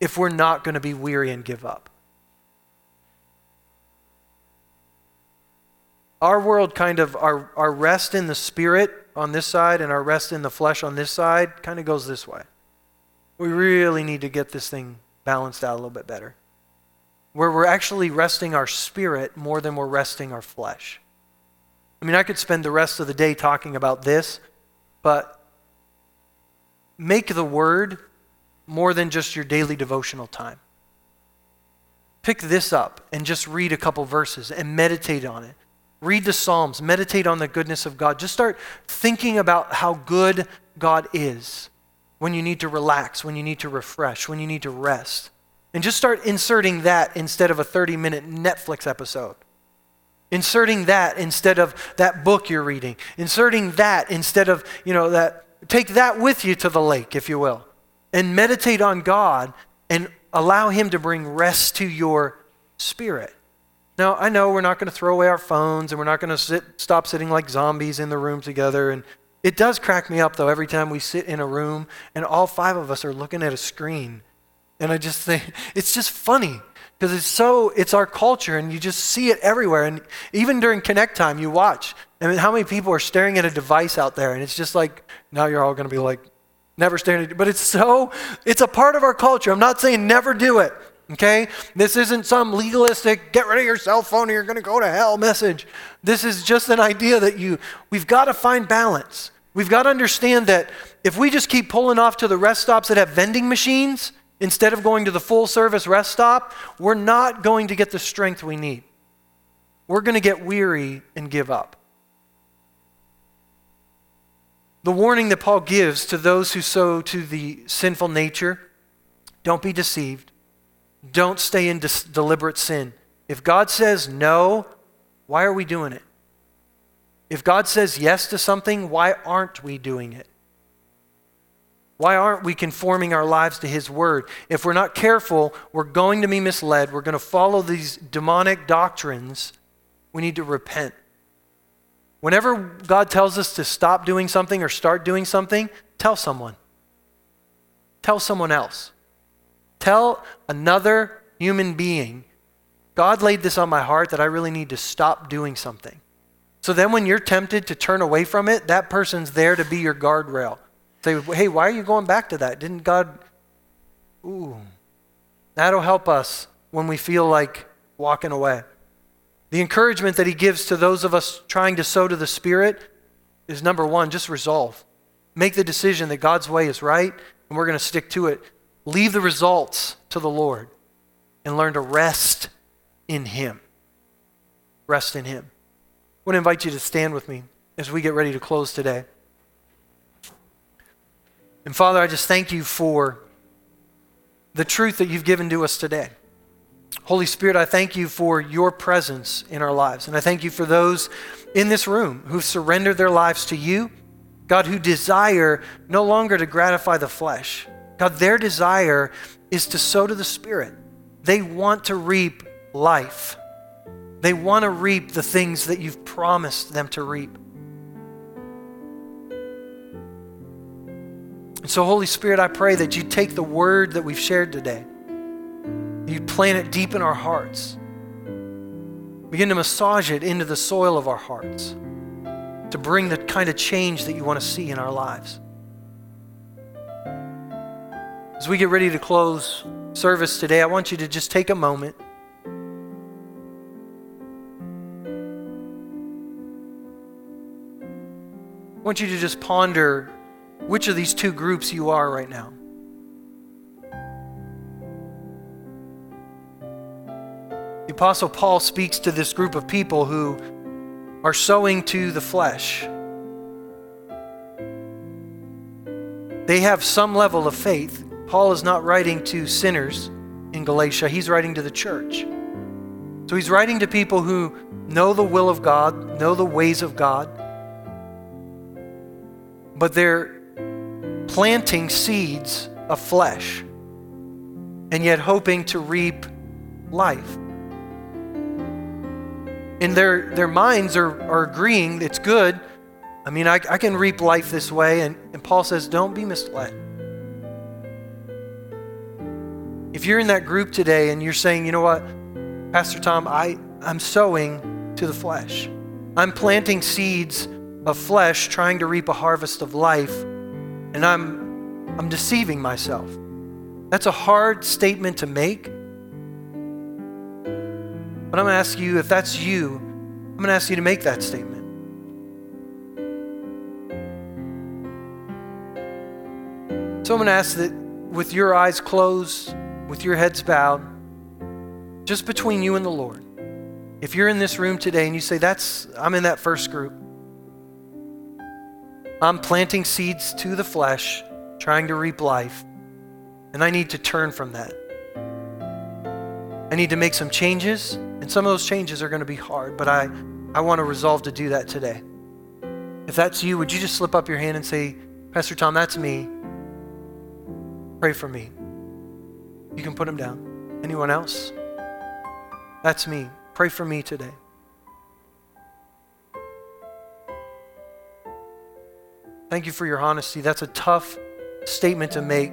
if 0.00 0.18
we're 0.18 0.28
not 0.28 0.64
going 0.64 0.74
to 0.74 0.80
be 0.80 0.94
weary 0.94 1.30
and 1.30 1.44
give 1.44 1.64
up. 1.64 1.88
Our 6.20 6.40
world 6.40 6.74
kind 6.74 6.98
of, 6.98 7.16
our, 7.16 7.50
our 7.56 7.72
rest 7.72 8.14
in 8.14 8.26
the 8.26 8.34
spirit 8.34 8.90
on 9.16 9.32
this 9.32 9.46
side 9.46 9.80
and 9.80 9.92
our 9.92 10.02
rest 10.02 10.32
in 10.32 10.42
the 10.42 10.50
flesh 10.50 10.82
on 10.82 10.94
this 10.94 11.10
side 11.10 11.62
kind 11.62 11.78
of 11.78 11.84
goes 11.84 12.06
this 12.06 12.26
way. 12.26 12.42
We 13.38 13.48
really 13.48 14.04
need 14.04 14.20
to 14.22 14.28
get 14.28 14.50
this 14.50 14.68
thing 14.68 14.98
balanced 15.24 15.64
out 15.64 15.72
a 15.72 15.76
little 15.76 15.90
bit 15.90 16.06
better. 16.06 16.34
Where 17.32 17.50
we're 17.50 17.66
actually 17.66 18.10
resting 18.10 18.54
our 18.54 18.66
spirit 18.66 19.36
more 19.36 19.60
than 19.60 19.74
we're 19.74 19.86
resting 19.86 20.32
our 20.32 20.42
flesh. 20.42 21.00
I 22.00 22.06
mean, 22.06 22.14
I 22.14 22.22
could 22.22 22.38
spend 22.38 22.64
the 22.64 22.70
rest 22.70 23.00
of 23.00 23.06
the 23.06 23.14
day 23.14 23.34
talking 23.34 23.76
about 23.76 24.02
this, 24.02 24.38
but 25.02 25.40
make 26.96 27.34
the 27.34 27.44
word 27.44 27.98
more 28.66 28.94
than 28.94 29.10
just 29.10 29.34
your 29.34 29.44
daily 29.44 29.76
devotional 29.76 30.26
time. 30.26 30.60
Pick 32.22 32.40
this 32.40 32.72
up 32.72 33.06
and 33.12 33.26
just 33.26 33.46
read 33.46 33.72
a 33.72 33.76
couple 33.76 34.04
verses 34.04 34.50
and 34.50 34.76
meditate 34.76 35.24
on 35.24 35.44
it. 35.44 35.56
Read 36.04 36.24
the 36.24 36.32
Psalms, 36.32 36.82
meditate 36.82 37.26
on 37.26 37.38
the 37.38 37.48
goodness 37.48 37.86
of 37.86 37.96
God. 37.96 38.18
Just 38.18 38.34
start 38.34 38.58
thinking 38.86 39.38
about 39.38 39.74
how 39.74 39.94
good 39.94 40.46
God 40.78 41.08
is 41.12 41.70
when 42.18 42.34
you 42.34 42.42
need 42.42 42.60
to 42.60 42.68
relax, 42.68 43.24
when 43.24 43.36
you 43.36 43.42
need 43.42 43.58
to 43.60 43.68
refresh, 43.68 44.28
when 44.28 44.38
you 44.38 44.46
need 44.46 44.62
to 44.62 44.70
rest. 44.70 45.30
And 45.72 45.82
just 45.82 45.96
start 45.96 46.24
inserting 46.24 46.82
that 46.82 47.16
instead 47.16 47.50
of 47.50 47.58
a 47.58 47.64
30 47.64 47.96
minute 47.96 48.28
Netflix 48.28 48.86
episode. 48.86 49.36
Inserting 50.30 50.86
that 50.86 51.18
instead 51.18 51.58
of 51.58 51.74
that 51.96 52.24
book 52.24 52.48
you're 52.48 52.62
reading. 52.62 52.96
Inserting 53.18 53.72
that 53.72 54.10
instead 54.10 54.48
of, 54.48 54.64
you 54.84 54.92
know, 54.92 55.10
that. 55.10 55.40
Take 55.68 55.88
that 55.88 56.18
with 56.20 56.44
you 56.44 56.54
to 56.56 56.68
the 56.68 56.80
lake, 56.80 57.16
if 57.16 57.28
you 57.28 57.38
will. 57.38 57.64
And 58.12 58.36
meditate 58.36 58.80
on 58.80 59.00
God 59.00 59.52
and 59.88 60.08
allow 60.32 60.68
Him 60.68 60.90
to 60.90 60.98
bring 60.98 61.26
rest 61.26 61.76
to 61.76 61.88
your 61.88 62.44
spirit. 62.76 63.34
Now, 63.96 64.16
I 64.16 64.28
know 64.28 64.50
we're 64.50 64.60
not 64.60 64.78
going 64.78 64.86
to 64.86 64.94
throw 64.94 65.14
away 65.14 65.28
our 65.28 65.38
phones 65.38 65.92
and 65.92 65.98
we're 65.98 66.04
not 66.04 66.20
going 66.20 66.30
to 66.30 66.38
sit, 66.38 66.64
stop 66.78 67.06
sitting 67.06 67.30
like 67.30 67.48
zombies 67.48 68.00
in 68.00 68.08
the 68.08 68.18
room 68.18 68.40
together. 68.40 68.90
And 68.90 69.04
it 69.42 69.56
does 69.56 69.78
crack 69.78 70.10
me 70.10 70.20
up, 70.20 70.36
though, 70.36 70.48
every 70.48 70.66
time 70.66 70.90
we 70.90 70.98
sit 70.98 71.26
in 71.26 71.38
a 71.38 71.46
room 71.46 71.86
and 72.14 72.24
all 72.24 72.46
five 72.46 72.76
of 72.76 72.90
us 72.90 73.04
are 73.04 73.12
looking 73.12 73.42
at 73.42 73.52
a 73.52 73.56
screen. 73.56 74.22
And 74.80 74.90
I 74.90 74.98
just 74.98 75.22
think 75.22 75.44
it's 75.76 75.94
just 75.94 76.10
funny 76.10 76.60
because 76.98 77.16
it's 77.16 77.26
so, 77.26 77.70
it's 77.70 77.94
our 77.94 78.06
culture 78.06 78.58
and 78.58 78.72
you 78.72 78.80
just 78.80 78.98
see 78.98 79.28
it 79.28 79.38
everywhere. 79.40 79.84
And 79.84 80.00
even 80.32 80.58
during 80.58 80.80
Connect 80.80 81.16
time, 81.16 81.38
you 81.38 81.50
watch. 81.50 81.94
I 82.20 82.26
mean, 82.26 82.38
how 82.38 82.50
many 82.50 82.64
people 82.64 82.92
are 82.92 82.98
staring 82.98 83.38
at 83.38 83.44
a 83.44 83.50
device 83.50 83.96
out 83.96 84.16
there? 84.16 84.32
And 84.32 84.42
it's 84.42 84.56
just 84.56 84.74
like, 84.74 85.08
now 85.30 85.46
you're 85.46 85.62
all 85.62 85.74
going 85.74 85.88
to 85.88 85.94
be 85.94 85.98
like, 85.98 86.20
never 86.76 86.98
staring 86.98 87.24
at 87.24 87.30
it. 87.32 87.36
But 87.36 87.46
it's 87.46 87.60
so, 87.60 88.10
it's 88.44 88.60
a 88.60 88.66
part 88.66 88.96
of 88.96 89.04
our 89.04 89.14
culture. 89.14 89.52
I'm 89.52 89.60
not 89.60 89.80
saying 89.80 90.04
never 90.06 90.34
do 90.34 90.58
it. 90.58 90.72
Okay? 91.12 91.48
This 91.76 91.96
isn't 91.96 92.26
some 92.26 92.52
legalistic, 92.52 93.32
get 93.32 93.46
rid 93.46 93.58
of 93.58 93.64
your 93.64 93.76
cell 93.76 94.02
phone 94.02 94.30
or 94.30 94.32
you're 94.32 94.42
going 94.42 94.56
to 94.56 94.62
go 94.62 94.80
to 94.80 94.86
hell 94.86 95.18
message. 95.18 95.66
This 96.02 96.24
is 96.24 96.42
just 96.42 96.68
an 96.70 96.80
idea 96.80 97.20
that 97.20 97.38
you, 97.38 97.58
we've 97.90 98.06
got 98.06 98.24
to 98.24 98.34
find 98.34 98.66
balance. 98.66 99.30
We've 99.52 99.68
got 99.68 99.84
to 99.84 99.90
understand 99.90 100.46
that 100.46 100.70
if 101.04 101.16
we 101.16 101.30
just 101.30 101.48
keep 101.48 101.68
pulling 101.68 101.98
off 101.98 102.16
to 102.18 102.28
the 102.28 102.38
rest 102.38 102.62
stops 102.62 102.88
that 102.88 102.96
have 102.96 103.10
vending 103.10 103.48
machines 103.48 104.12
instead 104.40 104.72
of 104.72 104.82
going 104.82 105.04
to 105.04 105.10
the 105.10 105.20
full 105.20 105.46
service 105.46 105.86
rest 105.86 106.10
stop, 106.10 106.54
we're 106.78 106.94
not 106.94 107.42
going 107.42 107.68
to 107.68 107.76
get 107.76 107.90
the 107.90 107.98
strength 107.98 108.42
we 108.42 108.56
need. 108.56 108.82
We're 109.86 110.00
going 110.00 110.14
to 110.14 110.20
get 110.20 110.44
weary 110.44 111.02
and 111.14 111.30
give 111.30 111.50
up. 111.50 111.76
The 114.82 114.92
warning 114.92 115.28
that 115.30 115.38
Paul 115.38 115.60
gives 115.60 116.04
to 116.06 116.18
those 116.18 116.52
who 116.52 116.60
sow 116.60 117.00
to 117.02 117.24
the 117.24 117.64
sinful 117.66 118.08
nature 118.08 118.58
don't 119.42 119.62
be 119.62 119.72
deceived. 119.72 120.32
Don't 121.12 121.38
stay 121.38 121.68
in 121.68 121.78
dis- 121.78 122.04
deliberate 122.04 122.58
sin. 122.58 122.92
If 123.28 123.42
God 123.42 123.70
says 123.70 124.08
no, 124.08 124.66
why 125.26 125.44
are 125.44 125.52
we 125.52 125.64
doing 125.64 125.92
it? 125.92 126.02
If 127.30 127.42
God 127.42 127.66
says 127.66 127.98
yes 127.98 128.28
to 128.28 128.38
something, 128.38 128.90
why 128.90 129.14
aren't 129.24 129.64
we 129.64 129.78
doing 129.78 130.12
it? 130.12 130.28
Why 131.96 132.16
aren't 132.16 132.44
we 132.44 132.54
conforming 132.54 133.12
our 133.14 133.24
lives 133.24 133.58
to 133.60 133.68
His 133.68 133.88
Word? 133.88 134.28
If 134.48 134.64
we're 134.64 134.72
not 134.72 134.94
careful, 134.94 135.54
we're 135.72 135.84
going 135.84 136.22
to 136.22 136.28
be 136.28 136.40
misled. 136.40 136.92
We're 136.92 137.02
going 137.02 137.14
to 137.14 137.18
follow 137.18 137.62
these 137.62 137.96
demonic 137.96 138.66
doctrines. 138.66 139.52
We 140.12 140.20
need 140.20 140.36
to 140.36 140.42
repent. 140.42 140.94
Whenever 142.20 142.56
God 142.56 143.10
tells 143.10 143.38
us 143.38 143.54
to 143.54 143.64
stop 143.64 144.06
doing 144.06 144.28
something 144.28 144.62
or 144.62 144.68
start 144.68 145.04
doing 145.04 145.24
something, 145.24 145.68
tell 145.98 146.16
someone. 146.16 146.56
Tell 148.02 148.18
someone 148.18 148.50
else. 148.50 148.92
Tell 149.84 150.24
another 150.48 151.20
human 151.38 151.74
being, 151.74 152.24
God 152.94 153.20
laid 153.20 153.42
this 153.42 153.58
on 153.58 153.68
my 153.68 153.82
heart 153.82 154.08
that 154.12 154.20
I 154.20 154.24
really 154.24 154.50
need 154.50 154.70
to 154.70 154.78
stop 154.78 155.28
doing 155.28 155.56
something. 155.56 156.00
So 156.62 156.72
then 156.72 156.90
when 156.90 157.04
you're 157.04 157.18
tempted 157.18 157.66
to 157.66 157.74
turn 157.74 158.00
away 158.00 158.24
from 158.24 158.48
it, 158.48 158.66
that 158.68 158.88
person's 158.88 159.32
there 159.32 159.54
to 159.54 159.62
be 159.62 159.76
your 159.76 159.94
guardrail. 159.94 160.56
Say, 161.02 161.20
hey, 161.20 161.48
why 161.48 161.68
are 161.68 161.70
you 161.70 161.82
going 161.82 162.06
back 162.06 162.30
to 162.30 162.38
that? 162.38 162.60
Didn't 162.60 162.78
God? 162.78 163.18
Ooh. 164.24 164.56
That'll 165.54 165.82
help 165.82 166.08
us 166.08 166.46
when 166.70 166.86
we 166.86 166.96
feel 166.96 167.28
like 167.28 167.66
walking 167.98 168.32
away. 168.32 168.62
The 169.50 169.60
encouragement 169.60 170.16
that 170.16 170.26
he 170.26 170.32
gives 170.32 170.64
to 170.64 170.78
those 170.78 171.04
of 171.04 171.12
us 171.12 171.42
trying 171.46 171.76
to 171.76 171.84
sow 171.84 172.08
to 172.08 172.16
the 172.16 172.26
Spirit 172.26 172.80
is 173.48 173.62
number 173.62 173.86
one, 173.86 174.08
just 174.08 174.30
resolve. 174.30 174.82
Make 175.34 175.56
the 175.56 175.62
decision 175.62 176.08
that 176.08 176.16
God's 176.16 176.48
way 176.48 176.68
is 176.68 176.80
right, 176.80 177.12
and 177.50 177.58
we're 177.58 177.66
going 177.66 177.78
to 177.78 177.84
stick 177.84 178.08
to 178.10 178.28
it. 178.28 178.40
Leave 178.84 179.12
the 179.12 179.20
results 179.20 179.96
to 180.10 180.20
the 180.20 180.28
Lord 180.28 180.68
and 181.44 181.56
learn 181.56 181.74
to 181.74 181.80
rest 181.80 182.48
in 183.08 183.26
Him. 183.26 183.60
Rest 184.86 185.16
in 185.16 185.24
Him. 185.24 185.50
I 185.50 186.30
want 186.30 186.34
to 186.34 186.38
invite 186.38 186.64
you 186.64 186.70
to 186.70 186.78
stand 186.78 187.14
with 187.14 187.28
me 187.28 187.44
as 187.76 187.90
we 187.90 188.00
get 188.00 188.14
ready 188.14 188.32
to 188.32 188.40
close 188.40 188.72
today. 188.72 189.04
And 191.64 191.74
Father, 191.74 192.00
I 192.00 192.06
just 192.06 192.28
thank 192.28 192.52
you 192.52 192.62
for 192.62 193.20
the 194.54 194.64
truth 194.64 194.98
that 194.98 195.08
you've 195.08 195.24
given 195.24 195.50
to 195.50 195.64
us 195.64 195.76
today. 195.78 196.10
Holy 197.04 197.26
Spirit, 197.26 197.56
I 197.56 197.64
thank 197.64 197.96
you 197.96 198.08
for 198.08 198.40
your 198.40 198.70
presence 198.70 199.44
in 199.50 199.60
our 199.62 199.72
lives. 199.72 200.08
And 200.08 200.16
I 200.16 200.20
thank 200.20 200.44
you 200.44 200.50
for 200.50 200.64
those 200.64 201.10
in 201.54 201.68
this 201.68 201.86
room 201.86 202.22
who've 202.26 202.44
surrendered 202.44 202.96
their 202.96 203.10
lives 203.10 203.46
to 203.46 203.56
you, 203.56 203.90
God, 204.46 204.66
who 204.66 204.78
desire 204.78 205.62
no 205.88 206.04
longer 206.04 206.38
to 206.38 206.46
gratify 206.46 206.98
the 206.98 207.08
flesh, 207.08 207.66
God, 207.98 208.14
their 208.14 208.38
desire 208.38 209.12
is 209.50 209.68
to 209.68 209.78
sow 209.78 210.06
to 210.06 210.14
the 210.14 210.24
Spirit. 210.24 210.74
They 211.22 211.42
want 211.42 211.84
to 211.84 211.94
reap 211.94 212.42
life. 212.72 213.36
They 214.20 214.32
want 214.32 214.64
to 214.64 214.70
reap 214.70 215.12
the 215.12 215.22
things 215.22 215.66
that 215.66 215.80
you've 215.80 216.04
promised 216.04 216.72
them 216.72 216.88
to 216.88 217.02
reap. 217.02 217.36
And 221.60 221.70
so, 221.70 221.84
Holy 221.84 222.06
Spirit, 222.06 222.40
I 222.40 222.48
pray 222.48 222.74
that 222.74 222.96
you 222.96 223.02
take 223.02 223.34
the 223.34 223.42
word 223.42 223.92
that 223.92 224.02
we've 224.02 224.18
shared 224.18 224.52
today, 224.52 224.84
you 226.06 226.20
plant 226.20 226.58
it 226.58 226.70
deep 226.70 226.94
in 226.94 227.00
our 227.00 227.14
hearts, 227.14 227.78
begin 229.30 229.48
to 229.48 229.54
massage 229.54 230.10
it 230.10 230.22
into 230.22 230.44
the 230.44 230.56
soil 230.56 230.98
of 230.98 231.08
our 231.08 231.16
hearts 231.16 231.74
to 232.70 232.78
bring 232.78 233.08
the 233.08 233.16
kind 233.16 233.48
of 233.48 233.56
change 233.56 234.04
that 234.04 234.14
you 234.14 234.24
want 234.24 234.40
to 234.40 234.44
see 234.44 234.70
in 234.70 234.78
our 234.78 234.90
lives. 234.90 235.40
As 238.36 238.48
we 238.48 238.58
get 238.58 238.68
ready 238.68 238.90
to 238.90 238.98
close 238.98 239.62
service 239.92 240.40
today, 240.40 240.60
I 240.60 240.66
want 240.66 240.90
you 240.90 240.96
to 240.98 241.06
just 241.06 241.30
take 241.30 241.50
a 241.50 241.54
moment. 241.54 241.94
I 248.76 248.80
want 248.82 249.00
you 249.00 249.06
to 249.06 249.18
just 249.18 249.40
ponder 249.40 250.10
which 250.66 250.88
of 250.88 250.96
these 250.96 251.14
two 251.14 251.32
groups 251.32 251.72
you 251.72 251.90
are 251.90 252.10
right 252.10 252.28
now. 252.28 252.52
The 257.86 257.92
Apostle 257.92 258.28
Paul 258.28 258.58
speaks 258.58 258.98
to 258.98 259.12
this 259.12 259.32
group 259.32 259.54
of 259.54 259.68
people 259.68 260.04
who 260.04 260.36
are 261.22 261.32
sowing 261.32 261.84
to 261.84 262.10
the 262.10 262.20
flesh. 262.20 262.82
They 266.46 266.60
have 266.60 266.82
some 266.82 267.14
level 267.14 267.46
of 267.46 267.54
faith. 267.54 268.04
Paul 268.34 268.50
is 268.50 268.64
not 268.64 268.82
writing 268.82 269.22
to 269.26 269.46
sinners 269.46 270.08
in 270.52 270.64
Galatia, 270.64 271.08
he's 271.08 271.28
writing 271.28 271.54
to 271.54 271.62
the 271.62 271.70
church. 271.70 272.26
So 273.30 273.36
he's 273.36 273.48
writing 273.48 273.78
to 273.78 273.86
people 273.86 274.22
who 274.22 274.52
know 274.88 275.12
the 275.12 275.22
will 275.22 275.48
of 275.48 275.62
God, 275.62 276.18
know 276.18 276.34
the 276.34 276.44
ways 276.44 276.82
of 276.82 276.96
God, 276.96 277.28
but 279.76 279.92
they're 279.94 280.42
planting 281.28 281.88
seeds 281.88 282.68
of 282.88 282.98
flesh 282.98 283.60
and 283.60 285.04
yet 285.04 285.20
hoping 285.20 285.64
to 285.66 285.78
reap 285.78 286.26
life. 286.90 287.36
And 289.80 289.94
their, 289.94 290.34
their 290.34 290.48
minds 290.48 290.96
are, 290.96 291.22
are 291.30 291.44
agreeing 291.44 292.02
it's 292.02 292.18
good. 292.18 292.58
I 293.24 293.30
mean, 293.30 293.46
I, 293.46 293.60
I 293.70 293.78
can 293.78 293.96
reap 293.96 294.20
life 294.20 294.50
this 294.50 294.72
way. 294.72 295.02
And, 295.02 295.14
and 295.32 295.40
Paul 295.40 295.62
says, 295.62 295.86
don't 295.86 296.14
be 296.16 296.24
misled. 296.24 296.83
If 299.94 300.04
you're 300.06 300.18
in 300.18 300.26
that 300.26 300.44
group 300.44 300.72
today 300.72 301.10
and 301.10 301.22
you're 301.22 301.32
saying, 301.32 301.66
you 301.66 301.70
know 301.70 301.80
what, 301.80 302.02
Pastor 302.72 302.98
Tom, 302.98 303.28
I, 303.28 303.56
I'm 303.80 304.00
sowing 304.00 304.96
to 304.96 305.06
the 305.06 305.12
flesh. 305.12 305.68
I'm 306.16 306.32
planting 306.32 306.82
seeds 306.82 307.46
of 307.86 307.96
flesh 307.96 308.48
trying 308.48 308.80
to 308.80 308.86
reap 308.86 309.08
a 309.08 309.12
harvest 309.12 309.62
of 309.62 309.72
life, 309.72 310.12
and 310.22 311.06
I'm, 311.06 311.88
I'm 311.96 312.08
deceiving 312.08 312.60
myself. 312.60 313.08
That's 313.90 314.06
a 314.06 314.10
hard 314.10 314.64
statement 314.64 315.18
to 315.18 315.26
make. 315.26 315.62
But 315.62 315.70
I'm 318.40 318.46
going 318.46 318.46
to 318.46 318.52
ask 318.54 318.76
you 318.80 318.98
if 318.98 319.08
that's 319.08 319.38
you, 319.40 319.76
I'm 319.76 320.38
going 320.38 320.48
to 320.48 320.54
ask 320.54 320.70
you 320.70 320.76
to 320.76 320.82
make 320.82 321.04
that 321.04 321.22
statement. 321.22 321.62
So 327.06 327.14
I'm 327.14 327.18
going 327.18 327.26
to 327.26 327.32
ask 327.32 327.56
that 327.58 327.72
with 328.10 328.32
your 328.32 328.56
eyes 328.56 328.80
closed, 328.80 329.54
with 329.94 330.04
your 330.04 330.16
heads 330.16 330.42
bowed, 330.42 330.82
just 332.04 332.26
between 332.26 332.64
you 332.64 332.74
and 332.74 332.84
the 332.84 332.90
Lord. 332.90 333.22
If 334.00 334.16
you're 334.16 334.26
in 334.26 334.40
this 334.40 334.58
room 334.58 334.76
today 334.76 335.06
and 335.06 335.14
you 335.14 335.20
say, 335.20 335.38
That's, 335.38 335.86
I'm 335.96 336.14
in 336.14 336.24
that 336.24 336.40
first 336.40 336.72
group, 336.72 336.92
I'm 339.22 339.38
planting 339.38 339.84
seeds 339.84 340.34
to 340.34 340.56
the 340.56 340.64
flesh, 340.64 341.22
trying 341.60 341.86
to 341.86 341.94
reap 341.94 342.20
life, 342.20 342.64
and 343.52 343.62
I 343.62 343.70
need 343.70 343.90
to 343.90 343.98
turn 343.98 344.32
from 344.32 344.50
that. 344.54 344.74
I 346.72 346.74
need 346.74 346.90
to 346.90 346.96
make 346.96 347.14
some 347.14 347.30
changes, 347.30 347.94
and 347.94 348.28
some 348.28 348.44
of 348.44 348.50
those 348.50 348.66
changes 348.66 349.00
are 349.00 349.08
going 349.08 349.20
to 349.20 349.24
be 349.24 349.36
hard, 349.36 349.76
but 349.76 349.86
I, 349.86 350.08
I 350.56 350.60
want 350.60 350.80
to 350.80 350.84
resolve 350.84 351.22
to 351.22 351.30
do 351.30 351.50
that 351.50 351.68
today. 351.68 352.02
If 353.06 353.14
that's 353.14 353.44
you, 353.44 353.58
would 353.58 353.72
you 353.72 353.78
just 353.78 353.94
slip 353.94 354.16
up 354.16 354.28
your 354.28 354.38
hand 354.38 354.56
and 354.56 354.66
say, 354.66 354.96
Pastor 355.30 355.54
Tom, 355.54 355.72
that's 355.72 355.96
me. 355.96 356.28
Pray 358.00 358.12
for 358.12 358.26
me. 358.26 358.50
You 359.76 359.82
can 359.82 359.94
put 359.94 360.06
them 360.06 360.16
down. 360.16 360.80
Anyone 360.84 361.10
else? 361.10 361.52
That's 362.82 363.06
me. 363.06 363.28
Pray 363.54 363.68
for 363.68 363.84
me 363.84 364.02
today. 364.02 364.30
Thank 369.50 369.66
you 369.66 369.72
for 369.72 369.86
your 369.86 370.00
honesty. 370.00 370.40
That's 370.40 370.62
a 370.62 370.66
tough 370.68 371.16
statement 371.64 372.12
to 372.12 372.22
make. 372.22 372.52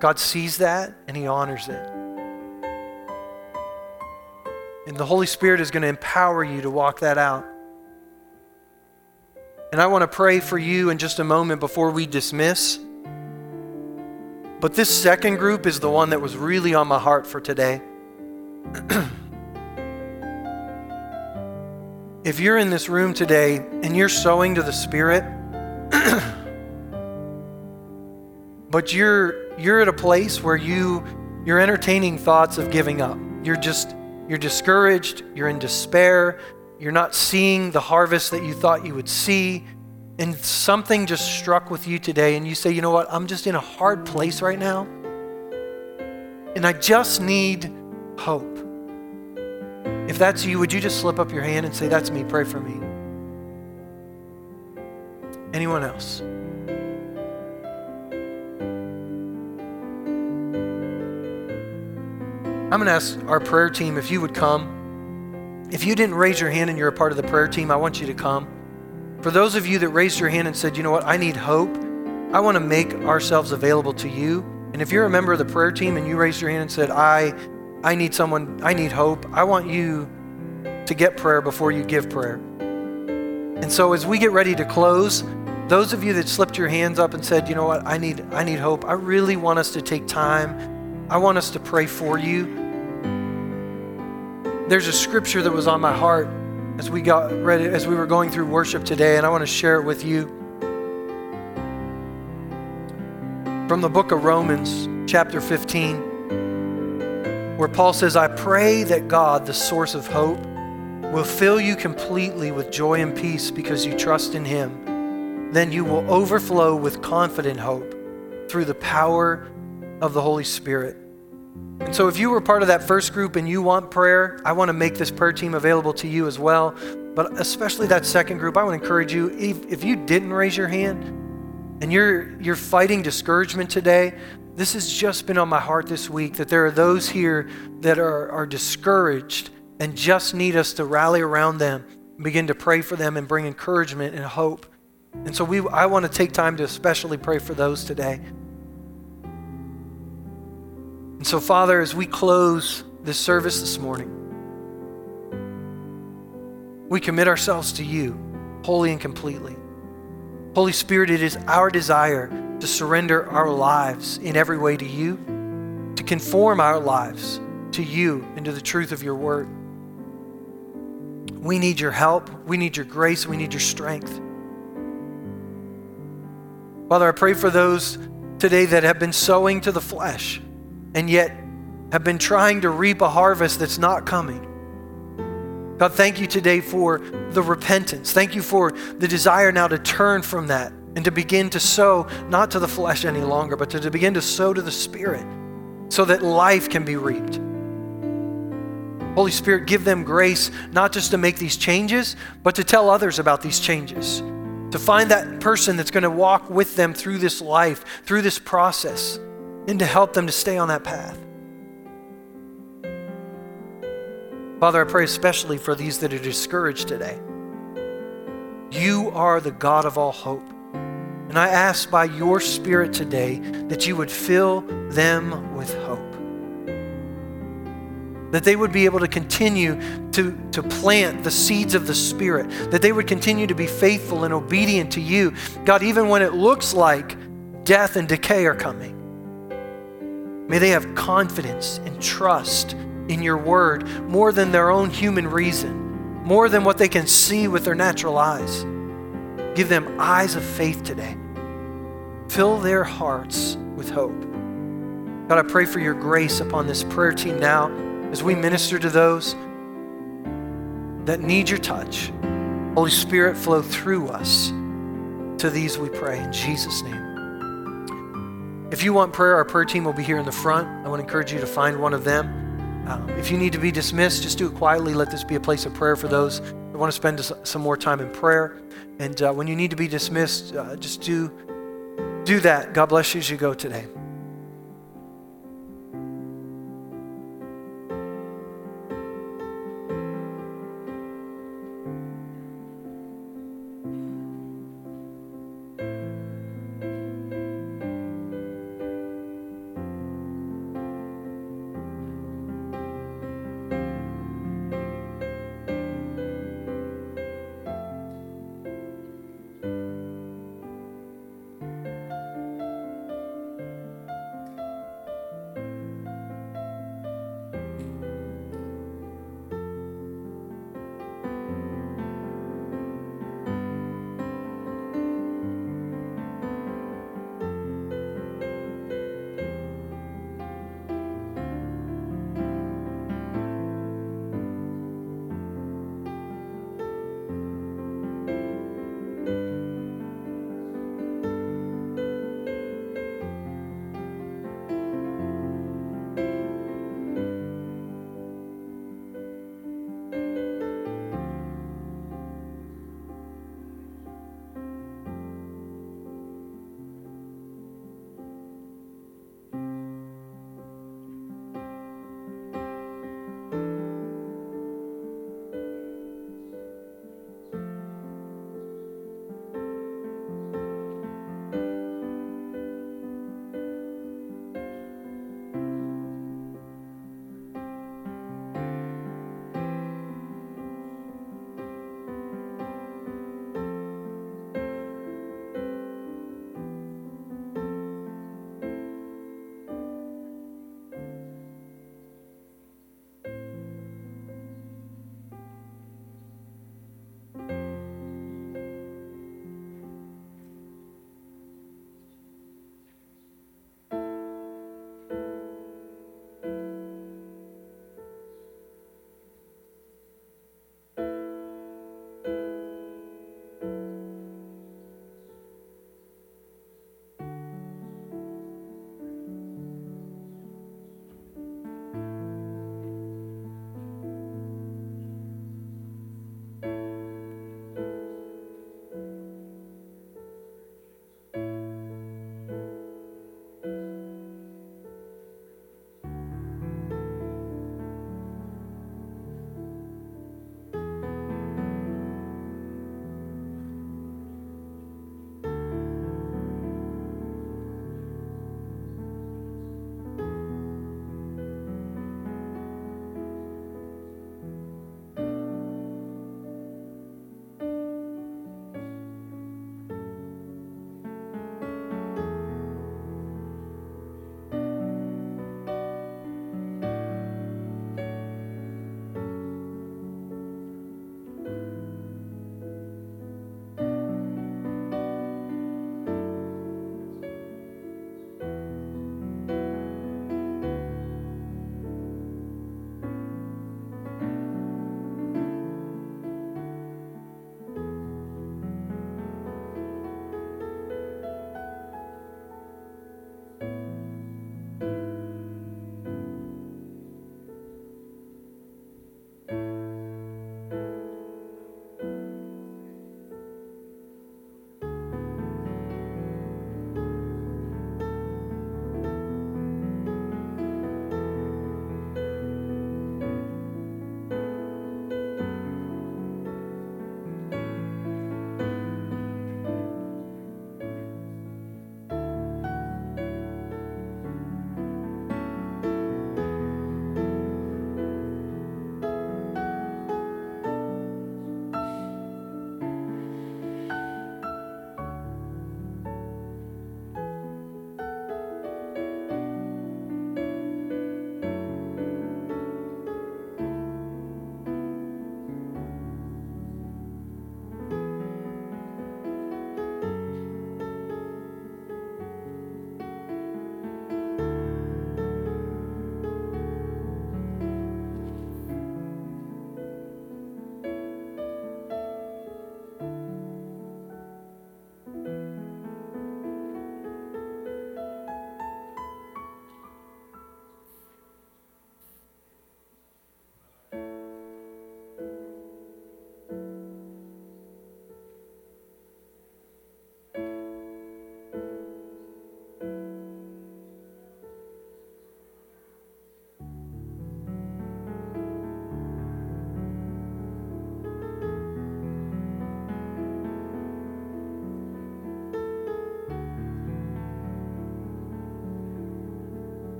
God 0.00 0.18
sees 0.18 0.58
that 0.58 0.94
and 1.08 1.16
He 1.16 1.26
honors 1.26 1.68
it. 1.68 1.90
And 4.86 4.96
the 4.96 5.06
Holy 5.06 5.26
Spirit 5.26 5.60
is 5.60 5.70
going 5.70 5.82
to 5.82 5.88
empower 5.88 6.42
you 6.42 6.62
to 6.62 6.70
walk 6.70 7.00
that 7.00 7.18
out. 7.18 7.44
And 9.72 9.80
I 9.80 9.86
want 9.86 10.02
to 10.02 10.08
pray 10.08 10.40
for 10.40 10.58
you 10.58 10.90
in 10.90 10.98
just 10.98 11.18
a 11.20 11.24
moment 11.24 11.60
before 11.60 11.90
we 11.90 12.06
dismiss. 12.06 12.80
But 14.60 14.74
this 14.74 14.94
second 14.94 15.36
group 15.36 15.66
is 15.66 15.80
the 15.80 15.88
one 15.88 16.10
that 16.10 16.20
was 16.20 16.36
really 16.36 16.74
on 16.74 16.86
my 16.86 16.98
heart 16.98 17.26
for 17.26 17.40
today. 17.40 17.80
if 22.24 22.38
you're 22.38 22.58
in 22.58 22.68
this 22.68 22.90
room 22.90 23.14
today 23.14 23.56
and 23.56 23.96
you're 23.96 24.10
sowing 24.10 24.54
to 24.56 24.62
the 24.62 24.72
Spirit, 24.72 25.24
but 28.70 28.92
you're 28.92 29.58
you're 29.58 29.80
at 29.80 29.88
a 29.88 29.94
place 29.94 30.42
where 30.42 30.56
you 30.56 31.02
you're 31.46 31.58
entertaining 31.58 32.18
thoughts 32.18 32.58
of 32.58 32.70
giving 32.70 33.00
up. 33.00 33.16
You're 33.42 33.56
just 33.56 33.96
you're 34.28 34.36
discouraged, 34.36 35.24
you're 35.34 35.48
in 35.48 35.58
despair, 35.58 36.38
you're 36.78 36.92
not 36.92 37.14
seeing 37.14 37.70
the 37.70 37.80
harvest 37.80 38.30
that 38.32 38.44
you 38.44 38.52
thought 38.52 38.84
you 38.84 38.94
would 38.94 39.08
see 39.08 39.64
and 40.20 40.36
something 40.36 41.06
just 41.06 41.34
struck 41.38 41.70
with 41.70 41.88
you 41.88 41.98
today, 41.98 42.36
and 42.36 42.46
you 42.46 42.54
say, 42.54 42.70
you 42.70 42.82
know 42.82 42.90
what, 42.90 43.06
I'm 43.10 43.26
just 43.26 43.46
in 43.46 43.54
a 43.54 43.60
hard 43.60 44.04
place 44.04 44.42
right 44.42 44.58
now, 44.58 44.82
and 46.54 46.66
I 46.66 46.74
just 46.74 47.22
need 47.22 47.72
hope. 48.18 48.58
If 50.08 50.18
that's 50.18 50.44
you, 50.44 50.58
would 50.58 50.74
you 50.74 50.80
just 50.80 51.00
slip 51.00 51.18
up 51.18 51.32
your 51.32 51.42
hand 51.42 51.64
and 51.64 51.74
say, 51.74 51.88
That's 51.88 52.10
me, 52.10 52.22
pray 52.24 52.44
for 52.44 52.60
me? 52.60 52.74
Anyone 55.54 55.84
else? 55.84 56.20
I'm 62.70 62.78
going 62.78 62.86
to 62.86 62.92
ask 62.92 63.18
our 63.26 63.40
prayer 63.40 63.70
team 63.70 63.96
if 63.96 64.10
you 64.10 64.20
would 64.20 64.34
come. 64.34 65.68
If 65.72 65.84
you 65.84 65.94
didn't 65.94 66.14
raise 66.14 66.40
your 66.40 66.50
hand 66.50 66.68
and 66.68 66.78
you're 66.78 66.88
a 66.88 66.92
part 66.92 67.10
of 67.10 67.16
the 67.16 67.22
prayer 67.22 67.48
team, 67.48 67.70
I 67.70 67.76
want 67.76 68.00
you 68.00 68.06
to 68.06 68.14
come. 68.14 68.59
For 69.22 69.30
those 69.30 69.54
of 69.54 69.66
you 69.66 69.78
that 69.80 69.90
raised 69.90 70.18
your 70.18 70.30
hand 70.30 70.48
and 70.48 70.56
said, 70.56 70.78
you 70.78 70.82
know 70.82 70.90
what, 70.90 71.04
I 71.04 71.18
need 71.18 71.36
hope, 71.36 71.76
I 72.32 72.40
want 72.40 72.54
to 72.54 72.60
make 72.60 72.94
ourselves 72.94 73.52
available 73.52 73.92
to 73.94 74.08
you. 74.08 74.40
And 74.72 74.80
if 74.80 74.90
you're 74.90 75.04
a 75.04 75.10
member 75.10 75.32
of 75.32 75.38
the 75.38 75.44
prayer 75.44 75.70
team 75.70 75.98
and 75.98 76.06
you 76.08 76.16
raised 76.16 76.40
your 76.40 76.48
hand 76.48 76.62
and 76.62 76.72
said, 76.72 76.90
I, 76.90 77.34
I 77.84 77.94
need 77.94 78.14
someone, 78.14 78.60
I 78.62 78.72
need 78.72 78.92
hope, 78.92 79.26
I 79.32 79.44
want 79.44 79.68
you 79.68 80.08
to 80.86 80.94
get 80.94 81.18
prayer 81.18 81.42
before 81.42 81.70
you 81.70 81.84
give 81.84 82.08
prayer. 82.08 82.36
And 82.36 83.70
so 83.70 83.92
as 83.92 84.06
we 84.06 84.18
get 84.18 84.32
ready 84.32 84.54
to 84.54 84.64
close, 84.64 85.22
those 85.68 85.92
of 85.92 86.02
you 86.02 86.14
that 86.14 86.26
slipped 86.26 86.56
your 86.56 86.68
hands 86.68 86.98
up 86.98 87.12
and 87.12 87.22
said, 87.22 87.46
you 87.46 87.54
know 87.54 87.66
what, 87.66 87.86
I 87.86 87.98
need, 87.98 88.22
I 88.32 88.42
need 88.42 88.58
hope, 88.58 88.86
I 88.86 88.92
really 88.94 89.36
want 89.36 89.58
us 89.58 89.70
to 89.74 89.82
take 89.82 90.06
time. 90.06 91.06
I 91.10 91.18
want 91.18 91.36
us 91.36 91.50
to 91.50 91.60
pray 91.60 91.84
for 91.84 92.18
you. 92.18 92.46
There's 94.68 94.86
a 94.86 94.92
scripture 94.92 95.42
that 95.42 95.52
was 95.52 95.66
on 95.66 95.82
my 95.82 95.92
heart 95.92 96.28
as 96.80 96.90
we 96.90 97.02
got 97.02 97.30
ready, 97.42 97.66
as 97.66 97.86
we 97.86 97.94
were 97.94 98.06
going 98.06 98.30
through 98.30 98.46
worship 98.46 98.84
today, 98.84 99.18
and 99.18 99.26
I 99.26 99.28
want 99.28 99.42
to 99.42 99.46
share 99.46 99.78
it 99.78 99.84
with 99.84 100.02
you. 100.02 100.24
From 103.68 103.82
the 103.82 103.90
book 103.90 104.12
of 104.12 104.24
Romans, 104.24 104.88
chapter 105.06 105.42
15, 105.42 107.58
where 107.58 107.68
Paul 107.68 107.92
says, 107.92 108.16
I 108.16 108.28
pray 108.28 108.82
that 108.84 109.08
God, 109.08 109.44
the 109.44 109.52
source 109.52 109.94
of 109.94 110.06
hope, 110.06 110.40
will 111.12 111.22
fill 111.22 111.60
you 111.60 111.76
completely 111.76 112.50
with 112.50 112.70
joy 112.70 113.02
and 113.02 113.14
peace 113.14 113.50
because 113.50 113.84
you 113.84 113.94
trust 113.98 114.34
in 114.34 114.46
Him. 114.46 115.52
Then 115.52 115.70
you 115.70 115.84
will 115.84 116.10
overflow 116.10 116.74
with 116.74 117.02
confident 117.02 117.60
hope 117.60 117.94
through 118.48 118.64
the 118.64 118.76
power 118.76 119.50
of 120.00 120.14
the 120.14 120.22
Holy 120.22 120.44
Spirit. 120.44 120.96
And 121.80 121.94
so, 121.94 122.08
if 122.08 122.18
you 122.18 122.30
were 122.30 122.40
part 122.40 122.62
of 122.62 122.68
that 122.68 122.82
first 122.82 123.12
group 123.12 123.36
and 123.36 123.48
you 123.48 123.62
want 123.62 123.90
prayer, 123.90 124.40
I 124.44 124.52
want 124.52 124.68
to 124.68 124.72
make 124.72 124.96
this 124.96 125.10
prayer 125.10 125.32
team 125.32 125.54
available 125.54 125.92
to 125.94 126.08
you 126.08 126.26
as 126.26 126.38
well. 126.38 126.74
But 127.14 127.40
especially 127.40 127.86
that 127.88 128.06
second 128.06 128.38
group, 128.38 128.56
I 128.56 128.62
want 128.62 128.78
to 128.78 128.82
encourage 128.82 129.12
you 129.12 129.30
if, 129.38 129.64
if 129.72 129.82
you 129.82 129.96
didn't 129.96 130.32
raise 130.32 130.56
your 130.56 130.68
hand 130.68 131.04
and 131.82 131.92
you're, 131.92 132.40
you're 132.40 132.56
fighting 132.56 133.02
discouragement 133.02 133.70
today, 133.70 134.14
this 134.54 134.74
has 134.74 134.92
just 134.92 135.26
been 135.26 135.38
on 135.38 135.48
my 135.48 135.58
heart 135.58 135.86
this 135.86 136.10
week 136.10 136.34
that 136.34 136.48
there 136.48 136.66
are 136.66 136.70
those 136.70 137.08
here 137.08 137.48
that 137.80 137.98
are, 137.98 138.30
are 138.30 138.46
discouraged 138.46 139.50
and 139.80 139.96
just 139.96 140.34
need 140.34 140.56
us 140.56 140.74
to 140.74 140.84
rally 140.84 141.22
around 141.22 141.58
them 141.58 141.84
begin 142.22 142.46
to 142.48 142.54
pray 142.54 142.82
for 142.82 142.96
them 142.96 143.16
and 143.16 143.26
bring 143.26 143.46
encouragement 143.46 144.14
and 144.14 144.24
hope. 144.24 144.66
And 145.24 145.34
so 145.34 145.44
we, 145.44 145.66
I 145.68 145.86
want 145.86 146.04
to 146.04 146.10
take 146.10 146.32
time 146.32 146.56
to 146.58 146.64
especially 146.64 147.16
pray 147.16 147.38
for 147.38 147.54
those 147.54 147.84
today. 147.84 148.20
And 151.20 151.26
so, 151.26 151.38
Father, 151.38 151.82
as 151.82 151.94
we 151.94 152.06
close 152.06 152.82
this 153.02 153.18
service 153.18 153.60
this 153.60 153.76
morning, 153.78 154.08
we 156.88 156.98
commit 156.98 157.28
ourselves 157.28 157.74
to 157.74 157.84
you 157.84 158.18
wholly 158.64 158.90
and 158.90 158.98
completely. 158.98 159.54
Holy 160.54 160.72
Spirit, 160.72 161.10
it 161.10 161.22
is 161.22 161.36
our 161.46 161.68
desire 161.68 162.28
to 162.60 162.66
surrender 162.66 163.28
our 163.28 163.50
lives 163.50 164.16
in 164.16 164.34
every 164.34 164.56
way 164.56 164.78
to 164.78 164.86
you, 164.86 165.92
to 165.96 166.02
conform 166.02 166.58
our 166.58 166.80
lives 166.80 167.38
to 167.72 167.82
you 167.82 168.26
and 168.36 168.46
to 168.46 168.52
the 168.52 168.60
truth 168.62 168.90
of 168.90 169.02
your 169.02 169.14
word. 169.14 169.46
We 171.38 171.58
need 171.58 171.80
your 171.80 171.90
help. 171.90 172.30
We 172.46 172.56
need 172.56 172.78
your 172.78 172.86
grace. 172.86 173.26
We 173.26 173.36
need 173.36 173.52
your 173.52 173.60
strength. 173.60 174.18
Father, 176.88 177.06
I 177.06 177.12
pray 177.12 177.34
for 177.34 177.50
those 177.50 177.98
today 178.38 178.64
that 178.64 178.84
have 178.84 178.98
been 178.98 179.12
sowing 179.12 179.60
to 179.60 179.70
the 179.70 179.82
flesh 179.82 180.40
and 180.94 181.08
yet 181.08 181.36
have 181.92 182.04
been 182.04 182.18
trying 182.18 182.60
to 182.60 182.70
reap 182.70 183.00
a 183.00 183.08
harvest 183.08 183.58
that's 183.58 183.78
not 183.78 184.06
coming. 184.06 184.46
God, 185.78 185.94
thank 185.94 186.20
you 186.20 186.26
today 186.26 186.60
for 186.60 186.98
the 187.30 187.42
repentance. 187.42 188.12
Thank 188.12 188.34
you 188.34 188.42
for 188.42 188.70
the 188.70 189.08
desire 189.08 189.50
now 189.50 189.66
to 189.66 189.78
turn 189.78 190.22
from 190.22 190.46
that 190.48 190.72
and 190.94 191.04
to 191.04 191.10
begin 191.10 191.48
to 191.50 191.60
sow 191.60 192.06
not 192.28 192.50
to 192.50 192.58
the 192.58 192.68
flesh 192.68 193.04
any 193.04 193.20
longer, 193.22 193.56
but 193.56 193.70
to, 193.70 193.80
to 193.80 193.90
begin 193.90 194.14
to 194.14 194.22
sow 194.22 194.52
to 194.52 194.60
the 194.60 194.70
Spirit 194.70 195.24
so 195.88 196.04
that 196.04 196.22
life 196.22 196.68
can 196.68 196.84
be 196.84 196.96
reaped. 196.96 197.40
Holy 199.14 199.30
Spirit, 199.30 199.66
give 199.66 199.84
them 199.84 200.04
grace 200.04 200.50
not 200.72 200.92
just 200.92 201.10
to 201.12 201.18
make 201.18 201.36
these 201.36 201.56
changes, 201.56 202.14
but 202.42 202.54
to 202.56 202.64
tell 202.64 202.90
others 202.90 203.18
about 203.18 203.42
these 203.42 203.58
changes. 203.58 204.20
To 204.72 204.78
find 204.78 205.10
that 205.10 205.40
person 205.40 205.76
that's 205.76 205.90
going 205.90 206.04
to 206.04 206.10
walk 206.10 206.48
with 206.48 206.76
them 206.76 206.94
through 206.94 207.18
this 207.18 207.40
life, 207.40 207.84
through 208.04 208.22
this 208.22 208.38
process, 208.38 209.18
and 209.70 209.78
to 209.78 209.86
help 209.86 210.12
them 210.12 210.26
to 210.26 210.32
stay 210.32 210.58
on 210.58 210.66
that 210.66 210.82
path. 210.82 211.16
Father, 214.58 214.84
I 214.84 214.90
pray 214.90 215.04
especially 215.04 215.58
for 215.58 215.76
these 215.76 216.00
that 216.00 216.12
are 216.12 216.18
discouraged 216.18 216.88
today. 216.88 217.16
You 218.72 219.12
are 219.14 219.40
the 219.40 219.52
God 219.52 219.84
of 219.84 219.96
all 219.96 220.10
hope. 220.10 220.42
And 220.74 221.38
I 221.38 221.46
ask 221.46 221.88
by 221.88 222.06
your 222.06 222.40
Spirit 222.40 222.92
today 222.92 223.38
that 223.68 223.86
you 223.86 223.94
would 223.94 224.10
fill 224.10 224.62
them 224.90 225.54
with 225.54 225.72
hope 225.84 226.00
that 228.32 228.44
they 228.44 228.54
would 228.54 228.70
be 228.70 228.84
able 228.84 229.00
to 229.00 229.08
continue 229.08 229.74
to, 230.12 230.38
to 230.52 230.62
plant 230.62 231.24
the 231.24 231.30
seeds 231.32 231.74
of 231.74 231.88
the 231.88 231.94
Spirit, 231.94 232.48
that 232.70 232.80
they 232.80 232.92
would 232.92 233.08
continue 233.08 233.44
to 233.44 233.56
be 233.56 233.66
faithful 233.66 234.22
and 234.22 234.32
obedient 234.32 234.92
to 234.92 235.00
you. 235.00 235.34
God, 235.64 235.82
even 235.82 236.08
when 236.08 236.22
it 236.22 236.32
looks 236.32 236.72
like 236.72 237.16
death 237.64 237.96
and 237.96 238.06
decay 238.06 238.46
are 238.46 238.54
coming, 238.54 238.99
may 240.50 240.58
they 240.58 240.70
have 240.70 240.96
confidence 240.96 241.78
and 241.84 242.02
trust 242.02 242.72
in 243.06 243.22
your 243.22 243.36
word 243.36 243.88
more 244.08 244.32
than 244.32 244.50
their 244.50 244.68
own 244.68 244.90
human 244.90 245.28
reason, 245.28 245.72
more 246.24 246.48
than 246.48 246.64
what 246.64 246.76
they 246.76 246.88
can 246.88 247.06
see 247.06 247.46
with 247.46 247.64
their 247.64 247.76
natural 247.76 248.18
eyes. 248.18 248.64
Give 249.54 249.68
them 249.68 249.94
eyes 250.00 250.34
of 250.34 250.42
faith 250.42 250.82
today. 250.82 251.16
Fill 252.28 252.58
their 252.58 252.82
hearts 252.82 253.56
with 253.76 253.90
hope. 253.90 254.20
God, 255.28 255.38
I 255.38 255.48
pray 255.48 255.66
for 255.66 255.78
your 255.78 255.94
grace 255.94 256.40
upon 256.40 256.66
this 256.66 256.82
prayer 256.82 257.12
team 257.12 257.38
now 257.38 257.70
as 258.10 258.24
we 258.24 258.34
minister 258.34 258.76
to 258.80 258.90
those 258.90 259.36
that 261.04 261.20
need 261.20 261.48
your 261.48 261.60
touch. 261.60 262.10
Holy 262.74 262.90
Spirit, 262.90 263.36
flow 263.36 263.62
through 263.62 264.08
us 264.08 264.48
to 265.38 265.48
these, 265.48 265.78
we 265.78 265.90
pray, 265.90 266.18
in 266.18 266.32
Jesus' 266.32 266.82
name. 266.82 267.09
If 268.70 268.84
you 268.84 268.92
want 268.92 269.12
prayer, 269.12 269.34
our 269.34 269.44
prayer 269.44 269.64
team 269.64 269.82
will 269.82 269.92
be 269.92 270.04
here 270.04 270.18
in 270.18 270.24
the 270.24 270.30
front. 270.30 270.68
I 270.86 270.88
want 270.88 271.00
to 271.00 271.04
encourage 271.04 271.32
you 271.32 271.40
to 271.40 271.46
find 271.46 271.80
one 271.80 271.92
of 271.92 272.04
them. 272.04 272.86
Um, 272.86 273.10
if 273.10 273.28
you 273.28 273.36
need 273.36 273.52
to 273.52 273.58
be 273.58 273.72
dismissed, 273.72 274.22
just 274.22 274.38
do 274.38 274.46
it 274.46 274.54
quietly. 274.54 274.94
Let 274.94 275.10
this 275.10 275.24
be 275.24 275.34
a 275.34 275.40
place 275.40 275.66
of 275.66 275.74
prayer 275.74 275.96
for 275.96 276.06
those 276.06 276.40
that 276.40 276.78
want 276.78 276.88
to 276.90 276.96
spend 276.96 277.20
some 277.42 277.62
more 277.62 277.76
time 277.76 277.98
in 277.98 278.08
prayer. 278.12 278.58
And 279.00 279.20
uh, 279.22 279.32
when 279.32 279.48
you 279.48 279.56
need 279.56 279.70
to 279.70 279.76
be 279.76 279.88
dismissed, 279.88 280.54
uh, 280.54 280.76
just 280.76 281.00
do 281.00 281.32
do 282.24 282.38
that. 282.40 282.72
God 282.72 282.86
bless 282.90 283.12
you 283.12 283.18
as 283.18 283.28
you 283.28 283.36
go 283.36 283.54
today. 283.54 283.86